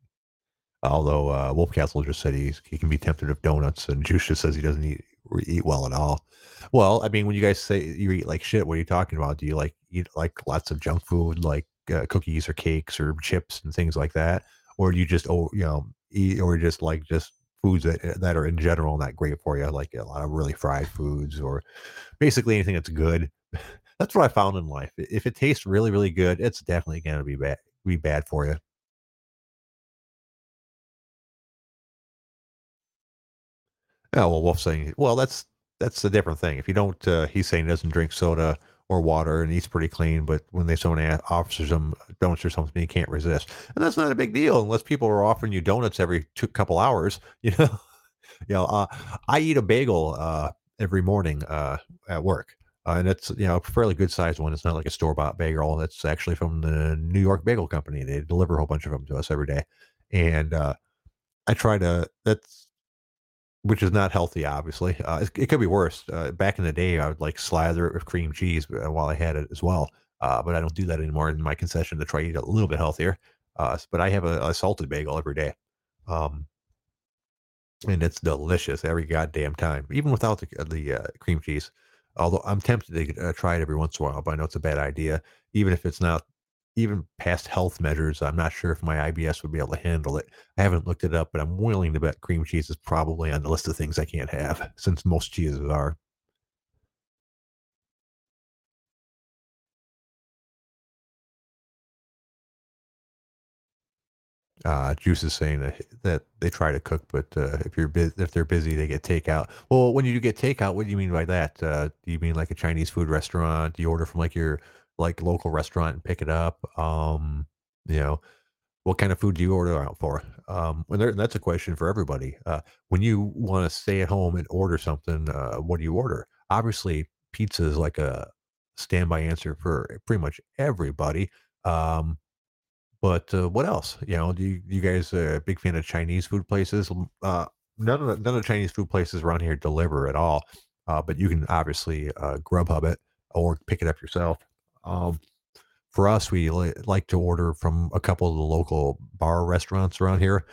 Although 0.82 1.30
uh, 1.30 1.52
Wolfcastle 1.52 2.04
just 2.04 2.20
said 2.20 2.34
he's, 2.34 2.60
he 2.68 2.76
can 2.76 2.88
be 2.88 2.98
tempted 2.98 3.30
of 3.30 3.40
donuts, 3.42 3.88
and 3.88 4.04
Juice 4.06 4.26
just 4.26 4.42
says 4.42 4.54
he 4.54 4.62
doesn't 4.62 4.84
eat 4.84 5.04
eat 5.46 5.64
well 5.64 5.86
at 5.86 5.92
all. 5.92 6.26
Well, 6.72 7.02
I 7.02 7.08
mean, 7.08 7.26
when 7.26 7.34
you 7.34 7.42
guys 7.42 7.58
say 7.58 7.82
you 7.82 8.12
eat 8.12 8.26
like 8.26 8.42
shit, 8.42 8.66
what 8.66 8.74
are 8.74 8.78
you 8.78 8.84
talking 8.84 9.18
about? 9.18 9.38
Do 9.38 9.46
you 9.46 9.56
like 9.56 9.74
eat 9.90 10.08
like 10.16 10.46
lots 10.46 10.70
of 10.70 10.80
junk 10.80 11.04
food, 11.04 11.44
like 11.44 11.66
uh, 11.92 12.06
cookies 12.08 12.48
or 12.48 12.52
cakes 12.52 13.00
or 13.00 13.14
chips 13.22 13.62
and 13.64 13.72
things 13.72 13.96
like 13.96 14.12
that, 14.12 14.44
or 14.78 14.92
do 14.92 14.98
you 14.98 15.06
just 15.06 15.28
oh 15.30 15.48
you 15.52 15.64
know 15.64 15.86
eat 16.10 16.40
or 16.40 16.58
just 16.58 16.82
like 16.82 17.04
just 17.04 17.32
foods 17.62 17.84
that 17.84 18.20
that 18.20 18.36
are 18.36 18.46
in 18.46 18.58
general 18.58 18.98
not 18.98 19.16
great 19.16 19.40
for 19.40 19.56
you, 19.56 19.66
like 19.70 19.94
a 19.94 20.04
lot 20.04 20.22
of 20.22 20.30
really 20.30 20.52
fried 20.52 20.88
foods 20.88 21.40
or 21.40 21.62
basically 22.18 22.54
anything 22.56 22.74
that's 22.74 22.90
good. 22.90 23.30
that's 23.98 24.14
what 24.14 24.24
I 24.24 24.28
found 24.28 24.56
in 24.58 24.66
life. 24.66 24.92
If 24.98 25.26
it 25.26 25.34
tastes 25.34 25.64
really 25.64 25.90
really 25.90 26.10
good, 26.10 26.40
it's 26.40 26.60
definitely 26.60 27.00
going 27.00 27.18
to 27.18 27.24
be 27.24 27.36
bad 27.36 27.58
be 27.86 27.96
bad 27.96 28.26
for 28.28 28.46
you. 28.46 28.56
Yeah, 34.14 34.26
well, 34.26 34.42
Wolf's 34.42 34.62
saying, 34.62 34.94
well, 34.96 35.16
that's 35.16 35.46
that's 35.80 36.04
a 36.04 36.10
different 36.10 36.38
thing. 36.38 36.58
If 36.58 36.68
you 36.68 36.74
don't, 36.74 37.06
uh, 37.08 37.26
he's 37.26 37.48
saying 37.48 37.64
he 37.64 37.68
doesn't 37.68 37.90
drink 37.90 38.12
soda 38.12 38.56
or 38.88 39.00
water 39.00 39.42
and 39.42 39.52
eats 39.52 39.66
pretty 39.66 39.88
clean, 39.88 40.24
but 40.24 40.42
when 40.50 40.66
they 40.66 40.76
someone 40.76 41.00
offers 41.30 41.70
him 41.72 41.94
donuts 42.20 42.44
or 42.44 42.50
something, 42.50 42.80
he 42.80 42.86
can't 42.86 43.08
resist, 43.08 43.50
and 43.74 43.84
that's 43.84 43.96
not 43.96 44.12
a 44.12 44.14
big 44.14 44.32
deal 44.32 44.62
unless 44.62 44.82
people 44.82 45.08
are 45.08 45.24
offering 45.24 45.52
you 45.52 45.60
donuts 45.60 45.98
every 46.00 46.26
two 46.34 46.48
couple 46.48 46.78
hours. 46.78 47.20
You 47.42 47.52
know, 47.58 47.80
you 48.48 48.54
know, 48.54 48.64
uh, 48.66 48.86
I 49.28 49.40
eat 49.40 49.56
a 49.58 49.62
bagel 49.62 50.16
uh, 50.18 50.50
every 50.80 51.02
morning 51.02 51.42
uh, 51.44 51.78
at 52.08 52.24
work. 52.24 52.56
Uh, 52.86 52.96
and 52.98 53.08
it's 53.08 53.30
you 53.38 53.46
know 53.46 53.56
a 53.56 53.60
fairly 53.60 53.94
good 53.94 54.10
sized 54.10 54.38
one. 54.40 54.52
It's 54.52 54.64
not 54.64 54.74
like 54.74 54.86
a 54.86 54.90
store 54.90 55.14
bought 55.14 55.38
bagel. 55.38 55.80
It's 55.80 56.04
actually 56.04 56.36
from 56.36 56.60
the 56.60 56.96
New 56.96 57.20
York 57.20 57.44
Bagel 57.44 57.68
Company. 57.68 58.04
They 58.04 58.20
deliver 58.22 58.54
a 58.54 58.58
whole 58.58 58.66
bunch 58.66 58.86
of 58.86 58.92
them 58.92 59.06
to 59.06 59.16
us 59.16 59.30
every 59.30 59.46
day, 59.46 59.64
and 60.12 60.54
uh, 60.54 60.74
I 61.46 61.54
try 61.54 61.78
to. 61.78 62.08
That's 62.24 62.63
which 63.64 63.82
is 63.82 63.92
not 63.92 64.12
healthy, 64.12 64.44
obviously. 64.44 64.94
Uh, 65.04 65.20
it, 65.20 65.30
it, 65.36 65.46
could 65.46 65.58
be 65.58 65.66
worse. 65.66 66.04
Uh, 66.12 66.30
back 66.32 66.58
in 66.58 66.64
the 66.64 66.72
day, 66.72 66.98
I 66.98 67.08
would 67.08 67.20
like 67.20 67.38
slather 67.38 67.86
it 67.86 67.94
with 67.94 68.04
cream 68.04 68.30
cheese 68.30 68.66
uh, 68.70 68.92
while 68.92 69.06
I 69.06 69.14
had 69.14 69.36
it 69.36 69.48
as 69.50 69.62
well. 69.62 69.88
Uh, 70.20 70.42
but 70.42 70.54
I 70.54 70.60
don't 70.60 70.74
do 70.74 70.84
that 70.84 71.00
anymore 71.00 71.30
in 71.30 71.42
my 71.42 71.54
concession 71.54 71.98
to 71.98 72.04
try 72.04 72.22
to 72.22 72.28
eat 72.28 72.36
a 72.36 72.44
little 72.44 72.68
bit 72.68 72.78
healthier. 72.78 73.18
Uh, 73.56 73.78
but 73.90 74.02
I 74.02 74.10
have 74.10 74.24
a, 74.24 74.48
a, 74.48 74.52
salted 74.52 74.90
bagel 74.90 75.16
every 75.16 75.34
day. 75.34 75.54
Um, 76.06 76.46
and 77.88 78.02
it's 78.02 78.20
delicious 78.20 78.84
every 78.84 79.06
goddamn 79.06 79.54
time, 79.54 79.86
even 79.90 80.10
without 80.10 80.40
the, 80.40 80.64
the 80.64 81.00
uh, 81.00 81.06
cream 81.18 81.40
cheese. 81.40 81.70
Although 82.16 82.42
I'm 82.44 82.60
tempted 82.60 83.16
to 83.16 83.32
try 83.32 83.56
it 83.56 83.62
every 83.62 83.76
once 83.76 83.98
in 83.98 84.04
a 84.04 84.10
while, 84.10 84.22
but 84.22 84.32
I 84.32 84.36
know 84.36 84.44
it's 84.44 84.56
a 84.56 84.60
bad 84.60 84.78
idea. 84.78 85.22
Even 85.54 85.72
if 85.72 85.86
it's 85.86 86.02
not 86.02 86.26
even 86.76 87.06
past 87.18 87.48
health 87.48 87.80
measures, 87.80 88.22
I'm 88.22 88.36
not 88.36 88.52
sure 88.52 88.72
if 88.72 88.82
my 88.82 88.96
IBS 89.10 89.42
would 89.42 89.52
be 89.52 89.58
able 89.58 89.74
to 89.74 89.78
handle 89.80 90.16
it. 90.18 90.28
I 90.58 90.62
haven't 90.62 90.86
looked 90.86 91.04
it 91.04 91.14
up, 91.14 91.30
but 91.32 91.40
I'm 91.40 91.56
willing 91.58 91.92
to 91.94 92.00
bet 92.00 92.20
cream 92.20 92.44
cheese 92.44 92.70
is 92.70 92.76
probably 92.76 93.30
on 93.32 93.42
the 93.42 93.50
list 93.50 93.68
of 93.68 93.76
things 93.76 93.98
I 93.98 94.04
can't 94.04 94.30
have, 94.30 94.72
since 94.76 95.04
most 95.04 95.32
cheeses 95.32 95.60
are. 95.70 95.96
Uh, 104.64 104.94
Juice 104.94 105.22
is 105.24 105.34
saying 105.34 105.60
that 105.60 105.80
that 106.02 106.22
they 106.40 106.48
try 106.48 106.72
to 106.72 106.80
cook, 106.80 107.02
but 107.12 107.26
uh, 107.36 107.58
if 107.66 107.76
you're 107.76 107.88
bus 107.88 108.12
if 108.16 108.30
they're 108.30 108.44
busy, 108.46 108.74
they 108.74 108.86
get 108.86 109.02
takeout. 109.02 109.50
Well, 109.68 109.92
when 109.92 110.06
you 110.06 110.18
get 110.20 110.36
takeout, 110.38 110.74
what 110.74 110.84
do 110.86 110.90
you 110.90 110.96
mean 110.96 111.10
by 111.12 111.24
that? 111.26 111.62
Uh, 111.62 111.88
do 112.04 112.12
you 112.12 112.18
mean 112.18 112.34
like 112.34 112.50
a 112.50 112.54
Chinese 112.54 112.88
food 112.88 113.08
restaurant? 113.08 113.74
Do 113.74 113.82
you 113.82 113.90
order 113.90 114.06
from 114.06 114.20
like 114.20 114.34
your 114.34 114.60
like 114.98 115.22
local 115.22 115.50
restaurant 115.50 115.94
and 115.94 116.04
pick 116.04 116.22
it 116.22 116.28
up? 116.28 116.58
Um, 116.78 117.46
you 117.86 118.00
know, 118.00 118.20
what 118.84 118.98
kind 118.98 119.12
of 119.12 119.18
food 119.18 119.36
do 119.36 119.42
you 119.42 119.54
order 119.54 119.82
out 119.82 119.98
for? 119.98 120.22
Um, 120.48 120.84
well, 120.88 120.98
there, 120.98 121.12
that's 121.12 121.34
a 121.34 121.40
question 121.40 121.74
for 121.74 121.88
everybody. 121.88 122.36
Uh, 122.46 122.60
when 122.88 123.02
you 123.02 123.32
want 123.34 123.64
to 123.68 123.74
stay 123.74 124.02
at 124.02 124.08
home 124.08 124.36
and 124.36 124.46
order 124.50 124.78
something, 124.78 125.28
uh, 125.30 125.56
what 125.56 125.78
do 125.78 125.84
you 125.84 125.94
order? 125.94 126.26
Obviously, 126.50 127.08
pizza 127.32 127.64
is 127.64 127.76
like 127.76 127.98
a 127.98 128.30
standby 128.76 129.20
answer 129.20 129.56
for 129.60 130.00
pretty 130.06 130.20
much 130.20 130.40
everybody. 130.58 131.30
Um, 131.64 132.18
but, 133.00 133.32
uh, 133.34 133.48
what 133.48 133.66
else? 133.66 133.98
You 134.06 134.16
know, 134.16 134.32
do 134.32 134.42
you 134.42 134.62
you 134.66 134.80
guys 134.80 135.12
a 135.12 135.42
big 135.44 135.60
fan 135.60 135.76
of 135.76 135.84
Chinese 135.86 136.26
food 136.26 136.46
places? 136.48 136.90
Uh, 137.22 137.46
none 137.78 138.00
of 138.00 138.06
the 138.06 138.16
none 138.16 138.36
of 138.36 138.42
the 138.42 138.46
Chinese 138.46 138.72
food 138.72 138.88
places 138.90 139.22
around 139.22 139.40
here 139.40 139.56
deliver 139.56 140.08
at 140.08 140.16
all, 140.16 140.42
uh, 140.86 141.02
but 141.02 141.18
you 141.18 141.28
can 141.28 141.44
obviously, 141.48 142.10
uh, 142.16 142.38
Grubhub 142.38 142.84
it 142.84 142.98
or 143.34 143.58
pick 143.66 143.82
it 143.82 143.88
up 143.88 144.00
yourself. 144.00 144.38
Um, 144.84 145.20
for 145.90 146.08
us, 146.08 146.30
we 146.30 146.50
li 146.50 146.72
like 146.86 147.06
to 147.08 147.20
order 147.20 147.54
from 147.54 147.90
a 147.94 148.00
couple 148.00 148.28
of 148.28 148.36
the 148.36 148.42
local 148.42 148.98
bar 149.14 149.44
restaurants 149.44 150.00
around 150.00 150.20
here 150.20 150.44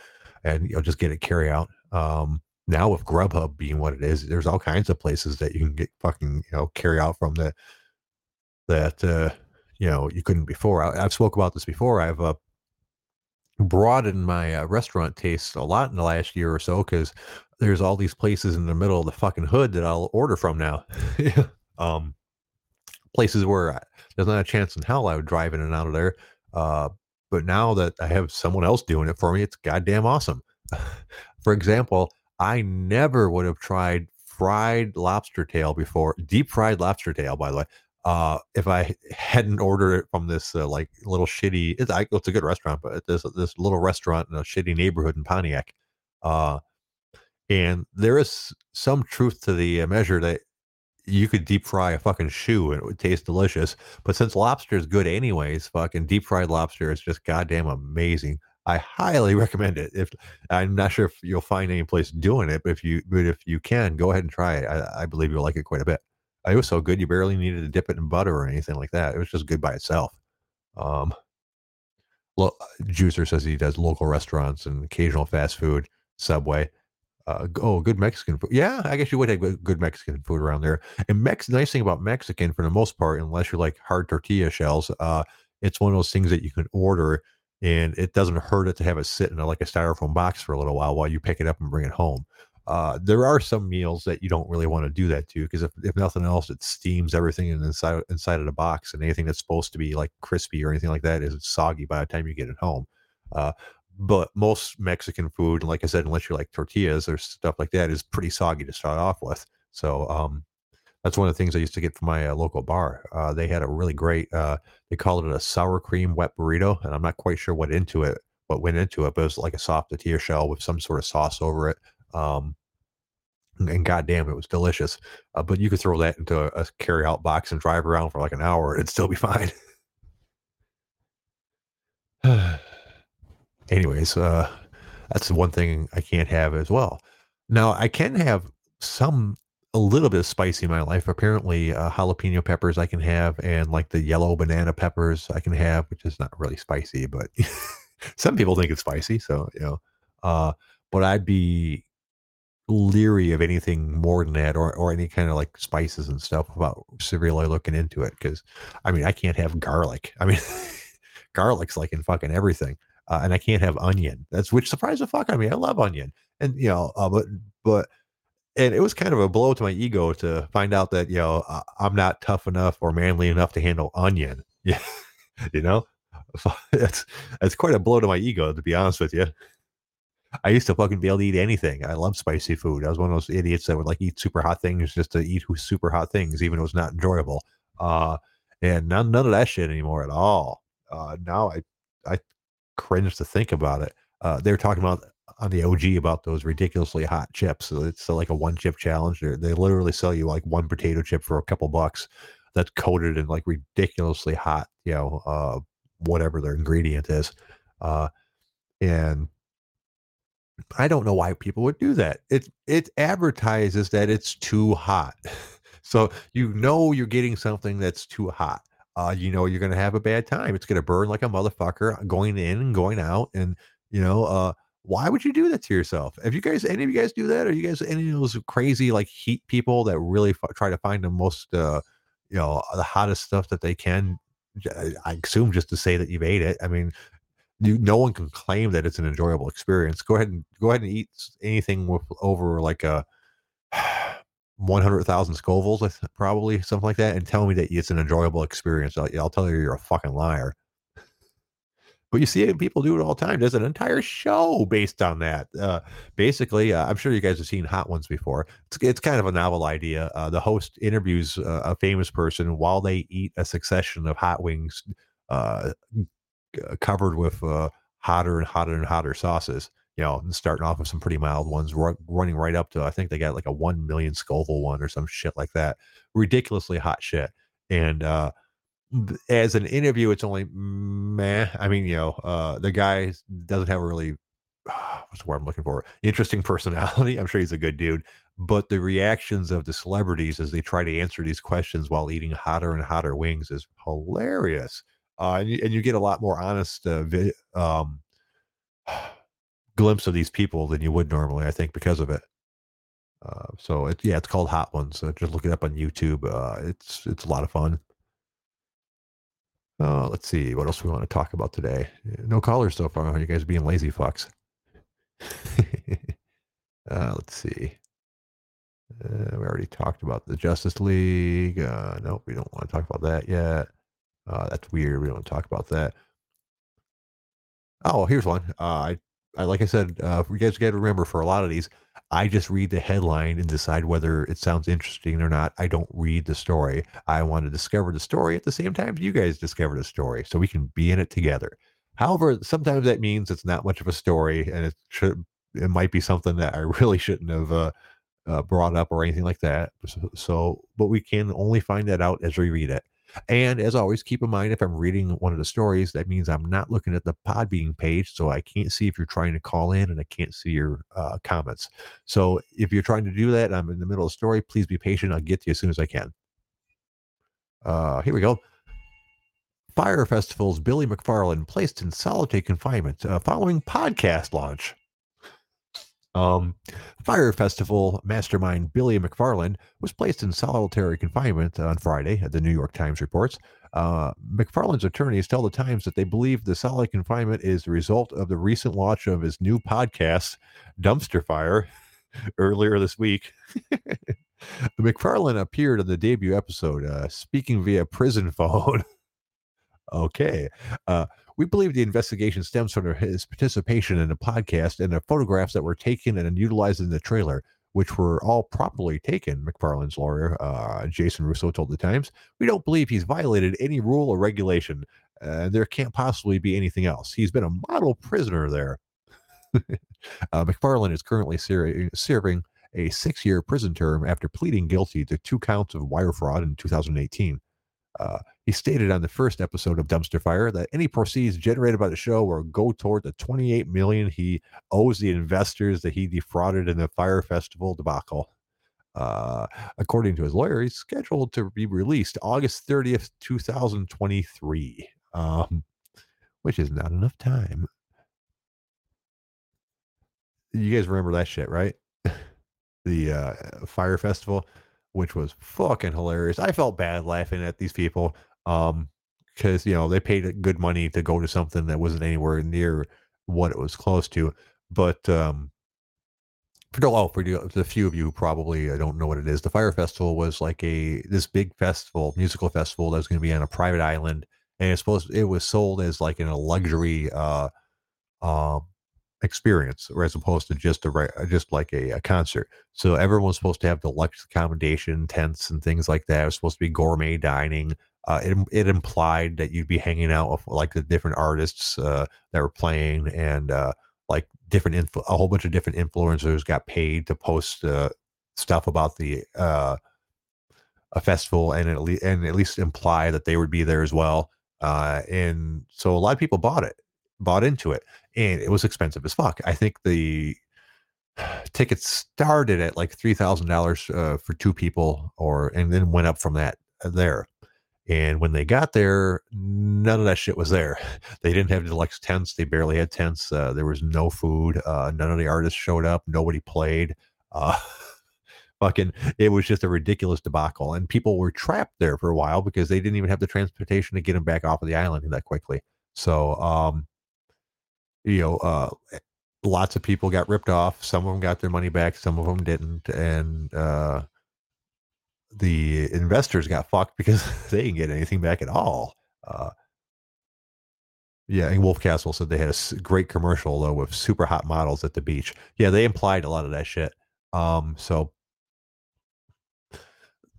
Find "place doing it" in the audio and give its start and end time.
61.84-62.62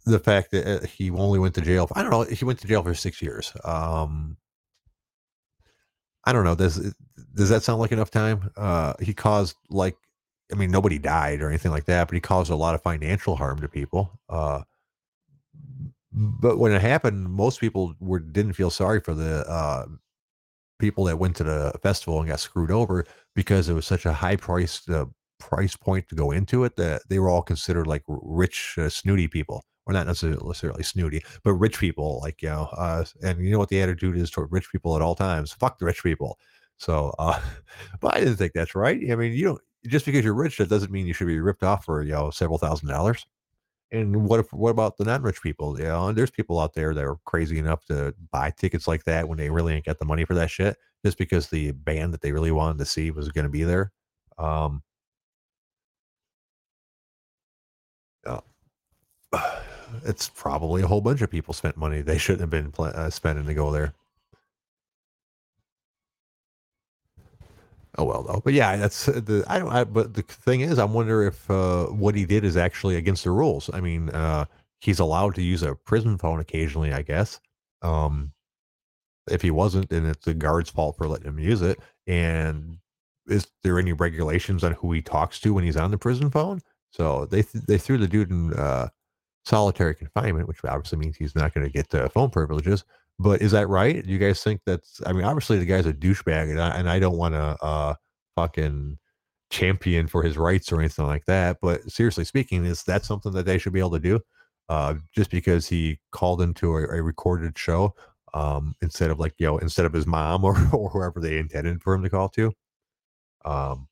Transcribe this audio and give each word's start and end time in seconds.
the 0.05 0.19
fact 0.19 0.51
that 0.51 0.67
uh, 0.67 0.85
he 0.85 1.09
only 1.09 1.39
went 1.39 1.55
to 1.55 1.61
jail, 1.61 1.89
I 1.95 2.01
don't 2.01 2.11
know, 2.11 2.23
he 2.23 2.45
went 2.45 2.59
to 2.59 2.67
jail 2.67 2.83
for 2.83 2.93
six 2.93 3.21
years. 3.21 3.53
Um, 3.63 4.37
I 6.25 6.33
don't 6.33 6.43
know. 6.43 6.55
Does 6.55 6.93
does 7.35 7.49
that 7.49 7.63
sound 7.63 7.79
like 7.79 7.91
enough 7.91 8.11
time? 8.11 8.51
Uh, 8.55 8.93
he 9.01 9.13
caused 9.13 9.55
like, 9.69 9.95
I 10.51 10.55
mean, 10.55 10.71
nobody 10.71 10.99
died 10.99 11.41
or 11.41 11.49
anything 11.49 11.71
like 11.71 11.85
that, 11.85 12.07
but 12.07 12.15
he 12.15 12.21
caused 12.21 12.51
a 12.51 12.55
lot 12.55 12.75
of 12.75 12.81
financial 12.81 13.35
harm 13.35 13.59
to 13.61 13.67
people. 13.67 14.19
Uh, 14.29 14.61
but 16.11 16.59
when 16.59 16.71
it 16.71 16.81
happened, 16.81 17.29
most 17.29 17.59
people 17.59 17.95
were 17.99 18.19
didn't 18.19 18.53
feel 18.53 18.69
sorry 18.69 18.99
for 18.99 19.13
the 19.13 19.47
uh, 19.49 19.85
people 20.79 21.05
that 21.05 21.17
went 21.19 21.35
to 21.37 21.43
the 21.43 21.73
festival 21.81 22.19
and 22.19 22.29
got 22.29 22.39
screwed 22.39 22.71
over 22.71 23.05
because 23.35 23.69
it 23.69 23.73
was 23.73 23.87
such 23.87 24.05
a 24.05 24.13
high 24.13 24.35
price 24.35 24.87
uh, 24.89 25.05
price 25.39 25.75
point 25.75 26.07
to 26.09 26.15
go 26.15 26.31
into 26.31 26.63
it 26.63 26.75
that 26.77 27.01
they 27.09 27.19
were 27.19 27.29
all 27.29 27.41
considered 27.41 27.87
like 27.87 28.03
rich, 28.07 28.75
uh, 28.77 28.89
snooty 28.89 29.27
people. 29.27 29.65
Or 29.85 29.93
not 29.93 30.07
necessarily 30.07 30.83
snooty, 30.83 31.23
but 31.43 31.53
rich 31.53 31.77
people, 31.77 32.21
like 32.21 32.41
you 32.41 32.49
know, 32.49 32.69
uh, 32.77 33.03
and 33.21 33.43
you 33.43 33.51
know 33.51 33.59
what 33.59 33.67
the 33.67 33.81
attitude 33.81 34.17
is 34.17 34.31
toward 34.31 34.49
rich 34.49 34.71
people 34.71 34.95
at 34.95 35.01
all 35.01 35.13
times. 35.13 35.51
Fuck 35.51 35.77
the 35.77 35.85
rich 35.85 36.03
people. 36.03 36.39
So, 36.77 37.13
uh, 37.19 37.39
but 37.99 38.15
I 38.15 38.19
didn't 38.19 38.37
think 38.37 38.53
that's 38.53 38.75
right. 38.75 38.99
I 39.11 39.15
mean, 39.15 39.33
you 39.33 39.43
don't 39.45 39.61
just 39.87 40.05
because 40.05 40.23
you're 40.23 40.33
rich, 40.33 40.57
that 40.57 40.69
doesn't 40.69 40.91
mean 40.91 41.07
you 41.07 41.13
should 41.13 41.27
be 41.27 41.39
ripped 41.39 41.63
off 41.63 41.85
for 41.85 42.01
you 42.03 42.13
know 42.13 42.29
several 42.29 42.57
thousand 42.57 42.89
dollars. 42.89 43.25
And 43.91 44.25
what 44.27 44.39
if 44.39 44.51
what 44.53 44.71
about 44.71 44.97
the 44.97 45.05
non-rich 45.05 45.41
people? 45.41 45.77
You 45.79 45.85
know, 45.85 46.11
there's 46.13 46.31
people 46.31 46.59
out 46.59 46.73
there 46.73 46.93
that 46.93 47.03
are 47.05 47.17
crazy 47.25 47.59
enough 47.59 47.85
to 47.85 48.15
buy 48.31 48.51
tickets 48.57 48.87
like 48.87 49.03
that 49.05 49.27
when 49.27 49.37
they 49.37 49.49
really 49.49 49.73
ain't 49.73 49.85
got 49.85 49.99
the 49.99 50.05
money 50.05 50.25
for 50.25 50.33
that 50.35 50.49
shit, 50.49 50.77
just 51.05 51.17
because 51.17 51.49
the 51.49 51.71
band 51.73 52.13
that 52.13 52.21
they 52.21 52.31
really 52.31 52.51
wanted 52.51 52.79
to 52.79 52.85
see 52.85 53.11
was 53.11 53.29
going 53.29 53.45
to 53.45 53.49
be 53.51 53.63
there. 53.63 53.91
Um, 54.37 54.83
it's 60.05 60.29
probably 60.29 60.81
a 60.81 60.87
whole 60.87 61.01
bunch 61.01 61.21
of 61.21 61.29
people 61.29 61.53
spent 61.53 61.77
money 61.77 62.01
they 62.01 62.17
shouldn't 62.17 62.41
have 62.41 62.49
been 62.49 62.71
pl- 62.71 62.85
uh, 62.85 63.09
spending 63.09 63.45
to 63.45 63.53
go 63.53 63.71
there. 63.71 63.93
Oh 67.97 68.05
well, 68.05 68.23
though. 68.23 68.41
But 68.43 68.53
yeah, 68.53 68.75
that's 68.75 69.07
uh, 69.07 69.21
the 69.23 69.43
I 69.47 69.59
don't. 69.59 69.69
I, 69.69 69.83
but 69.83 70.13
the 70.15 70.23
thing 70.23 70.61
is, 70.61 70.79
I 70.79 70.85
wonder 70.85 71.23
if 71.23 71.49
uh, 71.49 71.85
what 71.87 72.15
he 72.15 72.25
did 72.25 72.43
is 72.43 72.57
actually 72.57 72.95
against 72.95 73.23
the 73.23 73.31
rules. 73.31 73.69
I 73.71 73.81
mean, 73.81 74.09
uh, 74.09 74.45
he's 74.79 74.99
allowed 74.99 75.35
to 75.35 75.43
use 75.43 75.61
a 75.63 75.75
prison 75.75 76.17
phone 76.17 76.39
occasionally, 76.39 76.91
I 76.91 77.03
guess. 77.03 77.39
Um, 77.83 78.31
if 79.29 79.41
he 79.41 79.51
wasn't, 79.51 79.89
then 79.89 80.05
it's 80.05 80.25
the 80.25 80.33
guard's 80.33 80.69
fault 80.69 80.97
for 80.97 81.07
letting 81.07 81.27
him 81.27 81.39
use 81.39 81.61
it. 81.61 81.79
And 82.07 82.77
is 83.27 83.47
there 83.63 83.79
any 83.79 83.93
regulations 83.93 84.63
on 84.63 84.73
who 84.73 84.91
he 84.91 85.01
talks 85.01 85.39
to 85.41 85.53
when 85.53 85.63
he's 85.63 85.77
on 85.77 85.91
the 85.91 85.97
prison 85.97 86.29
phone? 86.31 86.61
So 86.91 87.25
they 87.25 87.43
th- 87.43 87.65
they 87.65 87.77
threw 87.77 87.97
the 87.97 88.07
dude 88.07 88.31
in 88.31 88.53
uh, 88.53 88.89
solitary 89.45 89.95
confinement, 89.95 90.47
which 90.47 90.59
obviously 90.63 90.97
means 90.97 91.17
he's 91.17 91.35
not 91.35 91.53
going 91.53 91.65
to 91.65 91.71
get 91.71 91.93
uh, 91.93 92.09
phone 92.09 92.29
privileges. 92.29 92.83
But 93.19 93.41
is 93.41 93.51
that 93.51 93.69
right? 93.69 94.05
Do 94.05 94.11
you 94.11 94.17
guys 94.17 94.43
think 94.43 94.61
that's? 94.65 95.01
I 95.05 95.13
mean, 95.13 95.23
obviously 95.23 95.59
the 95.59 95.65
guy's 95.65 95.85
a 95.85 95.93
douchebag, 95.93 96.49
and 96.49 96.61
I, 96.61 96.69
and 96.77 96.89
I 96.89 96.99
don't 96.99 97.17
want 97.17 97.35
to 97.35 97.57
uh, 97.63 97.93
fucking 98.35 98.97
champion 99.51 100.07
for 100.07 100.23
his 100.23 100.37
rights 100.37 100.71
or 100.71 100.79
anything 100.79 101.05
like 101.05 101.25
that. 101.25 101.57
But 101.61 101.89
seriously 101.91 102.25
speaking, 102.25 102.65
is 102.65 102.83
that 102.83 103.05
something 103.05 103.31
that 103.33 103.45
they 103.45 103.57
should 103.59 103.73
be 103.73 103.79
able 103.79 103.91
to 103.91 103.99
do? 103.99 104.19
Uh, 104.69 104.95
just 105.13 105.29
because 105.29 105.67
he 105.67 105.99
called 106.11 106.41
into 106.41 106.75
a, 106.75 106.97
a 106.97 107.01
recorded 107.03 107.57
show 107.57 107.93
um, 108.33 108.73
instead 108.81 109.11
of 109.11 109.19
like 109.19 109.33
you 109.37 109.45
know 109.45 109.57
instead 109.59 109.85
of 109.85 109.93
his 109.93 110.07
mom 110.07 110.43
or, 110.43 110.55
or 110.73 110.89
whoever 110.89 111.19
they 111.19 111.37
intended 111.37 111.81
for 111.81 111.93
him 111.93 112.03
to 112.03 112.09
call 112.09 112.29
to. 112.29 112.51
Um, 113.45 113.87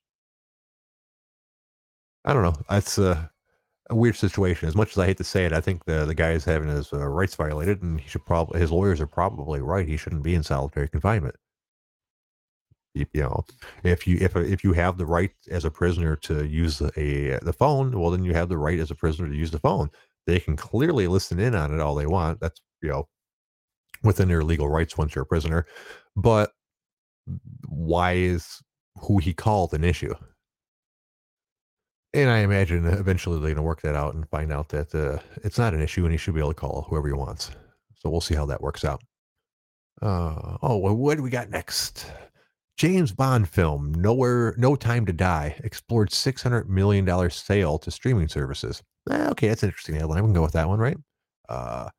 I 2.26 2.34
don't 2.34 2.44
know. 2.44 2.56
That's 2.70 2.98
uh, 3.00 3.28
a 3.92 3.96
weird 3.96 4.16
situation. 4.16 4.68
As 4.68 4.76
much 4.76 4.92
as 4.92 4.98
I 4.98 5.06
hate 5.06 5.18
to 5.18 5.24
say 5.24 5.46
it, 5.46 5.54
I 5.54 5.62
think 5.62 5.86
the 5.86 6.06
the 6.06 6.16
guy 6.16 6.32
is 6.32 6.46
having 6.46 6.70
his 6.70 6.92
uh, 6.94 7.08
rights 7.08 7.36
violated, 7.36 7.84
and 7.84 8.00
he 8.00 8.08
should 8.08 8.26
probably 8.26 8.60
his 8.60 8.72
lawyers 8.72 9.02
are 9.02 9.08
probably 9.08 9.62
right. 9.62 9.88
He 9.88 9.98
shouldn't 9.98 10.24
be 10.24 10.34
in 10.34 10.44
solitary 10.44 10.88
confinement. 10.90 11.36
You, 12.94 13.06
you 13.14 13.22
know, 13.22 13.46
if 13.84 14.08
you 14.08 14.18
if 14.20 14.36
if 14.36 14.64
you 14.64 14.74
have 14.74 14.98
the 14.98 15.06
right 15.06 15.32
as 15.50 15.66
a 15.66 15.72
prisoner 15.72 16.16
to 16.18 16.46
use 16.46 16.82
a 16.82 17.40
the 17.42 17.54
phone, 17.54 18.00
well, 18.00 18.12
then 18.12 18.24
you 18.24 18.34
have 18.34 18.50
the 18.50 18.58
right 18.58 18.80
as 18.80 18.92
a 18.92 18.96
prisoner 18.96 19.30
to 19.30 19.36
use 19.36 19.52
the 19.52 19.60
phone. 19.60 19.90
They 20.26 20.40
can 20.40 20.56
clearly 20.56 21.08
listen 21.08 21.40
in 21.40 21.56
on 21.56 21.74
it 21.74 21.82
all 21.82 21.96
they 21.96 22.08
want. 22.08 22.40
That's 22.40 22.62
you 22.82 22.90
know 22.90 23.08
within 24.04 24.30
their 24.30 24.44
legal 24.44 24.70
rights 24.70 24.98
once 24.98 25.16
you're 25.16 25.24
a 25.24 25.28
prisoner. 25.28 25.68
But 26.16 26.52
why 27.68 28.14
is 28.14 28.62
who 29.02 29.20
he 29.20 29.34
called 29.34 29.74
an 29.74 29.84
issue? 29.84 30.14
And 32.14 32.30
I 32.30 32.40
imagine 32.40 32.86
eventually 32.86 33.38
they're 33.38 33.50
going 33.50 33.56
to 33.56 33.62
work 33.62 33.82
that 33.82 33.96
out 33.96 34.16
and 34.16 34.28
find 34.30 34.52
out 34.52 34.70
that 34.70 34.94
uh, 34.94 35.20
it's 35.44 35.58
not 35.58 35.74
an 35.74 35.82
issue 35.82 36.04
and 36.04 36.12
he 36.12 36.18
should 36.18 36.34
be 36.34 36.42
able 36.42 36.54
to 36.54 36.60
call 36.60 36.86
whoever 36.90 37.08
he 37.08 37.14
wants. 37.14 37.52
So 37.96 38.10
we'll 38.10 38.22
see 38.22 38.36
how 38.36 38.46
that 38.48 38.62
works 38.62 38.84
out. 38.84 39.02
Uh, 40.02 40.58
oh, 40.62 40.78
well, 40.78 40.96
what 40.96 41.16
do 41.16 41.24
we 41.24 41.30
got 41.30 41.50
next? 41.50 42.06
James 42.78 43.12
Bond 43.12 43.48
film, 43.48 43.94
Nowhere, 43.94 44.56
No 44.58 44.76
Time 44.76 45.06
to 45.06 45.14
Die, 45.14 45.56
explored 45.64 46.10
$600 46.10 46.68
million 46.68 47.30
sale 47.30 47.78
to 47.78 47.92
streaming 47.92 48.28
services. 48.28 48.82
Eh, 49.10 49.30
okay, 49.30 49.48
that's 49.48 49.64
an 49.64 49.70
interesting 49.70 49.96
headline. 49.96 50.24
We 50.24 50.28
can 50.28 50.34
go 50.34 50.42
with 50.42 50.54
that 50.54 50.68
one, 50.68 50.80
right? 50.80 50.98
Uh, 51.48 51.90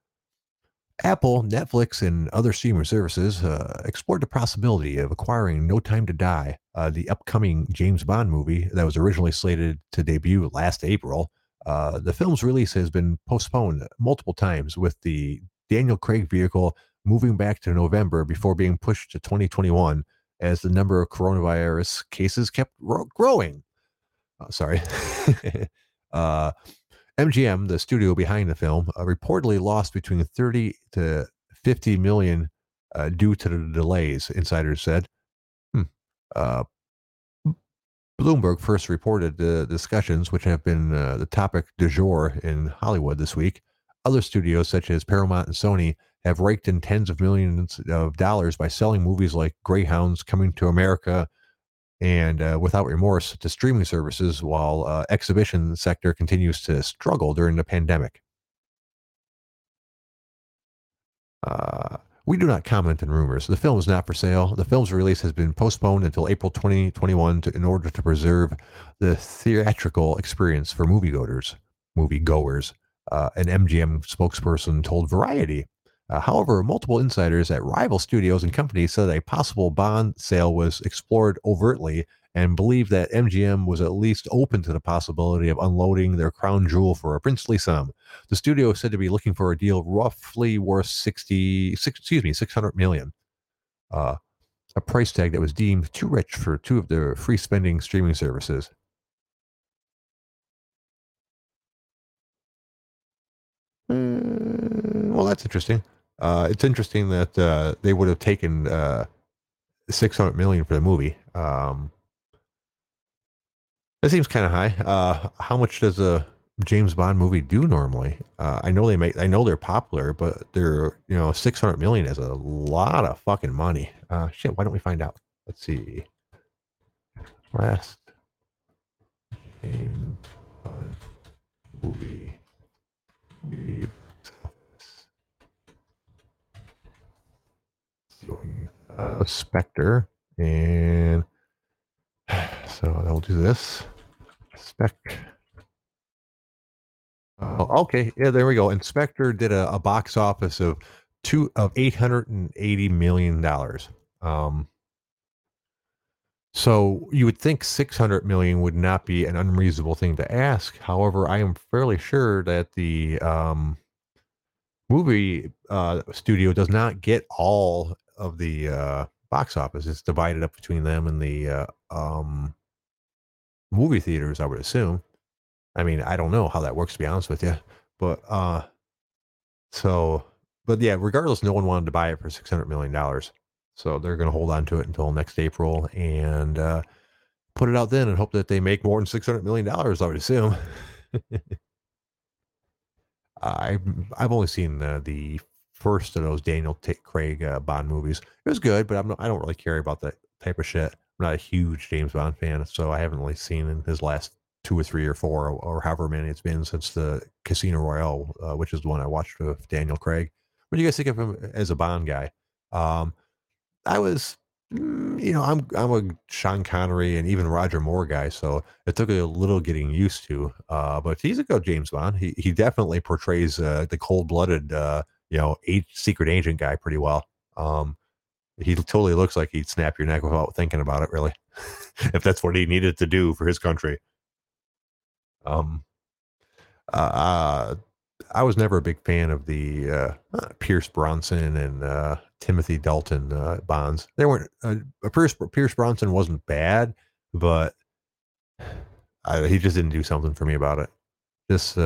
Apple, 1.05 1.43
Netflix, 1.43 2.07
and 2.07 2.29
other 2.31 2.53
streaming 2.53 2.85
services 2.85 3.43
uh, 3.43 3.83
explored 3.85 4.23
the 4.23 4.27
possibility 4.27 4.99
of 4.99 5.11
acquiring 5.11 5.67
No 5.67 5.81
Time 5.81 6.07
to 6.07 6.13
Die, 6.13 6.59
uh, 6.75 6.91
the 6.91 7.09
upcoming 7.09 7.67
James 7.73 8.05
Bond 8.05 8.31
movie 8.31 8.69
that 8.73 8.85
was 8.85 8.97
originally 8.97 9.33
slated 9.33 9.79
to 9.93 10.03
debut 10.03 10.51
last 10.53 10.85
April. 10.85 11.31
Uh, 11.67 11.99
the 11.99 12.13
film's 12.13 12.43
release 12.43 12.73
has 12.73 12.91
been 12.91 13.19
postponed 13.29 13.87
multiple 13.99 14.35
times, 14.35 14.77
with 14.77 14.97
the 15.03 15.41
Daniel 15.69 15.97
Craig 15.97 16.29
vehicle 16.29 16.77
moving 17.05 17.37
back 17.37 17.61
to 17.61 17.73
November 17.73 18.25
before 18.25 18.55
being 18.55 18.79
pushed 18.79 19.11
to 19.13 19.19
2021 19.21 20.05
as 20.41 20.61
the 20.61 20.69
number 20.69 21.01
of 21.01 21.09
coronavirus 21.09 22.05
cases 22.11 22.51
kept 22.51 22.73
growing. 23.15 23.63
Oh, 24.41 24.51
sorry. 24.51 24.83
MGM, 27.23 27.69
the 27.69 27.79
studio 27.79 28.17
behind 28.17 28.51
the 28.51 28.55
film, 28.57 28.91
uh, 28.97 29.03
reportedly 29.03 29.61
lost 29.61 29.93
between 29.93 30.25
30 30.25 30.75
to 30.93 31.27
50 31.63 31.97
million 31.97 32.51
uh, 32.97 33.11
due 33.11 33.37
to 33.37 33.49
the 33.49 33.73
delays, 33.73 34.29
insiders 34.31 34.83
said. 34.83 35.09
Hmm. 35.73 35.83
Uh, 36.35 36.65
Bloomberg 38.21 38.59
first 38.59 38.89
reported 38.89 39.37
the 39.37 39.67
discussions, 39.67 40.33
which 40.33 40.43
have 40.43 40.65
been 40.65 40.93
uh, 40.93 41.17
the 41.17 41.27
topic 41.27 41.67
du 41.79 41.89
jour 41.89 42.39
in 42.43 42.67
Hollywood 42.67 43.19
this 43.19 43.37
week. 43.37 43.63
Other 44.05 44.21
studios, 44.21 44.69
such 44.69 44.91
as 44.91 45.05
Paramount 45.05 45.47
and 45.47 45.57
Sony, 45.57 45.95
have 46.25 46.41
raked 46.41 46.67
in 46.67 46.81
tens 46.81 47.09
of 47.09 47.21
millions 47.21 47.81
of 47.89 48.17
dollars 48.17 48.57
by 48.57 48.67
selling 48.67 49.03
movies 49.03 49.33
like 49.33 49.55
Greyhounds, 49.63 50.25
Coming 50.25 50.53
to 50.55 50.67
America, 50.67 51.29
and 52.03 52.43
uh, 52.43 52.59
without 52.61 52.85
remorse 52.85 53.37
to 53.37 53.49
streaming 53.49 53.85
services 53.85 54.43
while 54.43 54.85
uh, 54.89 55.05
exhibition 55.09 55.77
sector 55.77 56.13
continues 56.13 56.61
to 56.61 56.83
struggle 56.83 57.33
during 57.33 57.55
the 57.55 57.63
pandemic. 57.63 58.21
Uh, 61.47 61.99
we 62.27 62.37
do 62.37 62.47
not 62.47 62.65
comment 62.65 63.05
on 63.05 63.09
rumors. 63.09 63.47
The 63.47 63.57
film 63.57 63.79
is 63.79 63.87
not 63.87 64.05
for 64.05 64.15
sale. 64.15 64.57
The 64.57 64.65
film's 64.65 64.93
release 64.93 65.21
has 65.21 65.33
been 65.33 65.53
postponed 65.53 66.03
until 66.03 66.27
April 66.27 66.51
2021 66.51 67.41
to, 67.43 67.55
in 67.55 67.65
order 67.65 67.89
to 67.89 68.03
preserve 68.03 68.53
the 68.99 69.15
theatrical 69.15 70.17
experience 70.17 70.73
for 70.73 70.85
moviegoers. 70.87 71.55
Moviegoers, 71.97 72.73
uh, 73.13 73.31
an 73.37 73.47
MGM 73.47 74.05
spokesperson 74.05 74.83
told 74.83 75.09
Variety. 75.09 75.67
Uh, 76.13 76.21
however, 76.21 76.63
multiple 76.63 76.99
insiders 76.99 77.51
at 77.51 77.65
rival 77.65 77.99
studios 77.99 78.43
and 78.45 78.53
companies 78.53 78.93
said 78.93 79.09
a 79.09 79.23
possible 79.23 79.71
bond 79.71 80.13
sale 80.19 80.55
was 80.55 80.83
explored 80.83 81.39
overtly 81.43 82.05
and 82.35 82.55
believed 82.55 82.91
that 82.91 83.11
MGM 83.13 83.65
was 83.65 83.81
at 83.81 83.93
least 83.93 84.29
open 84.31 84.61
to 84.63 84.75
the 84.75 84.81
possibility 84.81 85.49
of 85.49 85.57
unloading 85.57 86.17
their 86.19 86.31
crown 86.31 86.69
jewel 86.69 86.95
for 86.95 87.15
a 87.15 87.21
princely 87.21 87.57
sum. 87.57 87.93
The 88.29 88.37
studio 88.37 88.73
is 88.73 88.81
said 88.81 88.93
to 88.93 88.99
be 88.99 89.09
looking 89.09 89.33
for 89.33 89.53
a 89.53 89.57
deal 89.57 89.85
roughly 89.85 90.59
worth 90.59 90.85
60, 90.85 91.77
six, 91.77 91.99
excuse 91.99 92.23
me, 92.23 92.35
600 92.35 92.77
million. 92.77 93.15
Uh, 93.91 94.17
a 94.77 94.83
price 94.83 95.13
tag 95.13 95.33
that 95.33 95.41
was 95.41 95.55
deemed 95.55 95.91
too 95.95 96.09
rich 96.09 96.35
for 96.35 96.59
two 96.59 96.77
of 96.77 96.89
their 96.89 97.17
free 97.17 97.39
spending 97.39 97.81
streaming 97.81 98.15
services. 98.15 98.71
Mm, 103.91 105.13
well, 105.13 105.25
that's 105.25 105.45
interesting. 105.47 105.83
Uh, 106.23 106.47
it's 106.49 106.63
interesting 106.63 107.09
that 107.09 107.37
uh, 107.37 107.75
they 107.83 107.93
would 107.93 108.09
have 108.09 108.21
taken 108.21 108.69
uh, 108.69 109.05
600 109.91 110.37
million 110.37 110.65
for 110.65 110.75
the 110.75 110.81
movie. 110.81 111.17
Um, 111.35 111.91
that 114.01 114.11
seems 114.11 114.29
kind 114.29 114.47
of 114.47 114.53
high. 114.53 114.75
Uh, 114.85 115.29
how 115.41 115.57
much 115.57 115.81
does 115.81 115.99
a 115.99 116.25
James 116.65 116.95
Bond 116.95 117.19
movie 117.19 117.41
do 117.41 117.67
normally? 117.67 118.19
Uh, 118.39 118.61
I 118.63 118.71
know 118.71 118.87
they 118.87 118.97
make, 118.97 119.19
I 119.19 119.27
know 119.27 119.43
they're 119.43 119.57
popular, 119.57 120.13
but 120.13 120.45
they're 120.53 120.97
you 121.09 121.17
know 121.17 121.33
600 121.33 121.79
million 121.79 122.07
is 122.07 122.19
a 122.19 122.35
lot 122.35 123.05
of 123.05 123.19
fucking 123.19 123.53
money. 123.53 123.91
Uh, 124.09 124.29
shit, 124.31 124.57
why 124.57 124.63
don't 124.63 124.73
we 124.73 124.79
find 124.79 125.03
out? 125.03 125.17
Let's 125.49 125.65
see. 125.65 126.05
Last 127.53 127.99
James 129.61 130.19
Bond 130.63 130.97
movie. 131.83 132.39
Uh, 138.97 139.25
Spectre 139.25 140.09
and 140.39 141.25
so 142.67 143.05
I'll 143.07 143.21
do 143.21 143.41
this 143.41 143.85
spec. 144.57 144.95
Oh, 147.41 147.83
okay, 147.83 148.13
yeah, 148.17 148.31
there 148.31 148.47
we 148.47 148.55
go. 148.55 148.71
Inspector 148.71 149.33
did 149.33 149.51
a, 149.51 149.73
a 149.73 149.79
box 149.79 150.17
office 150.17 150.61
of 150.61 150.79
two 151.25 151.51
of 151.57 151.73
eight 151.77 151.95
hundred 151.95 152.29
and 152.29 152.53
eighty 152.57 152.89
million 152.89 153.41
dollars. 153.41 153.89
Um, 154.21 154.69
so 156.55 157.09
you 157.11 157.25
would 157.25 157.39
think 157.39 157.65
600 157.65 158.27
million 158.27 158.61
would 158.61 158.75
not 158.75 159.07
be 159.07 159.25
an 159.25 159.37
unreasonable 159.37 159.95
thing 159.95 160.17
to 160.17 160.33
ask. 160.33 160.79
However, 160.79 161.27
I 161.29 161.39
am 161.39 161.55
fairly 161.71 161.97
sure 161.97 162.45
that 162.45 162.73
the 162.75 163.19
um, 163.21 163.79
movie 164.91 165.51
uh, 165.71 166.03
studio 166.13 166.53
does 166.53 166.69
not 166.69 167.01
get 167.01 167.27
all 167.31 167.97
of 168.17 168.39
the 168.39 168.69
uh, 168.69 169.07
box 169.31 169.57
office. 169.57 169.87
It's 169.87 170.03
divided 170.03 170.43
up 170.43 170.55
between 170.55 170.85
them 170.85 171.07
and 171.07 171.21
the 171.21 171.49
uh, 171.49 171.67
um, 171.91 172.55
movie 173.71 174.01
theaters, 174.01 174.41
I 174.41 174.47
would 174.47 174.61
assume. 174.61 175.03
I 175.75 175.85
mean, 175.85 176.03
I 176.03 176.17
don't 176.17 176.31
know 176.31 176.49
how 176.49 176.61
that 176.61 176.77
works 176.77 176.93
to 176.93 176.99
be 176.99 177.07
honest 177.07 177.31
with 177.31 177.43
you, 177.43 177.57
but 177.99 178.21
uh, 178.29 178.63
so, 179.73 180.25
but 180.67 180.81
yeah, 180.81 180.97
regardless, 180.99 181.43
no 181.43 181.53
one 181.53 181.65
wanted 181.65 181.87
to 181.87 181.93
buy 181.93 182.13
it 182.13 182.21
for 182.21 182.29
six 182.31 182.51
hundred 182.51 182.69
million 182.69 182.93
dollars, 182.93 183.33
so 183.75 183.99
they're 183.99 184.17
going 184.17 184.29
to 184.29 184.33
hold 184.33 184.51
on 184.51 184.67
to 184.67 184.81
it 184.81 184.87
until 184.87 185.13
next 185.13 185.39
April 185.39 185.89
and 185.95 186.59
uh, 186.59 186.83
put 187.55 187.71
it 187.71 187.77
out 187.77 187.91
then 187.91 188.09
and 188.09 188.19
hope 188.19 188.33
that 188.33 188.49
they 188.49 188.61
make 188.61 188.85
more 188.85 189.01
than 189.01 189.07
six 189.07 189.25
hundred 189.27 189.45
million 189.45 189.65
dollars. 189.65 190.03
I 190.03 190.07
would 190.07 190.17
assume. 190.17 190.57
I 193.43 193.79
I've 194.17 194.33
only 194.33 194.47
seen 194.47 194.83
uh, 194.83 195.01
the 195.03 195.41
first 195.83 196.17
of 196.17 196.23
those 196.23 196.41
Daniel 196.41 196.75
T- 196.75 196.95
Craig 197.03 197.43
uh, 197.43 197.59
Bond 197.59 197.89
movies. 197.89 198.21
It 198.21 198.49
was 198.49 198.61
good, 198.61 198.87
but 198.87 198.97
I'm 198.97 199.09
not, 199.09 199.21
I 199.21 199.27
don't 199.27 199.41
really 199.41 199.55
care 199.55 199.79
about 199.79 200.01
that 200.03 200.15
type 200.41 200.59
of 200.59 200.67
shit. 200.67 200.93
I'm 200.93 201.27
not 201.27 201.35
a 201.35 201.39
huge 201.39 201.89
James 201.89 202.13
Bond 202.13 202.39
fan, 202.39 202.65
so 202.67 202.93
I 202.93 202.99
haven't 202.99 203.19
really 203.19 203.35
seen 203.35 203.69
in 203.69 203.83
his 203.85 204.01
last 204.01 204.35
two 204.65 204.79
or 204.79 204.85
three 204.85 205.07
or 205.07 205.15
four 205.15 205.49
or, 205.49 205.59
or 205.59 205.81
however 205.81 206.09
many 206.09 206.29
it's 206.29 206.41
been 206.41 206.65
since 206.65 206.91
the 206.91 207.21
Casino 207.45 207.81
Royale, 207.81 208.33
uh, 208.41 208.57
which 208.57 208.73
is 208.73 208.83
the 208.83 208.89
one 208.89 209.01
I 209.01 209.07
watched 209.07 209.41
with 209.41 209.67
Daniel 209.69 209.97
Craig. 209.97 210.31
What 210.69 210.77
do 210.77 210.83
you 210.83 210.87
guys 210.87 210.97
think 210.97 211.09
of 211.09 211.19
him 211.19 211.51
as 211.53 211.71
a 211.71 211.77
Bond 211.77 212.07
guy? 212.07 212.31
Um, 212.71 213.13
I 213.85 213.99
was, 213.99 214.37
mm, 214.73 215.21
you 215.23 215.33
know, 215.33 215.43
I'm 215.43 215.67
I'm 215.77 215.93
a 215.93 216.15
Sean 216.29 216.63
Connery 216.63 217.19
and 217.19 217.29
even 217.29 217.47
Roger 217.47 217.81
Moore 217.81 218.07
guy, 218.07 218.29
so 218.29 218.63
it 218.87 218.97
took 218.97 219.11
a 219.11 219.25
little 219.25 219.61
getting 219.61 219.91
used 219.91 220.25
to. 220.29 220.55
Uh, 220.69 221.01
but 221.01 221.21
he's 221.21 221.41
a 221.41 221.45
good 221.45 221.65
James 221.65 221.91
Bond. 221.91 222.17
He 222.17 222.35
he 222.39 222.53
definitely 222.53 223.01
portrays 223.01 223.59
uh, 223.59 223.87
the 223.91 223.99
cold 223.99 224.29
blooded, 224.29 224.73
uh, 224.73 225.03
you 225.33 225.39
know, 225.39 225.57
eight, 225.67 225.87
secret 225.95 226.29
agent 226.29 226.61
guy 226.61 226.77
pretty 226.77 226.99
well. 226.99 227.25
Um, 227.57 227.97
he 228.59 228.75
totally 228.75 229.15
looks 229.15 229.35
like 229.35 229.49
he'd 229.51 229.67
snap 229.67 229.99
your 229.99 230.07
neck 230.07 230.23
without 230.23 230.55
thinking 230.55 230.81
about 230.81 231.03
it, 231.03 231.11
really, 231.11 231.33
if 232.13 232.23
that's 232.23 232.43
what 232.43 232.55
he 232.55 232.67
needed 232.67 232.99
to 232.99 233.07
do 233.07 233.33
for 233.33 233.47
his 233.47 233.59
country. 233.59 233.99
Um, 235.47 235.85
uh, 236.93 236.97
uh, 236.97 237.75
I 238.35 238.43
was 238.43 238.59
never 238.59 238.77
a 238.77 238.83
big 238.83 239.03
fan 239.05 239.31
of 239.31 239.47
the 239.47 239.91
uh, 239.91 240.15
uh 240.35 240.49
Pierce 240.59 240.87
Brosnan 240.87 241.57
and 241.57 241.83
uh, 241.83 242.17
Timothy 242.41 242.77
Dalton 242.77 243.33
uh, 243.33 243.61
Bonds. 243.67 244.07
They 244.17 244.27
weren't 244.27 244.51
Pierce 245.15 245.35
Pierce 245.51 245.75
Brosnan 245.75 246.13
wasn't 246.13 246.45
bad, 246.45 246.95
but 247.33 247.75
I, 249.25 249.47
he 249.47 249.59
just 249.59 249.77
didn't 249.77 249.93
do 249.93 250.03
something 250.03 250.35
for 250.35 250.45
me 250.45 250.55
about 250.55 250.79
it. 250.79 250.91
Just 251.51 251.79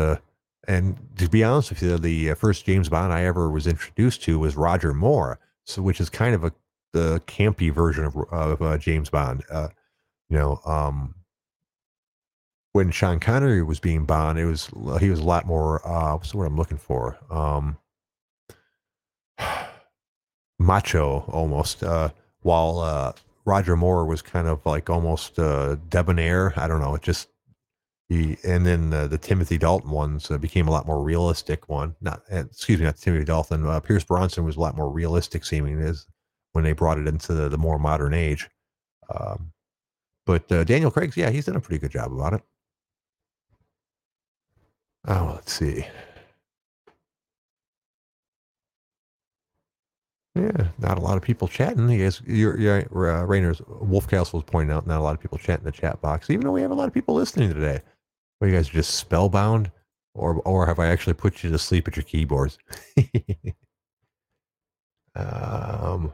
and 0.66 0.96
to 1.16 1.29
be 1.29 1.44
honest 1.44 1.70
with 1.70 1.83
you, 1.83 1.98
the 1.98 2.35
first 2.35 2.66
James 2.66 2.88
Bond 2.88 3.12
I 3.12 3.24
ever 3.24 3.50
was 3.50 3.66
introduced 3.66 4.22
to 4.24 4.38
was 4.38 4.57
Roger 4.57 4.92
Moore, 4.92 5.38
so 5.64 5.83
which 5.83 6.00
is 6.00 6.11
kind 6.11 6.35
of 6.35 6.44
a 6.44 6.52
the 6.92 7.20
campy 7.26 7.72
version 7.72 8.05
of 8.05 8.16
of 8.33 8.81
James 8.81 9.11
Bond. 9.11 9.44
you 9.50 10.38
know, 10.38 10.61
um, 10.64 11.14
when 12.72 12.90
Sean 12.90 13.18
Connery 13.20 13.62
was 13.62 13.81
being 13.81 14.05
Bond, 14.05 14.38
it 14.38 14.44
was 14.44 14.68
he 15.00 15.09
was 15.09 15.18
a 15.18 15.24
lot 15.24 15.46
more. 15.46 15.87
Uh, 15.87 16.14
what's 16.14 16.33
the 16.33 16.37
word 16.37 16.46
I'm 16.46 16.57
looking 16.57 16.79
for? 16.79 17.16
Um, 17.31 17.79
macho 20.59 21.24
almost. 21.29 21.83
Uh, 21.83 22.11
while 22.42 22.79
uh, 22.81 23.12
Roger 23.46 23.76
Moore 23.76 24.05
was 24.05 24.20
kind 24.20 24.46
of 24.46 24.64
like 24.66 24.90
almost 24.90 25.38
uh, 25.38 25.76
debonair. 25.88 26.52
I 26.57 26.68
don't 26.68 26.81
know. 26.81 26.94
It 26.94 27.02
just 27.02 27.29
and 28.09 28.64
then 28.64 28.92
uh, 28.92 29.09
the 29.09 29.19
Timothy 29.19 29.59
Dalton 29.59 29.90
ones 29.90 30.31
uh, 30.31 30.38
became 30.38 30.69
a 30.69 30.71
lot 30.71 30.87
more 30.87 31.03
realistic. 31.03 31.69
One, 31.69 31.97
not 32.01 32.23
uh, 32.33 32.45
excuse 32.51 32.79
me, 32.79 32.85
not 32.85 32.97
Timothy 32.97 33.25
Dalton. 33.25 33.66
Uh, 33.66 33.81
Pierce 33.81 34.05
Brosnan 34.05 34.47
was 34.47 34.57
a 34.57 34.61
lot 34.61 34.77
more 34.77 34.90
realistic 34.90 35.45
seeming 35.45 35.81
as 35.81 36.07
when 36.53 36.64
they 36.64 36.73
brought 36.73 36.99
it 36.99 37.09
into 37.09 37.35
the, 37.35 37.49
the 37.49 37.59
more 37.59 37.79
modern 37.79 38.14
age. 38.14 38.49
Um, 39.14 39.53
but 40.25 40.51
uh, 40.51 40.64
Daniel 40.64 40.90
Craig's, 40.90 41.16
yeah, 41.16 41.31
he's 41.31 41.47
done 41.47 41.57
a 41.57 41.61
pretty 41.61 41.81
good 41.81 41.90
job 41.90 42.12
about 42.12 42.35
it. 42.35 42.42
Oh, 45.09 45.33
let's 45.35 45.53
see. 45.53 45.87
Yeah, 50.35 50.69
not 50.79 50.99
a 50.99 51.01
lot 51.01 51.16
of 51.16 51.23
people 51.23 51.49
chatting. 51.49 51.88
You 51.88 52.05
guys, 52.05 52.21
your, 52.27 52.59
your 52.59 52.81
uh, 53.11 53.23
Rainer's 53.25 53.61
Wolfcastle 53.61 54.35
was 54.35 54.42
pointing 54.45 54.75
out 54.75 54.87
not 54.87 54.99
a 54.99 55.03
lot 55.03 55.14
of 55.14 55.21
people 55.21 55.38
chatting 55.38 55.64
in 55.64 55.73
the 55.73 55.73
chat 55.73 56.01
box, 56.03 56.29
even 56.29 56.45
though 56.45 56.53
we 56.53 56.61
have 56.61 56.73
a 56.73 56.75
lot 56.75 56.88
of 56.88 56.95
people 56.95 57.14
listening 57.14 57.53
today. 57.53 57.81
Are 58.40 58.49
you 58.49 58.55
guys 58.55 58.68
are 58.68 58.72
just 58.72 58.94
spellbound, 58.94 59.70
or 60.14 60.35
or 60.44 60.66
have 60.66 60.79
I 60.79 60.88
actually 60.88 61.14
put 61.14 61.42
you 61.42 61.51
to 61.51 61.59
sleep 61.59 61.88
at 61.88 61.96
your 61.96 62.05
keyboards? 62.05 62.59
um. 65.14 66.12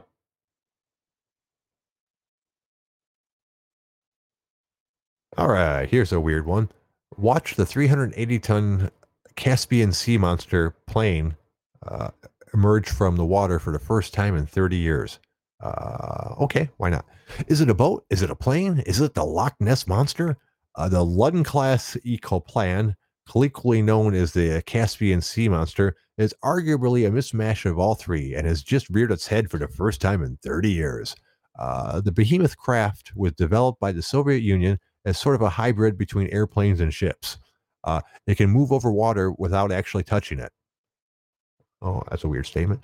All 5.35 5.47
right, 5.47 5.89
here's 5.89 6.11
a 6.11 6.19
weird 6.19 6.45
one 6.45 6.69
watch 7.17 7.55
the 7.55 7.65
380 7.65 8.39
ton 8.39 8.91
Caspian 9.35 9.91
Sea 9.91 10.17
monster 10.17 10.71
plane 10.87 11.35
uh, 11.87 12.09
emerge 12.53 12.89
from 12.89 13.15
the 13.17 13.25
water 13.25 13.59
for 13.59 13.71
the 13.71 13.79
first 13.79 14.13
time 14.13 14.35
in 14.35 14.45
30 14.45 14.77
years. 14.77 15.19
Uh, 15.61 16.35
okay, 16.41 16.69
why 16.77 16.89
not? 16.89 17.05
Is 17.47 17.61
it 17.61 17.69
a 17.69 17.73
boat? 17.73 18.05
Is 18.09 18.21
it 18.21 18.29
a 18.29 18.35
plane? 18.35 18.79
Is 18.85 18.99
it 18.99 19.13
the 19.13 19.23
Loch 19.23 19.55
Ness 19.59 19.87
monster? 19.87 20.37
Uh, 20.75 20.89
the 20.89 21.05
Ludden 21.05 21.45
class 21.45 21.95
ecoplan, 22.05 22.95
colloquially 23.27 23.81
known 23.81 24.13
as 24.13 24.33
the 24.33 24.61
Caspian 24.65 25.21
Sea 25.21 25.49
monster, 25.49 25.95
is 26.17 26.33
arguably 26.43 27.07
a 27.07 27.11
mismatch 27.11 27.69
of 27.69 27.79
all 27.79 27.95
three 27.95 28.35
and 28.35 28.45
has 28.47 28.63
just 28.63 28.89
reared 28.89 29.11
its 29.11 29.27
head 29.27 29.49
for 29.49 29.57
the 29.57 29.67
first 29.67 30.01
time 30.01 30.23
in 30.23 30.37
30 30.43 30.71
years. 30.71 31.15
Uh, 31.59 32.01
the 32.01 32.11
behemoth 32.11 32.57
craft 32.57 33.11
was 33.15 33.33
developed 33.33 33.79
by 33.79 33.91
the 33.91 34.01
Soviet 34.01 34.41
Union 34.41 34.79
as 35.05 35.19
sort 35.19 35.35
of 35.35 35.41
a 35.41 35.49
hybrid 35.49 35.97
between 35.97 36.27
airplanes 36.29 36.79
and 36.81 36.93
ships. 36.93 37.37
Uh, 37.83 38.01
it 38.27 38.35
can 38.35 38.49
move 38.49 38.71
over 38.71 38.91
water 38.91 39.31
without 39.33 39.71
actually 39.71 40.03
touching 40.03 40.39
it. 40.39 40.51
Oh, 41.81 42.01
that's 42.09 42.23
a 42.23 42.29
weird 42.29 42.45
statement. 42.45 42.81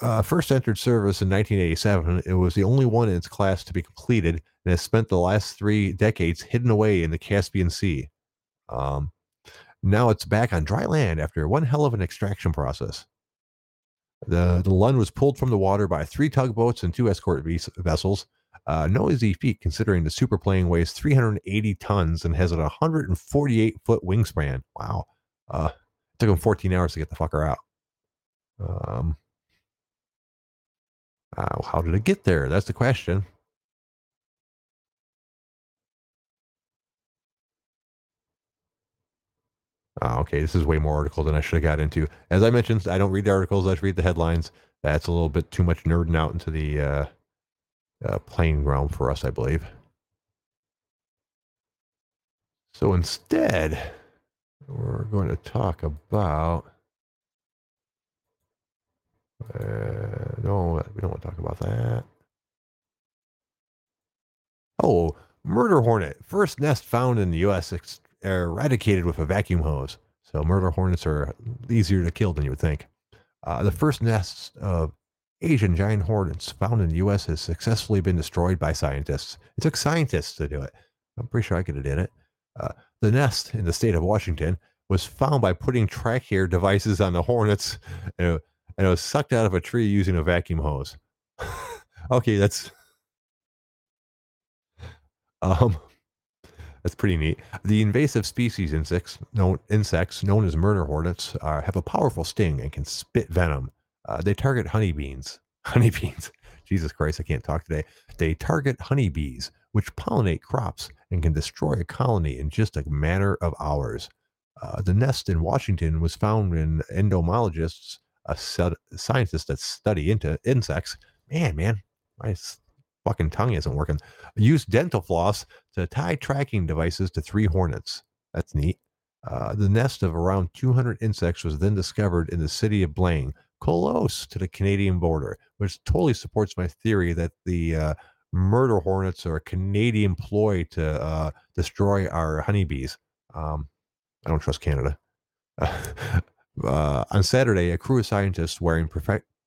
Uh, 0.00 0.22
first 0.22 0.50
entered 0.50 0.78
service 0.78 1.22
in 1.22 1.30
1987, 1.30 2.22
it 2.26 2.34
was 2.34 2.54
the 2.54 2.64
only 2.64 2.86
one 2.86 3.08
in 3.08 3.16
its 3.16 3.28
class 3.28 3.62
to 3.64 3.72
be 3.72 3.82
completed 3.82 4.42
and 4.68 4.72
has 4.74 4.82
spent 4.82 5.08
the 5.08 5.18
last 5.18 5.56
three 5.56 5.92
decades 5.92 6.42
hidden 6.42 6.68
away 6.68 7.02
in 7.02 7.10
the 7.10 7.16
Caspian 7.16 7.70
Sea. 7.70 8.10
Um, 8.68 9.10
now 9.82 10.10
it's 10.10 10.26
back 10.26 10.52
on 10.52 10.64
dry 10.64 10.84
land 10.84 11.22
after 11.22 11.48
one 11.48 11.62
hell 11.62 11.86
of 11.86 11.94
an 11.94 12.02
extraction 12.02 12.52
process. 12.52 13.06
The, 14.26 14.60
the 14.62 14.74
Lund 14.74 14.98
was 14.98 15.10
pulled 15.10 15.38
from 15.38 15.48
the 15.48 15.56
water 15.56 15.88
by 15.88 16.04
three 16.04 16.28
tugboats 16.28 16.82
and 16.82 16.92
two 16.92 17.08
escort 17.08 17.46
vessels. 17.78 18.26
Uh, 18.66 18.86
no 18.88 19.10
easy 19.10 19.32
feat 19.32 19.58
considering 19.62 20.04
the 20.04 20.10
super 20.10 20.36
plane 20.36 20.68
weighs 20.68 20.92
380 20.92 21.74
tons 21.76 22.26
and 22.26 22.36
has 22.36 22.52
a 22.52 22.58
148 22.58 23.76
foot 23.86 24.02
wingspan. 24.04 24.60
Wow. 24.78 25.06
Uh, 25.50 25.70
it 25.72 26.18
took 26.18 26.28
him 26.28 26.36
14 26.36 26.74
hours 26.74 26.92
to 26.92 26.98
get 26.98 27.08
the 27.08 27.16
fucker 27.16 27.48
out. 27.48 27.58
Um, 28.60 29.16
uh, 31.38 31.62
how 31.62 31.80
did 31.80 31.94
it 31.94 32.04
get 32.04 32.24
there? 32.24 32.50
That's 32.50 32.66
the 32.66 32.74
question. 32.74 33.24
Oh, 40.02 40.20
okay, 40.20 40.40
this 40.40 40.54
is 40.54 40.64
way 40.64 40.78
more 40.78 40.94
article 40.96 41.24
than 41.24 41.34
I 41.34 41.40
should 41.40 41.56
have 41.56 41.62
got 41.62 41.80
into. 41.80 42.06
As 42.30 42.42
I 42.42 42.50
mentioned, 42.50 42.86
I 42.86 42.98
don't 42.98 43.10
read 43.10 43.24
the 43.24 43.30
articles; 43.30 43.66
I 43.66 43.72
just 43.72 43.82
read 43.82 43.96
the 43.96 44.02
headlines. 44.02 44.52
That's 44.82 45.06
a 45.08 45.12
little 45.12 45.28
bit 45.28 45.50
too 45.50 45.64
much 45.64 45.84
nerding 45.84 46.16
out 46.16 46.32
into 46.32 46.50
the 46.50 46.80
uh, 46.80 47.06
uh, 48.04 48.18
playing 48.20 48.64
realm 48.64 48.88
for 48.88 49.10
us, 49.10 49.24
I 49.24 49.30
believe. 49.30 49.66
So 52.74 52.94
instead, 52.94 53.92
we're 54.68 55.04
going 55.04 55.28
to 55.28 55.36
talk 55.36 55.82
about. 55.82 56.70
Uh, 59.54 60.34
no, 60.42 60.82
we 60.94 61.00
don't 61.00 61.10
want 61.10 61.22
to 61.22 61.28
talk 61.28 61.38
about 61.38 61.58
that. 61.60 62.04
Oh, 64.82 65.16
murder 65.44 65.80
hornet. 65.80 66.18
First 66.24 66.60
nest 66.60 66.84
found 66.84 67.18
in 67.18 67.30
the 67.30 67.38
U.S. 67.38 67.72
eradicated 68.22 69.04
with 69.04 69.18
a 69.18 69.24
vacuum 69.24 69.60
hose. 69.60 69.98
So 70.22 70.42
murder 70.42 70.70
hornets 70.70 71.06
are 71.06 71.34
easier 71.70 72.04
to 72.04 72.10
kill 72.10 72.32
than 72.32 72.44
you 72.44 72.50
would 72.50 72.58
think. 72.58 72.86
Uh, 73.46 73.62
the 73.62 73.70
first 73.70 74.02
nest 74.02 74.56
of 74.60 74.92
Asian 75.40 75.76
giant 75.76 76.02
hornets 76.02 76.50
found 76.50 76.82
in 76.82 76.88
the 76.88 76.96
U.S. 76.96 77.26
has 77.26 77.40
successfully 77.40 78.00
been 78.00 78.16
destroyed 78.16 78.58
by 78.58 78.72
scientists. 78.72 79.38
It 79.56 79.62
took 79.62 79.76
scientists 79.76 80.34
to 80.36 80.48
do 80.48 80.60
it. 80.60 80.72
I'm 81.16 81.28
pretty 81.28 81.46
sure 81.46 81.56
I 81.56 81.62
could 81.62 81.76
have 81.76 81.84
did 81.84 81.98
it. 81.98 82.12
Uh, 82.58 82.72
the 83.00 83.12
nest 83.12 83.54
in 83.54 83.64
the 83.64 83.72
state 83.72 83.94
of 83.94 84.02
Washington 84.02 84.58
was 84.88 85.04
found 85.04 85.40
by 85.40 85.52
putting 85.52 85.86
track 85.86 86.22
trachea 86.22 86.48
devices 86.48 87.00
on 87.00 87.12
the 87.12 87.22
hornets, 87.22 87.78
and 88.18 88.34
it, 88.34 88.42
and 88.76 88.86
it 88.86 88.90
was 88.90 89.00
sucked 89.00 89.32
out 89.32 89.46
of 89.46 89.54
a 89.54 89.60
tree 89.60 89.86
using 89.86 90.16
a 90.16 90.22
vacuum 90.22 90.58
hose. 90.58 90.96
okay, 92.10 92.36
that's 92.36 92.70
um, 95.42 95.76
that's 96.88 96.94
pretty 96.94 97.18
neat. 97.18 97.38
The 97.64 97.82
invasive 97.82 98.24
species 98.24 98.72
insects 98.72 99.18
known 99.34 99.58
insects 99.68 100.24
known 100.24 100.46
as 100.46 100.56
murder 100.56 100.86
hornets 100.86 101.36
uh, 101.42 101.60
have 101.60 101.76
a 101.76 101.82
powerful 101.82 102.24
sting 102.24 102.62
and 102.62 102.72
can 102.72 102.86
spit 102.86 103.28
venom. 103.28 103.70
Uh, 104.08 104.22
they 104.22 104.32
target 104.32 104.66
honeybees. 104.66 105.38
Honeybees. 105.66 106.32
Jesus 106.64 106.90
Christ, 106.90 107.20
I 107.20 107.24
can't 107.24 107.44
talk 107.44 107.64
today. 107.64 107.84
They 108.16 108.32
target 108.32 108.80
honeybees, 108.80 109.50
which 109.72 109.94
pollinate 109.96 110.40
crops 110.40 110.88
and 111.10 111.22
can 111.22 111.34
destroy 111.34 111.72
a 111.74 111.84
colony 111.84 112.38
in 112.38 112.48
just 112.48 112.78
a 112.78 112.88
matter 112.88 113.36
of 113.42 113.54
hours. 113.60 114.08
Uh, 114.62 114.80
the 114.80 114.94
nest 114.94 115.28
in 115.28 115.42
Washington 115.42 116.00
was 116.00 116.16
found 116.16 116.54
in 116.54 116.80
entomologists, 116.90 117.98
a 118.24 118.34
set, 118.34 118.72
scientists 118.96 119.44
that 119.44 119.58
study 119.58 120.10
into 120.10 120.38
insects. 120.46 120.96
Man, 121.30 121.54
man, 121.54 121.82
my 122.18 122.34
fucking 123.08 123.30
tongue 123.30 123.54
isn't 123.54 123.74
working. 123.74 123.98
Used 124.36 124.70
dental 124.70 125.00
floss 125.00 125.46
to 125.74 125.86
tie 125.86 126.16
tracking 126.16 126.66
devices 126.66 127.10
to 127.12 127.22
three 127.22 127.46
hornets. 127.46 128.02
That's 128.34 128.54
neat. 128.54 128.78
Uh, 129.26 129.54
the 129.54 129.68
nest 129.68 130.02
of 130.02 130.14
around 130.14 130.50
200 130.54 130.98
insects 131.00 131.42
was 131.42 131.58
then 131.58 131.74
discovered 131.74 132.28
in 132.28 132.38
the 132.38 132.48
city 132.48 132.82
of 132.82 132.94
Blaine, 132.94 133.32
close 133.60 134.26
to 134.26 134.38
the 134.38 134.46
Canadian 134.46 134.98
border, 134.98 135.38
which 135.56 135.82
totally 135.84 136.14
supports 136.14 136.56
my 136.56 136.68
theory 136.68 137.12
that 137.14 137.32
the 137.44 137.74
uh, 137.74 137.94
murder 138.32 138.78
hornets 138.78 139.24
are 139.26 139.36
a 139.36 139.40
Canadian 139.40 140.14
ploy 140.14 140.64
to 140.64 141.02
uh, 141.02 141.30
destroy 141.54 142.06
our 142.08 142.42
honeybees. 142.42 142.98
Um, 143.34 143.68
I 144.26 144.30
don't 144.30 144.40
trust 144.40 144.60
Canada. 144.60 144.98
Uh, 146.64 147.04
on 147.12 147.22
Saturday, 147.22 147.70
a 147.70 147.78
crew 147.78 148.00
of 148.00 148.06
scientists 148.06 148.60
wearing 148.60 148.88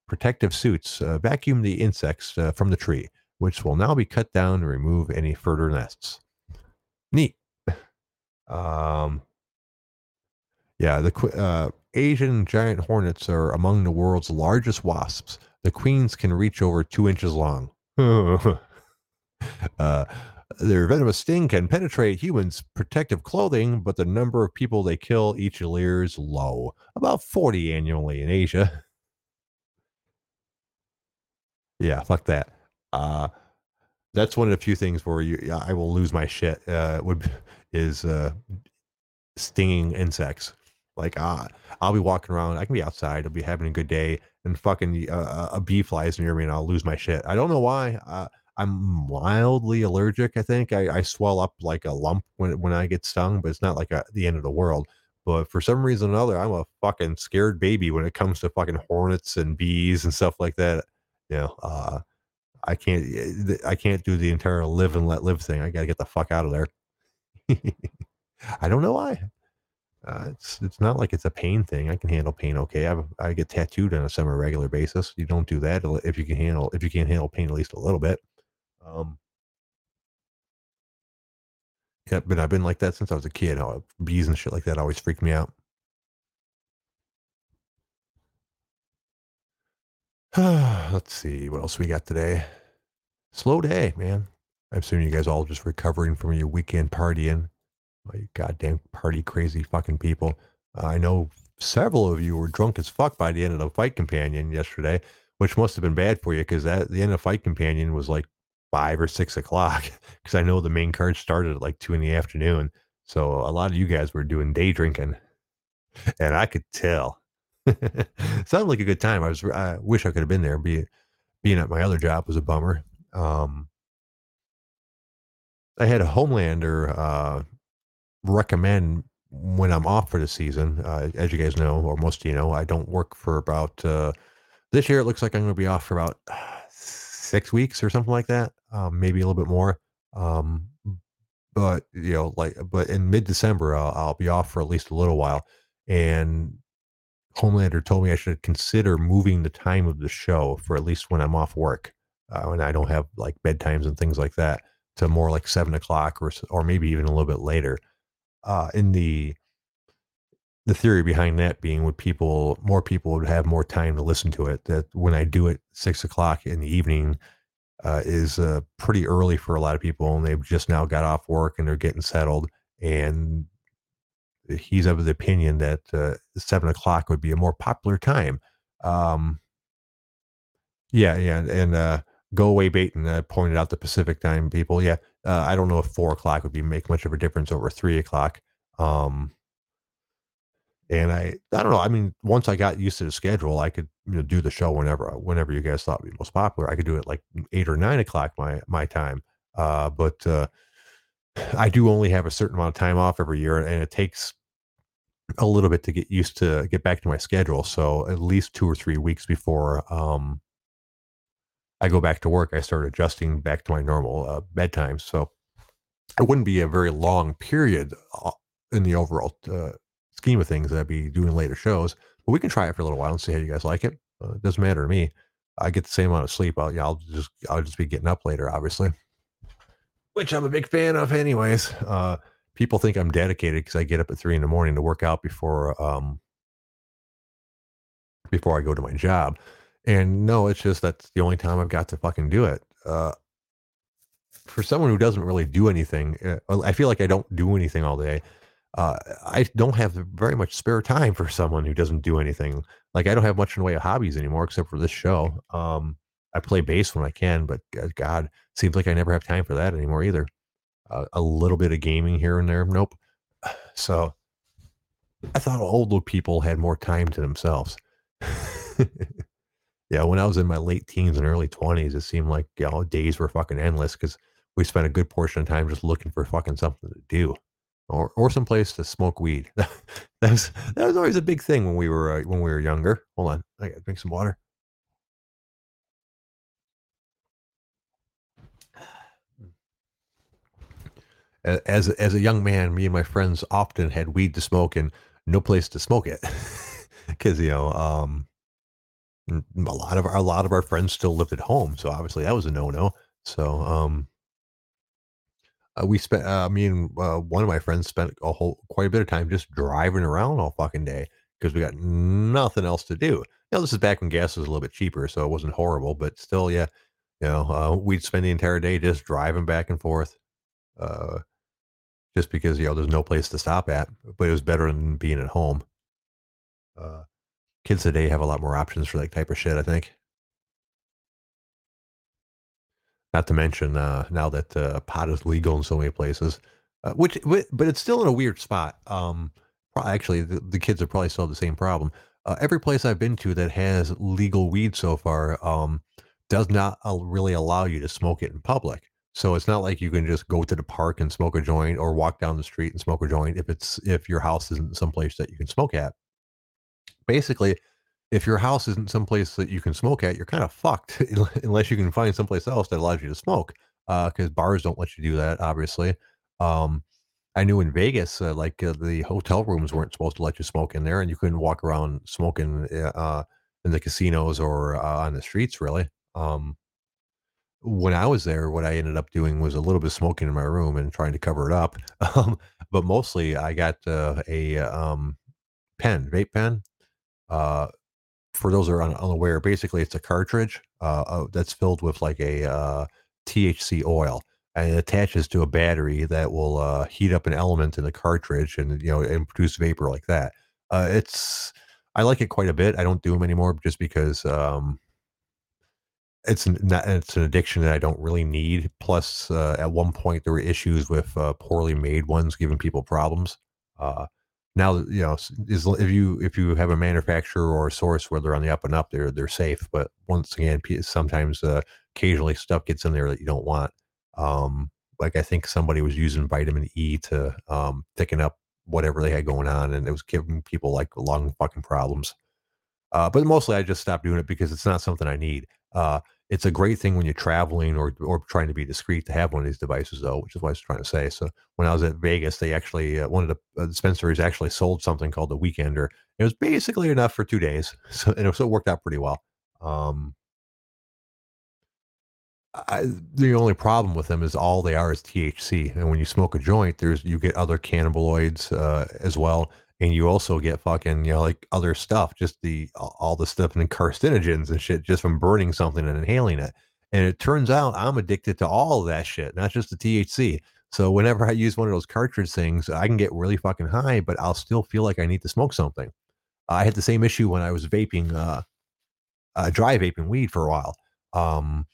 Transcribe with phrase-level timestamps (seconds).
[0.08, 3.06] protective suits uh, vacuumed the insects uh, from the tree,
[3.42, 6.20] which will now be cut down to remove any further nests.
[7.10, 7.34] Neat.
[8.46, 9.22] Um,
[10.78, 15.40] yeah, the uh, Asian giant hornets are among the world's largest wasps.
[15.64, 17.72] The queens can reach over two inches long.
[17.98, 18.58] uh,
[20.60, 25.34] their venomous sting can penetrate humans' protective clothing, but the number of people they kill
[25.36, 28.84] each year is low, about 40 annually in Asia.
[31.80, 32.61] Yeah, fuck that.
[32.92, 33.28] Uh,
[34.14, 36.66] that's one of the few things where you, I will lose my shit.
[36.68, 37.30] Uh, would
[37.72, 38.32] is uh,
[39.36, 40.52] stinging insects.
[40.96, 41.46] Like uh,
[41.80, 44.58] I'll be walking around, I can be outside, I'll be having a good day, and
[44.58, 47.22] fucking uh, a bee flies near me, and I'll lose my shit.
[47.24, 47.98] I don't know why.
[48.06, 48.28] Uh,
[48.58, 50.36] I'm mildly allergic.
[50.36, 53.48] I think I, I swell up like a lump when when I get stung, but
[53.48, 54.86] it's not like a, the end of the world.
[55.24, 58.50] But for some reason or another, I'm a fucking scared baby when it comes to
[58.50, 60.84] fucking hornets and bees and stuff like that.
[61.30, 62.00] You know, uh,
[62.64, 65.60] I can't eh, I can't do the entire live and let live thing.
[65.62, 66.66] I gotta get the fuck out of there.
[68.60, 69.22] I don't know why.
[70.06, 71.90] Uh, it's it's not like it's a pain thing.
[71.90, 72.88] I can handle pain okay.
[72.88, 75.14] I I get tattooed on a semi regular basis.
[75.16, 77.72] You don't do that if you can handle if you can't handle pain at least
[77.74, 78.20] a little bit.
[78.84, 79.18] Um,
[82.10, 83.58] yeah, but I've been like that since I was a kid.
[84.02, 85.52] Bees and shit like that always freaked me out.
[90.38, 92.46] Let's see what else we got today.
[93.34, 94.28] Slow day, man.
[94.72, 97.50] I'm assuming you guys all just recovering from your weekend partying.
[98.14, 100.38] You goddamn party crazy fucking people.
[100.74, 101.28] Uh, I know
[101.60, 105.02] several of you were drunk as fuck by the end of the fight companion yesterday,
[105.36, 108.08] which must have been bad for you because at the end of fight companion was
[108.08, 108.24] like
[108.70, 109.84] five or six o'clock.
[110.22, 112.70] Because I know the main card started at like two in the afternoon.
[113.04, 115.16] So a lot of you guys were doing day drinking,
[116.20, 117.21] and I could tell.
[118.46, 119.22] Sounded like a good time.
[119.22, 119.44] I was.
[119.44, 120.58] I wish I could have been there.
[120.58, 120.84] Be,
[121.42, 122.84] being at my other job was a bummer.
[123.12, 123.68] Um,
[125.78, 127.42] I had a Homelander uh,
[128.24, 130.80] recommend when I'm off for the season.
[130.80, 133.84] Uh, as you guys know, or most of you know, I don't work for about
[133.84, 134.12] uh,
[134.72, 135.00] this year.
[135.00, 136.18] It looks like I'm going to be off for about
[136.70, 139.78] six weeks or something like that, um, maybe a little bit more.
[140.14, 140.66] Um,
[141.54, 144.90] but you know, like, but in mid December, I'll, I'll be off for at least
[144.90, 145.46] a little while,
[145.88, 146.54] and
[147.36, 151.10] Homelander told me I should consider moving the time of the show for at least
[151.10, 151.92] when I'm off work,
[152.30, 154.62] uh, and I don't have like bedtimes and things like that,
[154.96, 157.78] to more like seven o'clock or or maybe even a little bit later.
[158.44, 159.34] Uh, in the
[160.66, 164.30] the theory behind that being would people more people would have more time to listen
[164.32, 164.64] to it.
[164.66, 167.18] That when I do it six o'clock in the evening,
[167.84, 171.04] uh, is uh, pretty early for a lot of people, and they've just now got
[171.04, 172.48] off work and they're getting settled.
[172.80, 173.46] And
[174.58, 178.40] he's of the opinion that uh, seven o'clock would be a more popular time.
[178.84, 179.40] Um,
[180.92, 182.02] yeah, yeah, and uh,
[182.34, 184.82] go away, Baton uh, pointed out the Pacific time people.
[184.82, 187.52] Yeah, uh, I don't know if four o'clock would be make much of a difference
[187.52, 188.40] over three o'clock.
[188.78, 189.32] Um,
[190.90, 191.80] and I, I don't know.
[191.80, 194.50] I mean, once I got used to the schedule, I could you know, do the
[194.50, 196.70] show whenever, whenever you guys thought would be most popular.
[196.70, 197.22] I could do it like
[197.52, 199.22] eight or nine o'clock my my time.
[199.56, 200.48] Uh, but uh,
[201.56, 204.34] I do only have a certain amount of time off every year, and it takes
[205.38, 207.62] a little bit to get used to get back to my schedule.
[207.64, 210.40] So at least two or three weeks before um,
[211.80, 214.98] I go back to work, I start adjusting back to my normal uh, bedtime.
[214.98, 215.30] So
[216.20, 217.94] it wouldn't be a very long period
[218.24, 218.32] uh,
[218.72, 219.70] in the overall uh,
[220.12, 221.96] scheme of things that I'd be doing later shows.
[222.26, 223.84] But we can try it for a little while and see how you guys like
[223.84, 223.98] it.
[224.22, 225.10] Uh, it doesn't matter to me.
[225.58, 226.58] I get the same amount of sleep.
[226.58, 228.90] I'll, yeah, I'll just I'll just be getting up later, obviously,
[230.14, 231.72] which I'm a big fan of, anyways.
[231.86, 232.16] Uh,
[232.54, 235.02] people think I'm dedicated because I get up at three in the morning to work
[235.02, 236.20] out before um,
[238.30, 239.38] before I go to my job.
[239.84, 242.62] And no, it's just that's the only time I've got to fucking do it.
[242.84, 243.12] Uh,
[244.46, 247.84] for someone who doesn't really do anything, uh, I feel like I don't do anything
[247.84, 248.22] all day.
[248.76, 248.96] Uh,
[249.26, 252.64] I don't have very much spare time for someone who doesn't do anything.
[252.94, 255.42] Like I don't have much in the way of hobbies anymore, except for this show.
[255.50, 255.96] Um,
[256.34, 259.44] I play bass when I can, but uh, God, seems like I never have time
[259.44, 260.26] for that anymore either
[261.12, 262.64] a, little bit of gaming here and there.
[262.64, 262.94] Nope.
[263.74, 264.14] So
[265.34, 267.76] I thought older people had more time to themselves.
[269.88, 272.70] yeah, when I was in my late teens and early 20s, it seemed like you
[272.70, 274.18] know, days were fucking endless because
[274.56, 277.34] we spent a good portion of time just looking for fucking something to do
[277.88, 279.50] or or some place to smoke weed.
[279.56, 282.60] that was that was always a big thing when we were uh, when we were
[282.60, 283.04] younger.
[283.16, 284.38] Hold on, I got to drink some water.
[291.44, 294.92] As as a young man, me and my friends often had weed to smoke and
[295.26, 296.20] no place to smoke it
[297.08, 298.26] because you know um,
[299.30, 302.24] a lot of our, a lot of our friends still lived at home, so obviously
[302.24, 302.92] that was a no no.
[303.24, 304.08] So um,
[305.80, 308.86] uh, we spent uh, me and uh, one of my friends spent a whole quite
[308.86, 311.06] a bit of time just driving around all fucking day
[311.40, 313.22] because we got nothing else to do.
[313.50, 315.94] Know, this is back when gas was a little bit cheaper, so it wasn't horrible,
[315.94, 316.66] but still, yeah,
[317.20, 320.16] you know, uh, we'd spend the entire day just driving back and forth.
[320.80, 321.18] Uh,
[322.16, 323.88] just because you know there's no place to stop at.
[324.16, 325.62] But it was better than being at home.
[326.76, 327.04] Uh,
[327.64, 329.56] kids today have a lot more options for that type of shit.
[329.56, 329.94] I think.
[333.14, 336.40] Not to mention uh, now that uh, pot is legal in so many places,
[336.84, 338.78] uh, which but it's still in a weird spot.
[338.86, 339.32] Um,
[339.84, 341.92] actually, the, the kids have probably still the same problem.
[342.24, 345.82] Uh, every place I've been to that has legal weed so far um,
[346.30, 348.91] does not uh, really allow you to smoke it in public.
[349.14, 351.78] So it's not like you can just go to the park and smoke a joint
[351.78, 354.76] or walk down the street and smoke a joint if it's if your house isn't
[354.76, 355.92] someplace that you can smoke at.
[357.06, 357.56] Basically,
[358.10, 361.00] if your house isn't someplace that you can smoke at, you're kind of fucked
[361.42, 363.54] unless you can find someplace else that allows you to smoke.
[363.86, 365.94] Because uh, bars don't let you do that, obviously.
[366.38, 366.84] Um,
[367.34, 370.44] I knew in Vegas, uh, like uh, the hotel rooms weren't supposed to let you
[370.44, 373.24] smoke in there, and you couldn't walk around smoking uh,
[373.64, 375.88] in the casinos or uh, on the streets, really.
[376.14, 376.56] Um,
[377.62, 380.28] when I was there, what I ended up doing was a little bit of smoking
[380.28, 381.76] in my room and trying to cover it up.
[382.16, 382.38] Um,
[382.72, 385.16] but mostly I got uh, a um,
[385.78, 386.62] pen, vape pen.
[387.28, 387.68] Uh,
[388.34, 392.02] for those who are un- unaware, basically it's a cartridge uh, uh that's filled with
[392.02, 392.86] like a uh,
[393.26, 394.22] THC oil
[394.54, 397.92] and it attaches to a battery that will uh, heat up an element in the
[397.92, 400.32] cartridge and you know and produce vapor like that.
[400.72, 401.52] it's
[401.94, 402.78] I like it quite a bit.
[402.78, 404.80] I don't do them anymore just because um,
[406.26, 408.70] it's an, not, it's an addiction that I don't really need.
[408.80, 412.82] Plus, uh, at one point there were issues with uh, poorly made ones giving people
[412.82, 413.38] problems.
[413.78, 414.06] Uh,
[414.54, 415.14] now, you know,
[415.48, 418.50] is if you if you have a manufacturer or a source where they're on the
[418.50, 419.66] up and up, they're they're safe.
[419.72, 421.62] But once again, sometimes uh,
[421.96, 423.72] occasionally stuff gets in there that you don't want.
[424.18, 424.70] Um,
[425.00, 429.26] like I think somebody was using vitamin E to um, thicken up whatever they had
[429.26, 432.14] going on, and it was giving people like lung fucking problems.
[432.92, 435.46] Uh, but mostly, I just stopped doing it because it's not something I need.
[435.74, 439.12] Uh, it's a great thing when you're traveling or or trying to be discreet to
[439.12, 441.10] have one of these devices, though, which is what I was trying to say.
[441.10, 444.50] So when I was at Vegas, they actually uh, one of the uh, dispensaries actually
[444.50, 445.88] sold something called the Weekender.
[446.18, 448.98] It was basically enough for two days, so and it, so it worked out pretty
[448.98, 449.22] well.
[449.60, 450.14] Um,
[452.54, 452.84] I,
[453.14, 456.34] the only problem with them is all they are is THC, and when you smoke
[456.34, 459.50] a joint, there's you get other cannabinoids uh, as well,
[459.82, 463.56] and you also get fucking you know like other stuff, just the all the stuff
[463.56, 466.54] and carcinogens and shit just from burning something and inhaling it.
[466.92, 470.38] And it turns out I'm addicted to all of that shit, not just the THC.
[470.70, 473.98] So whenever I use one of those cartridge things, I can get really fucking high,
[474.00, 475.90] but I'll still feel like I need to smoke something.
[476.48, 478.42] I had the same issue when I was vaping, uh,
[479.34, 480.76] uh, dry vaping weed for a while.
[481.12, 481.66] Um,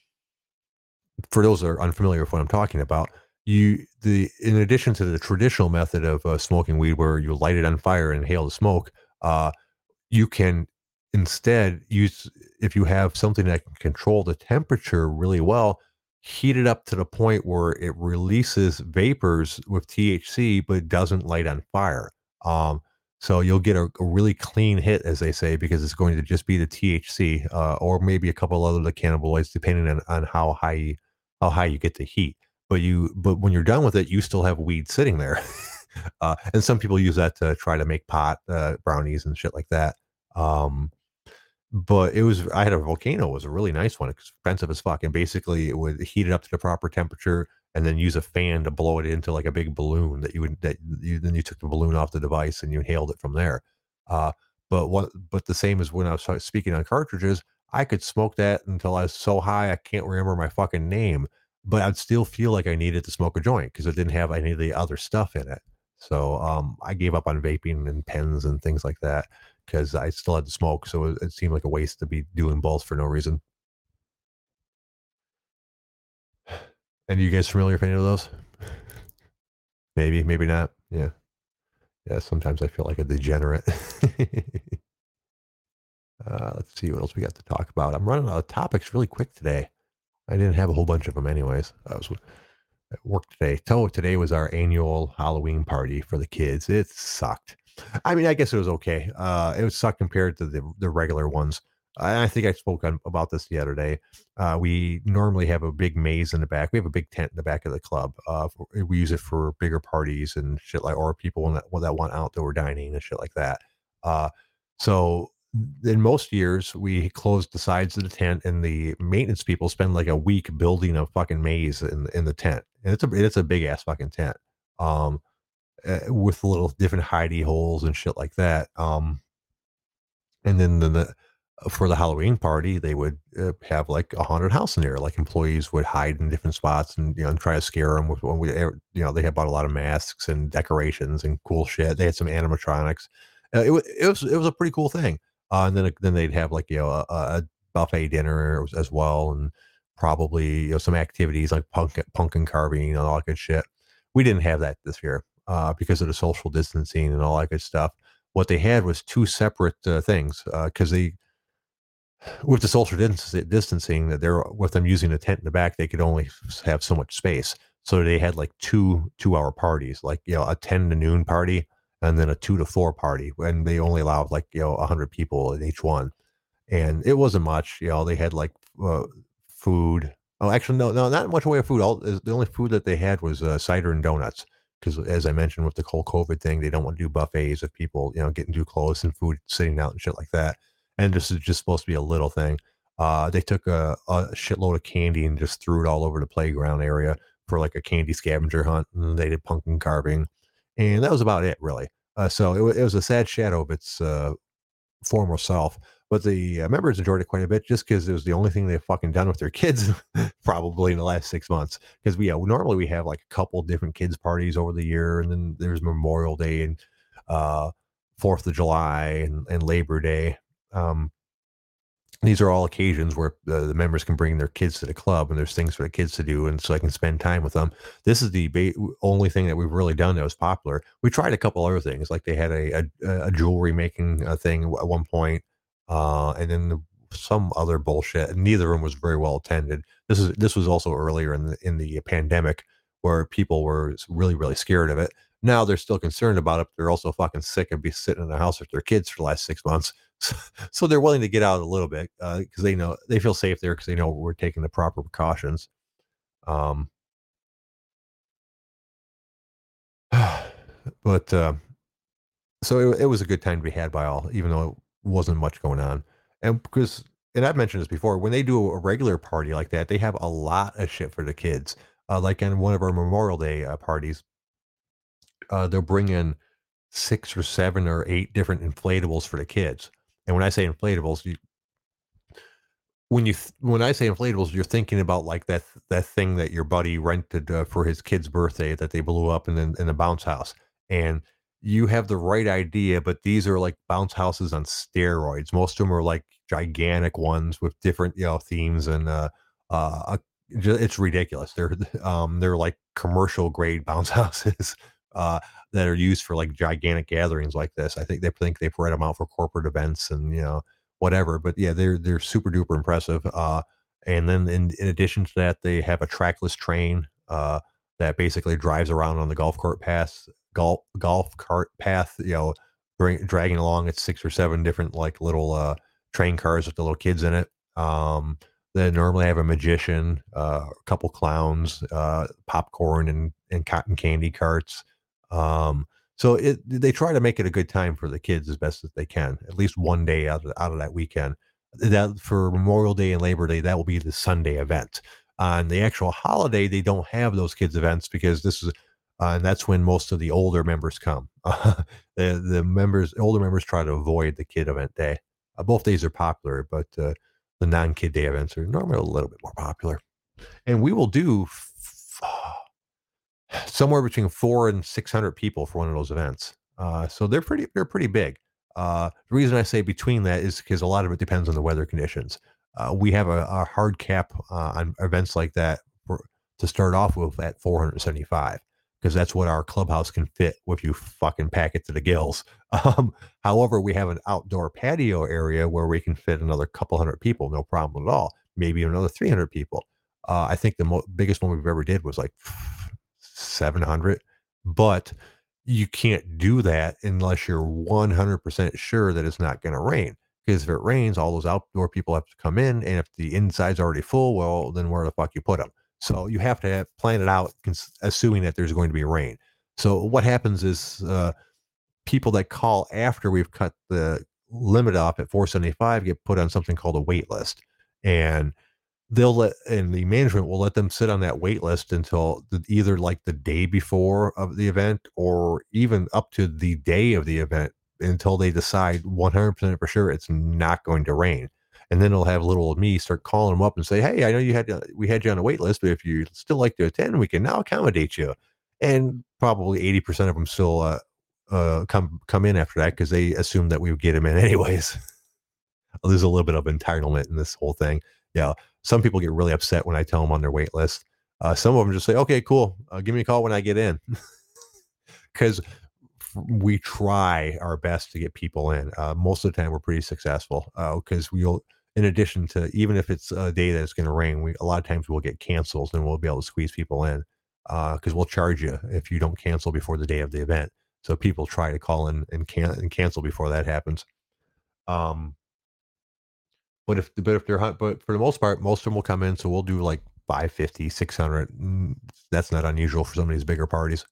[1.30, 3.10] for those that are unfamiliar with what I'm talking about,
[3.48, 7.56] you the in addition to the traditional method of uh, smoking weed, where you light
[7.56, 8.90] it on fire and inhale the smoke,
[9.22, 9.50] uh,
[10.10, 10.66] you can
[11.14, 12.30] instead use
[12.60, 15.80] if you have something that can control the temperature really well
[16.20, 21.26] heat it up to the point where it releases vapors with THC but it doesn't
[21.26, 22.10] light on fire.
[22.44, 22.82] Um,
[23.20, 26.22] so you'll get a, a, really clean hit, as they say, because it's going to
[26.22, 30.24] just be the THC uh, or maybe a couple other the cannabinoids, depending on, on
[30.24, 30.96] how high
[31.40, 32.36] how high you get the heat.
[32.68, 35.42] But you but when you're done with it, you still have weed sitting there.
[36.20, 39.54] uh, and some people use that to try to make pot uh, brownies and shit
[39.54, 39.96] like that.
[40.36, 40.90] Um,
[41.72, 43.28] but it was I had a volcano.
[43.28, 46.32] It was a really nice one, expensive as fuck, and basically it would heat it
[46.32, 49.44] up to the proper temperature and then use a fan to blow it into like
[49.44, 52.20] a big balloon that you would that you then you took the balloon off the
[52.20, 53.62] device and you inhaled it from there.
[54.06, 54.32] Uh,
[54.70, 57.42] but what but the same as when I was speaking on cartridges,
[57.72, 61.26] I could smoke that until I was so high I can't remember my fucking name,
[61.68, 64.32] but I'd still feel like I needed to smoke a joint because it didn't have
[64.32, 65.60] any of the other stuff in it.
[65.98, 69.26] So um, I gave up on vaping and pens and things like that
[69.66, 70.86] because I still had to smoke.
[70.86, 73.40] So it, it, seemed like a waste to be doing both for no reason.
[77.10, 78.28] And you guys familiar with any of those?
[79.96, 80.72] maybe, maybe not.
[80.90, 81.08] Yeah.
[82.04, 82.18] Yeah.
[82.18, 83.66] Sometimes I feel like a degenerate.
[86.26, 87.94] uh, let's see what else we got to talk about.
[87.94, 89.70] I'm running out of topics really quick today.
[90.28, 91.72] I didn't have a whole bunch of them anyways.
[91.86, 92.10] I was
[92.92, 93.60] at work today.
[93.66, 96.68] So today was our annual Halloween party for the kids.
[96.68, 97.56] It sucked.
[98.04, 99.10] I mean, I guess it was okay.
[99.16, 101.60] Uh, it was sucked compared to the the regular ones.
[102.00, 103.98] I think I spoke on, about this the other day.
[104.36, 106.70] Uh, we normally have a big maze in the back.
[106.72, 108.12] We have a big tent in the back of the club.
[108.28, 108.48] Uh,
[108.86, 112.52] we use it for bigger parties and shit like, or people that, that want outdoor
[112.52, 113.62] dining and shit like that.
[114.04, 114.28] Uh,
[114.78, 115.32] so
[115.84, 119.94] in most years, we close the sides of the tent, and the maintenance people spend
[119.94, 122.64] like a week building a fucking maze in in the tent.
[122.84, 124.36] And it's a it's a big ass fucking tent.
[124.78, 125.20] Um,
[125.86, 128.68] uh, with little different hidey holes and shit like that.
[128.76, 129.20] Um,
[130.44, 131.14] and then the, the
[131.70, 134.98] for the Halloween party, they would uh, have like a haunted house in there.
[134.98, 138.08] Like employees would hide in different spots and you know and try to scare them
[138.08, 141.42] with when we you know they had bought a lot of masks and decorations and
[141.44, 141.96] cool shit.
[141.96, 143.08] They had some animatronics.
[143.54, 145.18] Uh, it, it was it was a pretty cool thing.
[145.50, 147.42] Uh, and then then they'd have like you know a, a
[147.74, 149.50] buffet dinner as well and
[149.96, 153.64] probably you know some activities like punk pumpkin carving and all that good shit.
[154.14, 157.50] We didn't have that this year uh, because of the social distancing and all that
[157.50, 157.92] good stuff.
[158.32, 161.12] What they had was two separate uh, things because uh, they,
[162.44, 165.88] with the social distancing, that they're with them using a tent in the back, they
[165.88, 166.28] could only
[166.64, 167.54] have so much space.
[167.84, 171.24] So they had like two two hour parties, like you know a ten to noon
[171.24, 171.66] party
[172.02, 175.10] and then a two to four party, and they only allowed like you know hundred
[175.10, 176.12] people in each one,
[176.68, 177.78] and it wasn't much.
[177.80, 179.04] You know they had like uh,
[179.48, 180.14] food.
[180.40, 181.80] Oh, actually, no, no, not much way of food.
[181.80, 184.46] All the only food that they had was uh, cider and donuts
[184.80, 187.62] because as I mentioned with the whole COVID thing, they don't want to do buffets
[187.62, 190.56] of people, you know, getting too close and food sitting out and shit like that.
[190.98, 192.58] And this is just supposed to be a little thing.
[192.98, 196.26] Uh, they took a, a, shitload of candy and just threw it all over the
[196.26, 198.88] playground area for like a candy scavenger hunt.
[198.94, 200.26] And they did pumpkin carving,
[200.78, 201.88] and that was about it, really.
[202.16, 204.32] Uh, so it, it, was a sad shadow of its uh,
[205.04, 205.78] former self.
[206.10, 208.48] But the uh, members enjoyed it quite a bit just because it was the only
[208.48, 209.90] thing they've fucking done with their kids
[210.44, 211.78] probably in the last six months.
[212.02, 215.20] Because we yeah, normally we have like a couple different kids parties over the year,
[215.20, 216.80] and then there's Memorial Day and
[217.28, 217.70] uh,
[218.18, 220.38] Fourth of July and, and Labor Day.
[220.72, 221.10] Um,
[222.22, 225.30] these are all occasions where uh, the members can bring their kids to the club
[225.30, 227.52] and there's things for the kids to do and so i can spend time with
[227.52, 227.70] them
[228.04, 231.32] this is the ba- only thing that we've really done that was popular we tried
[231.32, 234.88] a couple other things like they had a, a, a jewelry making uh, thing at
[234.88, 235.42] one point
[235.88, 238.36] uh, and then some other bullshit.
[238.36, 239.82] Neither of them was very well attended.
[240.08, 242.64] This is this was also earlier in the in the pandemic
[243.02, 245.12] where people were really really scared of it.
[245.42, 246.66] Now they're still concerned about it.
[246.76, 249.24] they're also fucking sick and be sitting in the house with their kids for the
[249.24, 249.92] last six months.
[250.20, 250.34] So,
[250.72, 253.34] so they're willing to get out a little bit because uh, they know they feel
[253.34, 255.68] safe there because they know we're taking the proper precautions.
[256.48, 256.90] Um,
[261.04, 261.52] but uh,
[262.62, 264.76] so it, it was a good time to be had by all, even though it
[265.08, 266.02] wasn't much going on.
[266.42, 269.88] And because, and I've mentioned this before, when they do a regular party like that,
[269.88, 271.76] they have a lot of shit for the kids.
[272.08, 274.24] Uh, like in one of our Memorial Day uh, parties,
[275.50, 276.36] uh, they'll bring in
[276.90, 279.90] six or seven or eight different inflatables for the kids.
[280.26, 281.36] And when I say inflatables, you,
[283.10, 286.50] When you th when I say inflatables, you're thinking about, like, that that thing that
[286.52, 289.88] your buddy rented, uh, for his kid's birthday that they blew up in in in
[289.88, 290.54] a bounce house,
[290.90, 291.22] and
[291.62, 295.52] you have the right idea, but these are, like, bounce houses on steroids.
[295.52, 299.28] Most of them are, like, gigantic ones with different, you know, themes and, uh,
[299.70, 300.18] uh,
[300.50, 301.52] it's ridiculous.
[301.54, 301.72] They're
[302.04, 304.76] um, they're like commercial grade bounce houses,
[305.14, 305.40] uh,
[305.72, 307.96] that are used for, like, gigantic gatherings like this.
[307.98, 310.62] I think they think they rent 'em out for corporate events and, you know,
[311.00, 313.62] whatever, but, yeah, they're they're super duper impressive, uh,
[314.06, 317.60] and then in in addition to that, they have a trackless train, uh,
[317.98, 322.54] that basically drives around on the golf court paths golf golf cart path, you know,
[322.98, 325.74] bring dragging along its 6 or 7 different, like, little, uh,
[326.14, 327.48] train cars with the little kids in it.
[327.76, 328.38] Um,
[328.74, 334.30] they normally have a magician, uh, a couple clowns, uh, popcorn and and cotton candy
[334.30, 334.84] carts.
[335.30, 338.56] Um, so it they try to make it a good time for the kids as
[338.56, 341.36] best as they can, at least 1 day out of out of that weekend.
[341.74, 345.00] That for Memorial Day and Labor Day, that will be the Sunday event.
[345.38, 348.72] On the actual holiday, they don't have those kids events because this is
[349.20, 351.28] uh, and that's when most of the older members come.
[352.16, 355.18] The the members older members try to avoid the kid event day.
[355.56, 357.14] Uh, both days are popular, but, uh,
[357.60, 360.00] the non-kid day events are normally a little bit more popular.
[360.66, 361.46] And we will do
[363.66, 366.54] somewhere between 4 and 600 people for one of those events.
[366.78, 368.36] Uh, so they're pretty they're pretty big.
[368.76, 371.54] Uh, the reason I say between that is because a lot of it depends on
[371.54, 372.38] the weather conditions.
[372.76, 376.20] Uh, we have a a hard cap, uh, on events like that for
[376.58, 378.60] to start off with at 475
[379.00, 382.44] because that's what our clubhouse can fit if you fucking pack it to the gills.
[382.84, 387.18] Um, however, we have an outdoor patio area where we can fit another couple 100
[387.18, 389.86] people, no problem at all, maybe another 300 people.
[390.28, 392.34] Uh, I think the mo biggest one we've ever did was, like,
[393.38, 394.22] 700,
[394.64, 395.12] but
[395.64, 400.16] you can't do that unless you're 100% sure that it's not gonna rain
[400.46, 403.34] because if it rains, all those outdoor people have to come in, and if the
[403.34, 405.70] inside's already full, well, then where the fuck you put them
[406.00, 407.52] So you have to have plan it out
[408.02, 409.36] assuming that there's going to be rain.
[409.76, 411.32] So what happens is, uh,
[412.06, 416.76] people that call after we've cut the limit off at 475 get put on something
[416.76, 417.62] called a wait list,
[418.04, 418.52] and
[419.10, 422.62] they'll let and the management will let them sit on that wait list until the
[422.68, 427.24] either, like, the day before of the event or even up to the day of
[427.24, 431.48] the event until they decide 100% for sure it's not going to rain.
[431.90, 434.38] And then they'll have little me start calling them up and say, "Hey, I know
[434.38, 436.76] you had, uh we had you on a wait list, but if you'd still like
[436.76, 438.34] to attend, we can now accommodate you."
[438.80, 440.98] And probably 80% of them still, uh,
[441.50, 444.36] uh, come come in after that because they assume that we would get them in
[444.44, 444.98] anyways.
[446.04, 448.00] There's a little bit of entitlement in this whole thing.
[448.34, 448.52] Yeah,
[448.88, 451.04] some people get really upset when I tell them on their wait list.
[451.42, 452.76] Uh, some of 'em just say, "Okay, cool.
[452.92, 454.00] Uh, give me a call when I get in.
[455.34, 455.60] Because
[456.36, 458.90] we try our best to get people in.
[458.98, 461.64] Uh, most of the time, we're pretty successful, uh, 'cause we'll
[461.96, 464.78] in addition to even if it's a day that it's gonna rain, we a lot
[464.78, 467.24] of times we'll get cancels, and we'll be able to squeeze people in,
[467.70, 470.72] uh, 'cause we'll charge you if you don't cancel before the day of the event.
[471.02, 474.04] So people try to call in and can and cancel before that happens.
[474.88, 475.36] Um
[476.88, 479.24] but if but if they're but for the most part, most of them will come
[479.24, 481.96] in, so we'll do, like, 550, 600, mm,
[482.32, 484.06] that's not unusual for some of these bigger parties.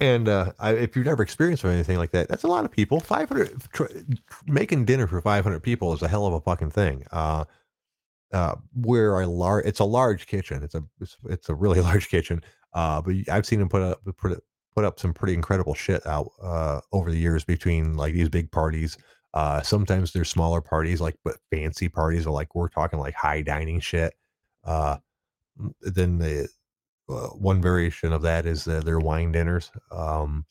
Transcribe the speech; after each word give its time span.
And, 0.00 0.28
uh, 0.28 0.52
I 0.58 0.72
if 0.72 0.96
you've 0.96 1.06
never 1.06 1.22
experienced 1.22 1.64
anything 1.64 1.98
like 1.98 2.10
that, 2.12 2.28
that's 2.28 2.42
a 2.42 2.48
lot 2.48 2.64
of 2.64 2.70
people. 2.72 2.98
500 3.00 3.62
tr 3.72 3.84
making 4.46 4.86
dinner 4.86 5.06
for 5.06 5.20
500 5.20 5.60
people 5.60 5.92
is 5.92 6.02
a 6.02 6.08
hell 6.08 6.26
of 6.26 6.34
a 6.34 6.40
fucking 6.40 6.70
thing. 6.70 7.04
Uh, 7.12 7.44
uh, 8.32 8.56
we're 8.74 9.20
a 9.20 9.26
lar 9.26 9.60
it's 9.62 9.80
a 9.80 9.84
large 9.84 10.26
kitchen. 10.26 10.62
It's 10.64 10.74
a 10.76 10.84
it's 11.00 11.16
it's 11.28 11.48
a 11.50 11.54
really 11.54 11.80
large 11.90 12.08
kitchen, 12.10 12.42
uh, 12.74 13.02
but 13.02 13.14
I've 13.30 13.46
seen 13.46 13.60
'em 13.62 13.68
put 13.70 13.82
up 13.82 14.02
put 14.18 14.42
put 14.76 14.84
up 14.84 15.00
some 15.00 15.14
pretty 15.14 15.34
incredible 15.34 15.74
shit 15.74 16.06
out, 16.06 16.30
uh, 16.42 16.80
over 16.92 17.10
the 17.10 17.18
years 17.18 17.44
between, 17.44 17.96
like, 17.96 18.14
these 18.14 18.28
big 18.30 18.50
parties. 18.52 18.98
Uh, 19.34 19.62
sometimes 19.62 20.12
they're 20.12 20.24
smaller 20.24 20.62
parties, 20.62 21.00
like, 21.02 21.16
but 21.24 21.36
fancy 21.52 21.88
parties 21.90 22.26
are, 22.26 22.32
like, 22.32 22.54
we're 22.56 22.68
talking, 22.70 23.00
like, 23.00 23.14
high 23.16 23.42
dining 23.42 23.80
shit. 23.80 24.14
Uh, 24.64 24.98
then 25.82 26.18
the, 26.18 26.48
uh, 27.10 27.28
one 27.28 27.62
variation 27.62 28.12
of 28.12 28.22
that 28.22 28.46
is, 28.46 28.68
uh, 28.68 28.80
their 28.82 29.00
wine 29.00 29.32
dinners. 29.32 29.70
Um, 29.92 30.46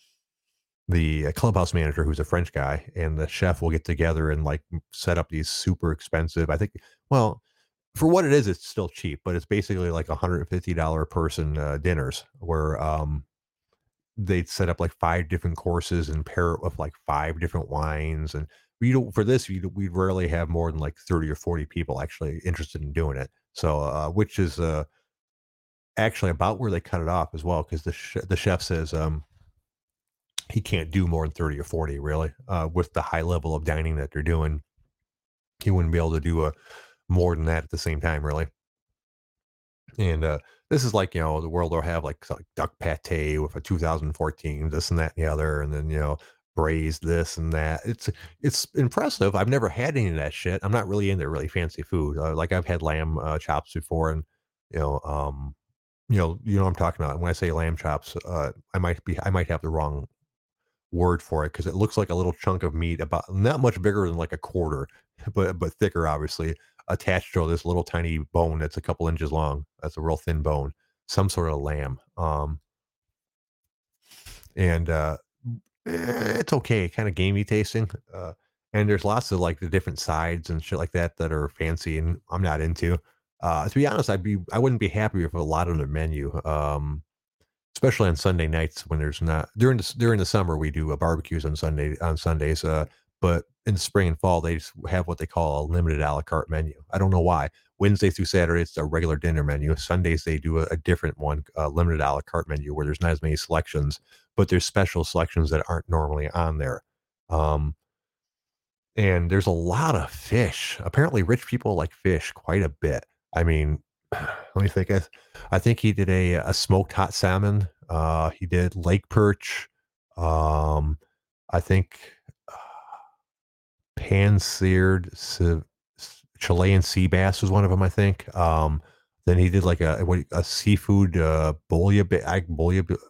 the 0.90 1.32
clubhouse 1.34 1.74
manager, 1.74 2.04
who's 2.04 2.20
a 2.20 2.26
French 2.26 2.52
guy, 2.52 2.86
and 2.96 3.18
the 3.18 3.28
chef 3.28 3.62
will 3.62 3.72
get 3.72 3.86
together 3.86 4.32
and, 4.32 4.44
like, 4.44 4.62
set 4.92 5.18
up 5.18 5.30
these 5.30 5.50
super 5.50 5.92
expensive 5.92 6.50
I 6.50 6.58
think 6.58 6.74
well, 7.10 7.42
for 7.96 8.08
what 8.10 8.26
it 8.26 8.34
is, 8.34 8.48
it's 8.48 8.68
still 8.68 8.90
cheap, 8.90 9.22
but 9.26 9.36
it's 9.36 9.46
basically 9.46 9.92
like 9.92 10.10
a 10.10 10.14
$150 10.16 11.06
person, 11.06 11.58
uh, 11.58 11.78
dinners 11.78 12.26
where, 12.40 12.82
um, 12.84 13.26
they'd 14.18 14.50
set 14.50 14.70
up, 14.70 14.80
like, 14.80 14.94
5 15.00 15.30
different 15.30 15.58
courses 15.58 16.10
and 16.10 16.26
pair 16.26 16.54
it 16.54 16.62
with, 16.64 16.78
like, 16.80 16.94
5 17.08 17.40
different 17.40 17.70
wines, 17.70 18.36
and 18.36 18.48
we 18.84 18.92
don't 18.94 19.14
for 19.14 19.24
this, 19.24 19.50
we'd 19.50 19.66
we'd 19.68 19.92
rarely 19.94 20.28
have 20.30 20.50
more 20.50 20.72
than, 20.72 20.80
like, 20.82 20.98
30 21.10 21.30
or 21.30 21.36
40 21.36 21.66
people 21.66 22.02
actually 22.02 22.40
interested 22.46 22.82
in 22.84 22.94
doing 22.94 23.18
it. 23.18 23.32
So, 23.54 23.82
uh, 23.82 24.10
which 24.10 24.40
is, 24.40 24.60
uh 24.60 24.86
actually 25.98 26.32
about 26.32 26.60
where 26.60 26.72
they 26.72 26.80
cut 26.80 27.02
it 27.02 27.08
off 27.08 27.36
as 27.36 27.44
well 27.44 27.64
'cause 27.64 27.84
the 27.84 27.92
ch 27.92 28.18
the 28.28 28.36
chef 28.36 28.62
says, 28.64 28.94
um 28.94 29.24
he 30.52 30.62
can't 30.62 30.92
do 30.92 31.08
more 31.08 31.26
than 31.26 31.32
30 31.34 31.60
or 31.60 31.64
40 31.64 32.00
really, 32.00 32.34
uh, 32.48 32.68
with 32.72 32.94
the 32.94 33.02
high 33.02 33.22
level 33.22 33.56
of 33.56 33.64
dining 33.64 33.96
that 33.96 34.12
they're 34.12 34.22
doing. 34.24 34.62
He 35.64 35.72
wouldn't 35.72 35.94
be 35.94 36.00
able 36.00 36.14
to 36.14 36.22
do, 36.22 36.44
uh, 36.44 36.52
more 37.10 37.36
than 37.36 37.46
that 37.46 37.66
at 37.66 37.72
the 37.72 37.78
same 37.80 38.02
time, 38.02 38.26
really. 38.26 38.48
And, 40.00 40.24
uh, 40.24 40.40
this 40.70 40.84
is 40.84 40.94
like, 40.94 41.14
you 41.14 41.22
know, 41.22 41.40
the 41.42 41.50
world 41.50 41.72
will 41.72 41.82
have, 41.82 42.04
like, 42.04 42.28
like, 42.30 42.46
duck 42.56 42.74
pate 42.80 43.40
with 43.42 43.56
a 43.56 43.62
2014 43.62 44.70
this 44.70 44.90
and 44.90 45.00
that 45.00 45.14
and 45.16 45.24
the 45.26 45.32
other, 45.32 45.62
and 45.62 45.74
then, 45.74 45.90
you 45.90 46.00
know, 46.00 46.18
braised 46.56 47.06
this 47.06 47.38
and 47.38 47.52
that. 47.54 47.82
It's 47.86 48.10
it's 48.42 48.66
impressive. 48.76 49.36
I've 49.36 49.50
never 49.50 49.70
had 49.70 49.98
any 49.98 50.10
of 50.10 50.16
that 50.16 50.34
shit. 50.34 50.62
I'm 50.64 50.72
not 50.72 50.88
really 50.88 51.10
into 51.12 51.28
really 51.28 51.48
fancy 51.48 51.82
food. 51.84 52.18
Uh, 52.18 52.36
like, 52.36 52.52
I've 52.52 52.66
had 52.68 52.82
lamb, 52.82 53.18
uh, 53.18 53.40
chops 53.40 53.74
before 53.74 54.12
and, 54.12 54.24
you 54.72 54.80
know, 54.80 55.00
um, 55.04 55.56
you 56.10 56.18
know 56.18 56.40
you 56.44 56.60
know 56.60 56.66
I'm 56.66 56.76
talking 56.76 57.04
about. 57.04 57.20
When 57.20 57.30
I 57.30 57.34
say 57.34 57.52
lamb 57.52 57.78
chops, 57.78 58.16
uh, 58.26 58.52
I 58.74 58.78
might 58.80 59.04
be 59.06 59.18
I 59.24 59.30
might 59.30 59.48
have 59.48 59.62
the 59.62 59.70
wrong 59.70 60.08
word 60.92 61.22
for 61.22 61.44
it 61.46 61.52
because 61.52 61.68
it 61.68 61.76
looks 61.76 61.98
like 61.98 62.10
a 62.10 62.16
little 62.16 62.34
chunk 62.34 62.64
of 62.64 62.76
meat, 62.76 63.02
about 63.02 63.26
not 63.34 63.60
much 63.60 63.82
bigger 63.82 64.08
than 64.08 64.18
like 64.18 64.34
a 64.34 64.38
quarter, 64.38 64.88
but 65.34 65.58
but 65.60 65.74
thicker, 65.74 66.08
obviously, 66.08 66.56
attached 66.88 67.34
to 67.34 67.48
this 67.48 67.66
little 67.66 67.84
tiny 67.84 68.20
bone 68.20 68.60
that's 68.60 68.78
a 68.78 68.82
couple 68.82 69.08
inches 69.08 69.32
long. 69.32 69.66
That's 69.82 69.98
a 69.98 70.02
real 70.02 70.18
thin 70.18 70.42
bone, 70.42 70.74
some 71.08 71.30
sort 71.30 71.52
of 71.52 71.60
lamb. 71.60 72.00
Um, 72.18 72.60
and 74.56 74.90
uh, 74.90 75.18
it's 75.86 76.54
okay, 76.54 76.90
kind 76.90 77.10
of 77.10 77.16
gamey 77.16 77.44
tasting. 77.44 77.90
Uh, 78.14 78.34
and 78.74 78.90
there's 78.90 79.06
lots 79.06 79.32
of 79.32 79.40
like 79.40 79.60
the 79.60 79.70
different 79.70 80.00
sides 80.00 80.50
and 80.50 80.64
shit 80.64 80.80
like 80.80 80.92
that 80.92 81.18
that 81.18 81.32
are 81.32 81.50
fancy, 81.50 81.98
and 81.98 82.20
I'm 82.32 82.42
not 82.42 82.62
into. 82.62 82.98
Uh, 83.42 83.68
to 83.68 83.76
be 83.76 83.86
honest, 83.86 84.10
I'd 84.10 84.24
be 84.24 84.38
I 84.52 84.60
wouldn't 84.60 84.80
be 84.80 84.88
happy 84.88 85.24
with 85.24 85.34
a 85.34 85.44
lot 85.44 85.70
on 85.70 85.78
the 85.78 85.88
menu. 85.88 86.42
Um, 86.46 87.04
especially 87.76 88.08
on 88.08 88.16
Sunday 88.16 88.48
nights 88.48 88.88
when 88.88 89.00
there's 89.00 89.22
not 89.22 89.50
during 89.58 89.78
the 89.78 89.94
during 89.98 90.20
the 90.20 90.26
summer 90.26 90.58
we 90.58 90.72
do 90.72 90.92
a 90.92 90.98
barbecues 90.98 91.46
on 91.46 91.56
Sunday 91.56 91.98
on 92.00 92.18
Sundays. 92.18 92.64
Uh, 92.64 92.86
but 93.22 93.46
in 93.66 93.78
spring 93.78 94.10
and 94.10 94.20
fall 94.20 94.42
they 94.42 94.60
have 94.90 95.08
what 95.08 95.18
they 95.18 95.26
call 95.26 95.66
a 95.66 95.68
limited 95.72 96.02
a 96.02 96.14
la 96.14 96.22
carte 96.22 96.50
menu. 96.50 96.74
I 96.92 96.98
don't 96.98 97.12
know 97.12 97.22
why. 97.22 97.50
Wednesday 97.80 98.10
through 98.10 98.26
Saturday 98.26 98.62
it's 98.62 98.78
a 98.78 98.84
regular 98.84 99.18
dinner 99.18 99.44
menu. 99.44 99.76
Sundays 99.76 100.24
they 100.24 100.38
do 100.38 100.60
a, 100.60 100.64
a 100.72 100.78
different 100.78 101.18
one, 101.18 101.44
a 101.56 101.70
limited 101.70 102.02
a 102.02 102.14
la 102.14 102.22
carte 102.22 102.48
menu 102.48 102.74
where 102.74 102.86
there's 102.86 103.02
not 103.02 103.12
as 103.12 103.22
many 103.22 103.36
selections, 103.36 104.00
but 104.36 104.50
there's 104.50 104.66
special 104.66 105.04
selections 105.04 105.50
that 105.50 105.64
aren't 105.70 105.90
normally 105.90 106.30
on 106.32 106.58
there. 106.58 106.82
Um, 107.30 107.76
and 108.96 109.30
there's 109.30 109.48
a 109.48 109.52
lot 109.52 109.96
of 109.96 110.10
fish. 110.12 110.78
Apparently, 110.80 111.24
rich 111.24 111.48
people 111.48 111.76
like 111.76 111.94
fish 111.94 112.32
quite 112.32 112.62
a 112.62 112.70
bit. 112.70 113.06
I 113.36 113.44
mean, 113.44 113.80
let 114.12 114.64
me 114.64 114.68
think. 114.68 114.92
I, 114.92 115.02
I 115.52 115.60
think 115.60 115.80
he 115.80 115.94
did 115.94 116.10
a, 116.10 116.36
a 116.36 116.54
smoked 116.54 116.94
hot 116.94 117.14
salmon. 117.14 117.68
Uh, 117.90 118.30
he 118.30 118.46
did 118.46 118.76
lake 118.76 119.10
perch. 119.10 119.68
Um, 120.16 121.00
I 121.50 121.60
think 121.60 121.98
uh, 122.52 122.56
pan 123.96 124.40
seared 124.40 125.10
Chilean 126.40 126.82
sea 126.82 127.08
bass 127.08 127.42
was 127.42 127.52
one 127.52 127.64
of 127.64 127.72
them. 127.72 127.82
I 127.82 127.90
think. 127.90 128.34
Um, 128.36 128.82
then 129.26 129.38
he 129.38 129.50
did 129.50 129.64
like 129.64 129.82
a 129.82 130.06
a 130.32 130.44
seafood 130.44 131.18
uh, 131.18 131.54
bolia 131.70 132.04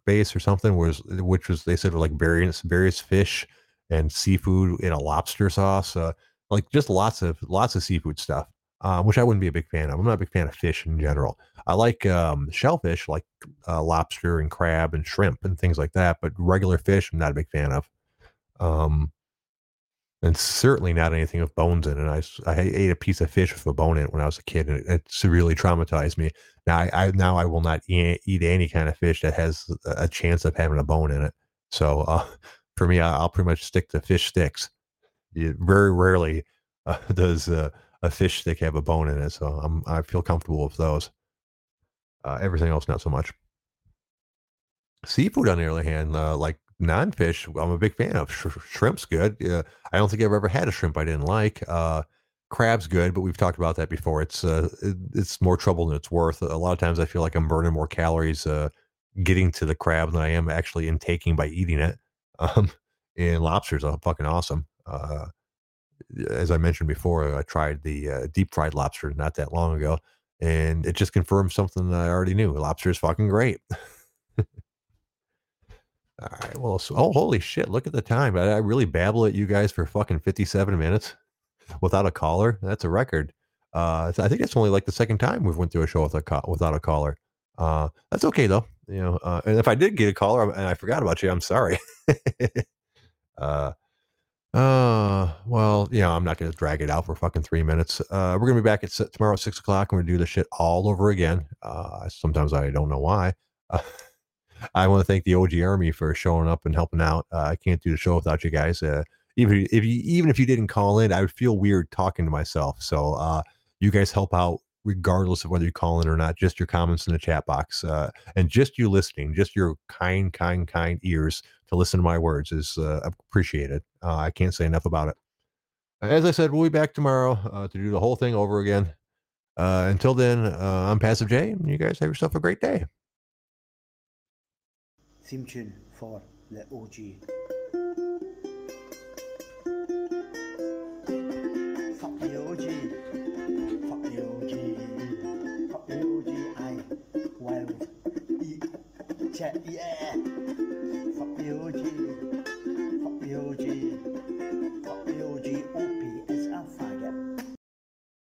base 0.05 0.36
or 0.36 0.39
something, 0.39 0.76
was 0.76 1.01
which 1.05 1.47
was 1.49 1.64
they 1.64 1.76
said 1.76 1.93
were 1.93 1.99
like 1.99 2.14
various 2.14 2.61
various 2.61 2.99
fish 2.99 3.47
and 3.89 4.11
seafood 4.11 4.80
in 4.82 4.91
a 4.91 4.99
lobster 4.99 5.49
sauce. 5.49 5.95
Uh, 5.95 6.14
like 6.49 6.70
just 6.72 6.89
lots 6.89 7.22
of 7.22 7.38
lots 7.43 7.76
of 7.76 7.84
seafood 7.84 8.20
stuff 8.20 8.47
uh, 8.84 9.01
which 9.01 9.18
I 9.18 9.24
wouldn't 9.24 9.41
be 9.41 9.47
a 9.47 9.51
big 9.51 9.70
fan 9.70 9.89
of. 9.89 9.99
I'm 9.99 10.05
not 10.05 10.14
a 10.14 10.18
big 10.18 10.32
fan 10.32 10.47
of 10.47 10.55
fish 10.55 10.86
in 10.86 10.99
general. 10.99 11.39
I 11.66 11.74
like 11.74 12.05
um, 12.05 12.49
shellfish, 12.51 13.07
like 13.07 13.26
uh, 13.68 13.82
lobster 13.82 14.39
and 14.39 14.51
crab 14.51 14.93
and 14.93 15.07
shrimp 15.07 15.45
and 15.45 15.57
things 15.57 15.78
like 15.78 15.93
that, 15.93 16.18
but 16.22 16.34
regular 16.38 16.78
fish, 16.78 17.11
I'm 17.11 17.20
not 17.20 17.32
a 17.32 17.36
big 17.36 17.49
fan 17.49 17.72
of. 17.72 17.89
Um, 18.59 19.11
and 20.24 20.38
certainly 20.38 20.93
not 20.93 21.13
anything 21.13 21.41
with 21.41 21.53
bones 21.53 21.86
in 21.86 21.99
it. 21.99 22.09
I, 22.09 22.49
I 22.49 22.61
ate 22.61 22.89
a 22.89 22.95
piece 22.95 23.19
of 23.19 23.30
fish 23.30 23.53
with 23.53 23.67
a 23.67 23.74
bone 23.74 23.97
in 23.97 24.05
it 24.05 24.13
when 24.13 24.21
I 24.21 24.26
was 24.26 24.39
a 24.39 24.43
kid, 24.43 24.69
and 24.69 24.80
it, 24.80 24.86
it 24.88 25.07
severely 25.09 25.53
traumatized 25.53 26.17
me. 26.17 26.32
Now 26.65 26.78
I, 26.78 26.89
I, 26.93 27.11
now 27.11 27.36
I 27.36 27.43
will 27.43 27.59
not 27.59 27.82
eat, 27.89 28.21
eat, 28.26 28.41
any 28.41 28.69
kind 28.69 28.88
of 28.88 28.97
fish 28.97 29.19
that 29.21 29.34
has 29.34 29.65
a 29.86 30.07
chance 30.07 30.45
of 30.45 30.55
having 30.55 30.80
a 30.80 30.84
bone 30.84 31.11
in 31.11 31.21
it. 31.24 31.34
So 31.71 32.01
uh, 32.01 32.26
for 32.78 32.88
me, 32.88 33.01
I, 33.01 33.21
will 33.21 33.30
pretty 33.30 33.49
much 33.49 33.65
stick 33.65 33.89
to 33.89 33.99
fish 33.99 34.28
sticks. 34.28 34.69
It 35.36 35.57
very 35.59 35.91
rarely 35.91 36.45
uh, 36.86 36.97
does 37.13 37.49
uh, 37.49 37.69
a 38.01 38.09
fish 38.09 38.39
stick 38.41 38.59
have 38.59 38.76
a 38.76 38.82
bone 38.82 39.09
in 39.09 39.19
it, 39.19 39.32
so 39.32 39.45
I'm 39.47 39.84
I 39.88 40.01
feel 40.03 40.21
comfortable 40.21 40.63
with 40.63 40.78
those. 40.78 41.11
Uh, 42.24 42.39
everything 42.41 42.69
else, 42.69 42.88
not 42.88 43.01
so 43.01 43.09
much. 43.09 43.34
Seafood, 45.05 45.49
on 45.49 45.57
the 45.57 45.69
other 45.69 45.84
hand, 45.84 46.15
uh, 46.15 46.38
like 46.38 46.57
non-fish, 46.80 47.47
I'm 47.47 47.71
a 47.71 47.78
big 47.78 47.95
fan 47.95 48.15
of. 48.15 48.32
Sh- 48.32 48.57
shrimp's 48.67 49.05
good. 49.05 49.43
Uh, 49.45 49.63
I 49.91 49.97
don't 49.97 50.09
think 50.09 50.21
I've 50.21 50.34
ever 50.34 50.47
had 50.47 50.67
a 50.67 50.71
shrimp 50.71 50.97
I 50.97 51.05
didn't 51.05 51.26
like. 51.26 51.63
Uh, 51.67 52.03
crab's 52.49 52.88
good, 52.88 53.13
but 53.13 53.21
we've 53.21 53.38
talked 53.38 53.57
about 53.57 53.76
that 53.78 53.89
before. 53.89 54.21
It's 54.21 54.43
uh, 54.43 54.69
it, 54.82 54.97
it's 55.15 55.41
more 55.41 55.57
trouble 55.57 55.88
than 55.88 55.95
it's 55.97 56.11
worth. 56.11 56.41
A 56.41 56.57
lot 56.57 56.74
of 56.74 56.80
times, 56.80 56.99
I 56.99 57.05
feel 57.05 57.21
like 57.21 57.36
I'm 57.36 57.47
burning 57.47 57.74
more 57.74 57.88
calories 57.88 58.45
uh, 58.45 58.69
getting 59.24 59.51
to 59.53 59.65
the 59.65 59.76
crab 59.76 60.11
than 60.11 60.21
I 60.21 60.30
am 60.30 60.49
actually 60.49 60.88
intaking 60.88 61.36
by 61.36 61.47
eating 61.47 61.80
it. 61.80 61.97
Um, 62.39 62.71
and 63.15 63.43
lobsters 63.43 63.84
are 63.84 63.97
fucking 64.01 64.26
awesome. 64.26 64.65
Uh, 64.88 65.28
as 66.30 66.51
I 66.51 66.57
mentioned 66.57 66.88
before, 66.88 67.36
I 67.36 67.43
tried 67.43 67.84
the 67.84 68.09
uh, 68.09 68.28
deep 68.34 68.53
fried 68.53 68.74
lobster 68.74 69.13
not 69.15 69.36
that 69.36 69.53
long 69.53 69.76
ago, 69.76 69.99
and 70.41 70.86
it 70.86 70.95
just 70.95 71.13
confirmed 71.13 71.51
something 71.51 71.89
that 71.89 72.01
I 72.01 72.09
already 72.09 72.34
knew. 72.34 72.51
Lobster 72.53 72.89
is 72.89 72.97
fucking 72.97 73.30
great. 73.30 73.59
All 76.24 76.39
right. 76.41 76.57
Well, 76.57 76.80
so, 76.80 76.95
oh, 76.95 77.11
holy 77.11 77.39
shit. 77.39 77.69
Look 77.69 77.86
at 77.86 77.93
the 77.93 78.01
time. 78.01 78.38
I, 78.38 78.53
I, 78.53 78.57
really 78.57 78.86
babble 78.86 79.26
at 79.26 79.34
you 79.34 79.45
guys 79.45 79.71
for 79.71 79.86
fucking 79.86 80.19
57 80.19 80.78
minutes 80.78 81.15
without 81.82 82.05
a 82.05 82.11
caller. 82.11 82.59
That's 82.61 82.86
a 82.86 82.89
record. 82.89 83.34
Uh, 83.74 84.13
I 84.17 84.28
think 84.28 84.41
it's 84.41 84.55
only 84.55 84.69
like 84.69 84.86
the 84.86 84.91
second 84.91 85.17
time 85.17 85.43
we've 85.43 85.57
went 85.57 85.71
through 85.71 85.84
a 85.84 85.88
show 85.88 86.03
with 86.03 86.15
a 86.15 86.41
without 86.47 86.76
a 86.76 86.80
caller. 86.80 87.17
Uh, 87.57 87.89
that's 88.09 88.24
okay 88.24 88.47
though. 88.47 88.65
You 88.88 89.01
know, 89.01 89.19
uh, 89.24 89.41
and 89.45 89.57
if 89.59 89.67
I 89.67 89.76
did 89.76 89.97
get 89.97 90.09
a 90.09 90.13
caller 90.13 90.51
and 90.51 90.61
I 90.61 90.76
forgot 90.76 91.01
about 91.01 91.24
you, 91.24 91.30
I'm 91.30 91.41
sorry. 91.41 91.80
uh, 93.38 93.74
uh, 94.53 95.34
well, 95.47 95.89
yeah, 95.91 96.11
I'm 96.11 96.24
not 96.24 96.38
going 96.38 96.51
to 96.51 96.57
drag 96.57 96.82
it 96.82 96.89
out 96.89 97.05
for 97.05 97.15
fucking 97.15 97.41
three 97.41 97.63
minutes. 97.63 98.01
Uh, 98.01 98.38
we're 98.39 98.47
going 98.47 98.57
to 98.57 98.61
be 98.61 98.65
back 98.69 98.84
at 98.84 98.91
tomorrow 98.91 99.34
at 99.34 99.39
six 99.39 99.59
o'clock 99.59 99.91
and 99.91 99.97
we're 99.97 100.03
going 100.03 100.07
to 100.07 100.13
do 100.13 100.17
this 100.19 100.30
shit 100.30 100.47
all 100.51 100.88
over 100.88 101.09
again. 101.09 101.45
Uh, 101.63 102.07
sometimes 102.07 102.53
I 102.53 102.69
don't 102.69 102.89
know 102.89 102.99
why. 102.99 103.34
Uh, 103.69 103.80
I 104.76 104.88
want 104.88 105.01
to 105.01 105.05
thank 105.05 105.24
the 105.24 105.36
OG 105.36 105.59
Army 105.61 105.91
for 105.91 106.14
showing 106.14 106.47
up 106.47 106.66
and 106.66 106.76
helping 106.76 107.01
out. 107.01 107.26
Uh, 107.32 107.41
I 107.41 107.55
can't 107.55 107.82
do 107.82 107.91
the 107.91 107.97
show 107.97 108.16
without 108.16 108.43
you 108.43 108.49
guys. 108.49 108.82
Uh, 108.82 109.03
even 109.36 109.68
if 109.72 109.84
you 109.84 110.01
even 110.03 110.30
if 110.30 110.38
you 110.38 110.45
didn't 110.45 110.68
call 110.68 110.99
in, 110.99 111.11
I 111.11 111.22
would 111.22 111.32
feel 111.32 111.57
weird 111.57 111.89
talking 111.91 112.26
to 112.26 112.32
myself. 112.32 112.82
So 112.82 113.14
uh, 113.14 113.41
you 113.80 113.91
guys 113.91 114.11
help 114.11 114.34
out 114.34 114.59
regardless 114.86 115.45
of 115.45 115.51
whether 115.51 115.66
you 115.66 115.72
call 115.72 116.01
in 116.01 116.07
or 116.07 116.18
not. 116.18 116.36
Just 116.36 116.59
your 116.59 116.68
comments 116.68 117.07
in 117.07 117.14
the 117.14 117.20
chat 117.20 117.45
box, 117.45 117.84
uh, 117.84 118.11
and 118.36 118.49
just 118.49 118.78
you 118.78 118.89
listening, 118.89 119.34
just 119.34 119.55
your 119.55 119.76
kind, 119.88 120.32
kind, 120.32 120.68
kind 120.68 120.99
ears 121.03 121.41
to 121.68 121.76
listen 121.76 121.99
to 121.99 122.03
my 122.03 122.18
words 122.18 122.51
is 122.51 122.78
uh, 122.78 122.99
appreciated. 123.03 123.82
Uh, 124.03 124.18
I 124.18 124.32
can't 124.32 124.53
say 124.53 124.66
enough 124.66 124.86
about 124.86 125.07
it. 125.07 125.16
As 126.01 126.26
I 126.26 126.32
said, 126.32 126.51
we'll 126.51 126.64
be 126.64 126.70
back 126.70 126.93
tomorrow 126.93 127.68
to 127.72 127.78
do 127.78 127.89
the 127.89 127.99
whole 127.99 128.18
thing 128.18 128.36
over 128.36 128.59
again. 128.59 128.93
Until 129.55 130.14
then, 130.14 130.45
I'm 130.45 130.99
Passive 130.99 131.30
J, 131.30 131.51
and 131.51 131.68
you 131.70 131.78
guys 131.78 131.97
have 131.99 132.09
yourself 132.09 132.36
a 132.36 132.41
great 132.41 132.59
day. 132.59 132.86
Theme 135.34 135.45
tune 135.45 135.73
for 135.89 136.21
the 136.51 136.61
OG. 136.71 137.17
Fuck 141.97 142.19
the 142.19 142.38
OG. 142.38 142.65
Fuck 143.89 144.01
the 144.03 144.17
OG. 144.29 144.53
Fuck 145.71 145.88
the 145.88 145.97
OG. 146.05 146.29
I 146.59 146.61
wild. 147.39 147.88
Eat. 148.43 148.63
Yeah. 149.65 150.12